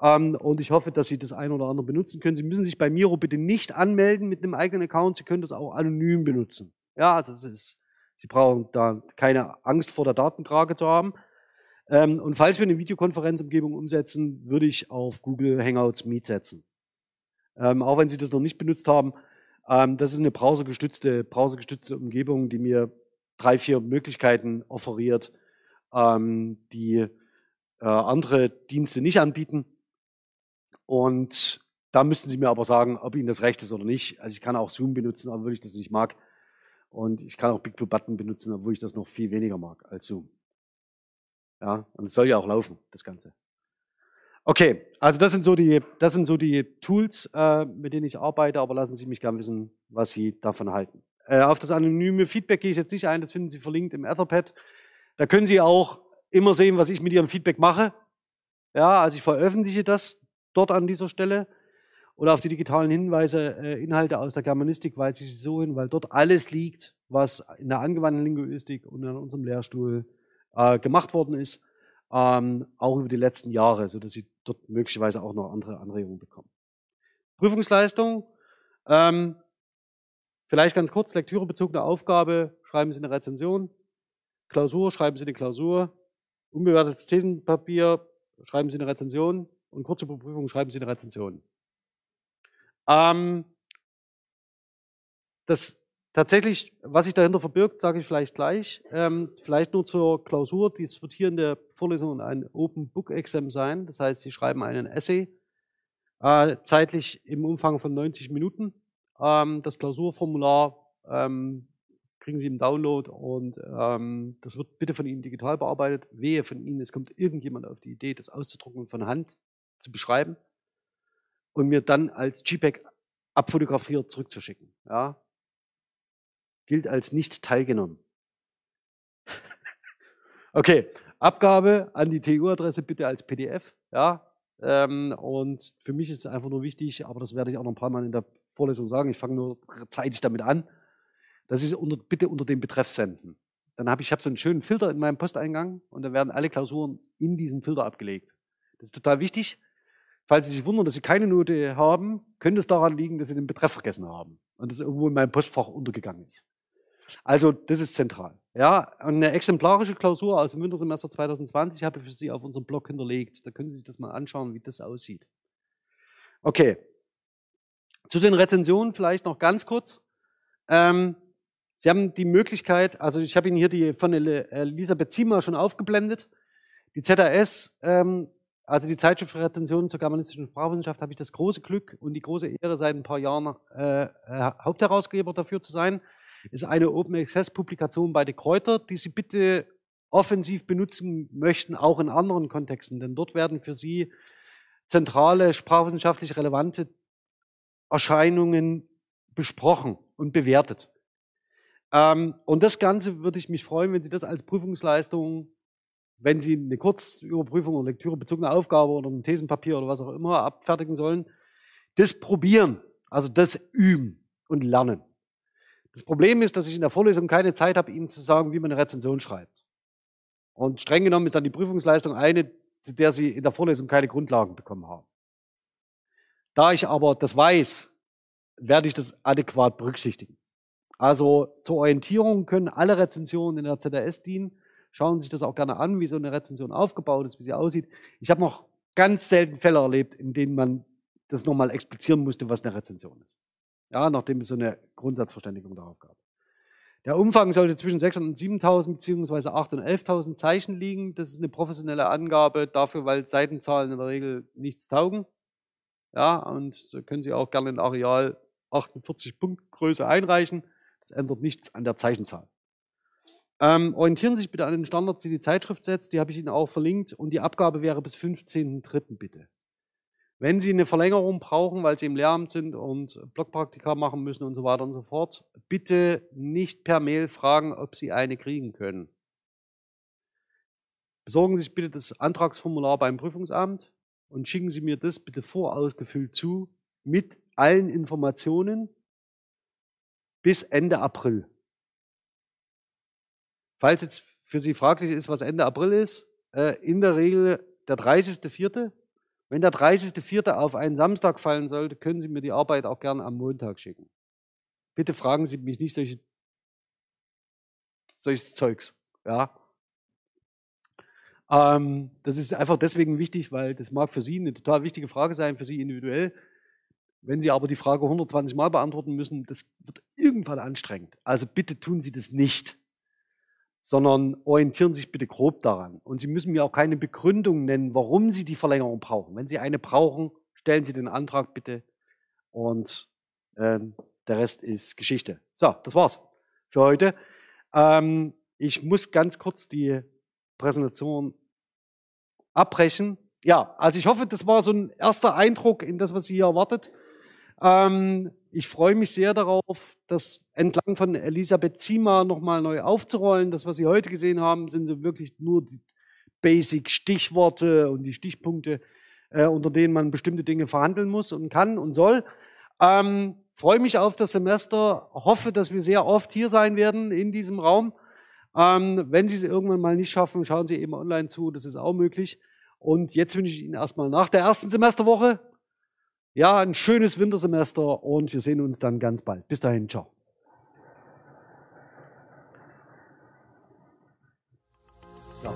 [0.00, 2.36] und ich hoffe, dass Sie das ein oder andere benutzen können.
[2.36, 5.16] Sie müssen sich bei Miro bitte nicht anmelden mit einem eigenen Account.
[5.16, 6.72] Sie können das auch anonym benutzen.
[6.94, 7.78] Ja, also das ist
[8.18, 11.14] Sie brauchen da keine Angst vor der Datenkrake zu haben.
[11.88, 16.64] Ähm, und falls wir eine Videokonferenzumgebung umsetzen, würde ich auf Google Hangouts Meet setzen.
[17.56, 19.14] Ähm, auch wenn Sie das noch nicht benutzt haben,
[19.68, 22.92] ähm, das ist eine browsergestützte, browsergestützte Umgebung, die mir
[23.36, 25.32] drei, vier Möglichkeiten offeriert,
[25.92, 27.06] ähm, die
[27.80, 29.64] äh, andere Dienste nicht anbieten.
[30.88, 31.60] Und
[31.92, 34.20] da müssten Sie mir aber sagen, ob Ihnen das recht ist oder nicht.
[34.22, 36.16] Also ich kann auch Zoom benutzen, wenn ich das nicht mag,
[36.88, 39.84] und ich kann auch Big Blue Button benutzen, obwohl ich das noch viel weniger mag
[39.92, 40.30] als Zoom.
[41.60, 43.34] Ja, und es soll ja auch laufen, das Ganze.
[44.44, 48.18] Okay, also das sind so die, das sind so die Tools, äh, mit denen ich
[48.18, 51.02] arbeite, aber lassen Sie mich gerne wissen, was Sie davon halten.
[51.26, 54.06] Äh, auf das anonyme Feedback gehe ich jetzt nicht ein, das finden Sie verlinkt im
[54.06, 54.54] Etherpad.
[55.18, 56.00] Da können Sie auch
[56.30, 57.92] immer sehen, was ich mit Ihrem Feedback mache.
[58.72, 60.27] Ja, also ich veröffentliche das
[60.58, 61.46] dort an dieser Stelle.
[62.16, 65.76] Und auf die digitalen Hinweise, äh, Inhalte aus der Germanistik weise ich Sie so hin,
[65.76, 70.04] weil dort alles liegt, was in der angewandten Linguistik und in unserem Lehrstuhl
[70.56, 71.60] äh, gemacht worden ist,
[72.10, 76.18] ähm, auch über die letzten Jahre, so dass Sie dort möglicherweise auch noch andere Anregungen
[76.18, 76.48] bekommen.
[77.36, 78.26] Prüfungsleistung,
[78.86, 79.36] ähm,
[80.46, 83.70] vielleicht ganz kurz, lektürebezogene Aufgabe, schreiben Sie eine Rezension.
[84.48, 85.92] Klausur, schreiben Sie eine Klausur.
[86.50, 88.04] Unbewertetes Thesenpapier,
[88.42, 89.48] schreiben Sie eine Rezension.
[89.70, 91.42] Und kurze Überprüfung, schreiben Sie eine Rezension.
[92.88, 93.44] Ähm,
[95.46, 95.80] das
[96.12, 98.82] tatsächlich, was sich dahinter verbirgt, sage ich vielleicht gleich.
[98.90, 100.72] Ähm, vielleicht nur zur Klausur.
[100.72, 103.86] Dies wird hier in der Vorlesung ein Open Book Exam sein.
[103.86, 105.28] Das heißt, Sie schreiben einen Essay,
[106.20, 108.74] äh, zeitlich im Umfang von 90 Minuten.
[109.20, 110.76] Ähm, das Klausurformular
[111.06, 111.68] ähm,
[112.20, 116.06] kriegen Sie im Download und ähm, das wird bitte von Ihnen digital bearbeitet.
[116.12, 119.38] Wehe von Ihnen, es kommt irgendjemand auf die Idee, das auszudrucken von Hand
[119.78, 120.36] zu beschreiben
[121.52, 122.84] und mir dann als JPEG
[123.34, 124.72] abfotografiert zurückzuschicken.
[124.88, 125.20] Ja?
[126.66, 127.98] Gilt als nicht teilgenommen.
[130.52, 130.88] okay,
[131.18, 133.74] Abgabe an die TU-Adresse bitte als PDF.
[133.90, 134.26] Ja?
[134.60, 137.72] Ähm, und für mich ist es einfach nur wichtig, aber das werde ich auch noch
[137.72, 139.58] ein paar Mal in der Vorlesung sagen, ich fange nur
[139.90, 140.68] zeitig damit an,
[141.46, 143.36] das ist unter, bitte unter dem Betreff senden.
[143.76, 146.50] Dann habe ich, ich so einen schönen Filter in meinem Posteingang und dann werden alle
[146.50, 148.34] Klausuren in diesen Filter abgelegt.
[148.78, 149.58] Das ist total wichtig.
[150.28, 153.34] Falls Sie sich wundern, dass Sie keine Note haben, könnte es daran liegen, dass Sie
[153.34, 156.46] den Betreff vergessen haben und das irgendwo in meinem Postfach untergegangen ist.
[157.24, 158.38] Also das ist zentral.
[158.52, 162.88] Ja, eine exemplarische Klausur aus dem Wintersemester 2020 habe ich für Sie auf unserem Blog
[162.88, 163.46] hinterlegt.
[163.46, 165.26] Da können Sie sich das mal anschauen, wie das aussieht.
[166.42, 166.76] Okay.
[168.10, 170.02] Zu den Rezensionen vielleicht noch ganz kurz.
[170.68, 171.16] Ähm,
[171.76, 176.28] Sie haben die Möglichkeit, also ich habe Ihnen hier die von Elisabeth Ziemer schon aufgeblendet.
[176.94, 178.28] Die ZAS, ähm,
[178.68, 182.20] also die Zeitschrift für Rezensionen zur germanistischen Sprachwissenschaft, habe ich das große Glück und die
[182.20, 184.08] große Ehre, seit ein paar Jahren äh, äh,
[184.62, 186.02] Hauptherausgeber dafür zu sein.
[186.50, 189.66] Ist eine Open Access Publikation bei De Kräuter, die Sie bitte
[190.10, 194.12] offensiv benutzen möchten, auch in anderen Kontexten, denn dort werden für Sie
[194.86, 196.88] zentrale sprachwissenschaftlich relevante
[197.88, 198.86] Erscheinungen
[199.34, 200.90] besprochen und bewertet.
[201.90, 205.48] Ähm, und das Ganze würde ich mich freuen, wenn Sie das als Prüfungsleistung,
[206.18, 210.94] wenn Sie eine Kurzüberprüfung oder lektürebezogene Aufgabe oder ein Thesenpapier oder was auch immer abfertigen
[210.94, 211.26] sollen,
[211.94, 215.02] das probieren, also das üben und lernen.
[215.92, 218.60] Das Problem ist, dass ich in der Vorlesung keine Zeit habe, Ihnen zu sagen, wie
[218.60, 219.64] man eine Rezension schreibt.
[220.52, 222.50] Und streng genommen ist dann die Prüfungsleistung eine,
[222.82, 225.06] zu der Sie in der Vorlesung keine Grundlagen bekommen haben.
[226.54, 227.90] Da ich aber das weiß,
[228.56, 230.36] werde ich das adäquat berücksichtigen.
[230.98, 234.58] Also zur Orientierung können alle Rezensionen in der ZRS dienen.
[234.98, 237.52] Schauen Sie sich das auch gerne an, wie so eine Rezension aufgebaut ist, wie sie
[237.52, 237.88] aussieht.
[238.18, 238.64] Ich habe noch
[238.96, 240.84] ganz selten Fälle erlebt, in denen man
[241.28, 243.38] das nochmal explizieren musste, was eine Rezension ist.
[243.90, 246.16] Ja, nachdem es so eine Grundsatzverständigung darauf gab.
[247.04, 251.14] Der Umfang sollte zwischen 6.000 und 7.000 beziehungsweise 8.000 und 11.000 Zeichen liegen.
[251.14, 255.26] Das ist eine professionelle Angabe dafür, weil Seitenzahlen in der Regel nichts taugen.
[256.12, 258.36] Ja, und so können Sie auch gerne in Areal
[258.70, 260.64] 48 Punktgröße einreichen.
[261.04, 262.48] Es ändert nichts an der Zeichenzahl.
[263.60, 266.12] Ähm, orientieren Sie sich bitte an den Standards, die die Zeitschrift setzt.
[266.12, 267.12] Die habe ich Ihnen auch verlinkt.
[267.12, 269.16] Und die Abgabe wäre bis 15.03.
[269.16, 269.48] bitte.
[270.38, 274.54] Wenn Sie eine Verlängerung brauchen, weil Sie im Lehramt sind und Blockpraktika machen müssen und
[274.54, 279.08] so weiter und so fort, bitte nicht per Mail fragen, ob Sie eine kriegen können.
[281.24, 283.92] Besorgen Sie sich bitte das Antragsformular beim Prüfungsamt
[284.28, 286.70] und schicken Sie mir das bitte vorausgefüllt zu
[287.02, 288.88] mit allen Informationen
[290.42, 291.48] bis Ende April.
[293.78, 297.96] Falls jetzt für Sie fraglich ist, was Ende April ist, äh, in der Regel der
[297.96, 298.92] 30.04.
[299.48, 300.52] Wenn der 30.04.
[300.52, 304.08] auf einen Samstag fallen sollte, können Sie mir die Arbeit auch gerne am Montag schicken.
[304.94, 306.18] Bitte fragen Sie mich nicht solche,
[308.12, 308.94] solches Zeugs.
[309.24, 309.54] Ja.
[311.50, 315.34] Ähm, das ist einfach deswegen wichtig, weil das mag für Sie eine total wichtige Frage
[315.34, 316.34] sein, für Sie individuell.
[317.22, 321.16] Wenn Sie aber die Frage 120 Mal beantworten müssen, das wird irgendwann anstrengend.
[321.24, 322.76] Also bitte tun Sie das nicht,
[323.88, 325.98] sondern orientieren sich bitte grob daran.
[326.04, 329.34] Und Sie müssen mir auch keine Begründung nennen, warum Sie die Verlängerung brauchen.
[329.34, 331.82] Wenn Sie eine brauchen, stellen Sie den Antrag bitte
[332.50, 333.08] und
[333.56, 333.78] äh,
[334.26, 335.40] der Rest ist Geschichte.
[335.54, 336.18] So, das war's
[336.68, 337.14] für heute.
[337.72, 340.02] Ähm, ich muss ganz kurz die
[340.58, 341.32] Präsentation
[342.52, 343.16] abbrechen.
[343.42, 346.44] Ja, also ich hoffe, das war so ein erster Eindruck in das, was Sie hier
[346.44, 346.90] erwartet.
[347.62, 353.50] Ähm, ich freue mich sehr darauf, das entlang von Elisabeth Ziemer nochmal neu aufzurollen.
[353.50, 355.80] Das, was Sie heute gesehen haben, sind so wirklich nur die
[356.40, 358.80] Basic-Stichworte und die Stichpunkte,
[359.30, 362.24] äh, unter denen man bestimmte Dinge verhandeln muss und kann und soll.
[362.80, 367.32] Ähm, freue mich auf das Semester, hoffe, dass wir sehr oft hier sein werden in
[367.32, 367.92] diesem Raum.
[368.56, 371.76] Ähm, wenn Sie es irgendwann mal nicht schaffen, schauen Sie eben online zu, das ist
[371.76, 372.40] auch möglich.
[372.78, 375.40] Und jetzt wünsche ich Ihnen erstmal nach der ersten Semesterwoche
[376.38, 379.48] ja ein schönes Wintersemester und wir sehen uns dann ganz bald.
[379.48, 380.06] Bis dahin, ciao.
[385.32, 385.50] So.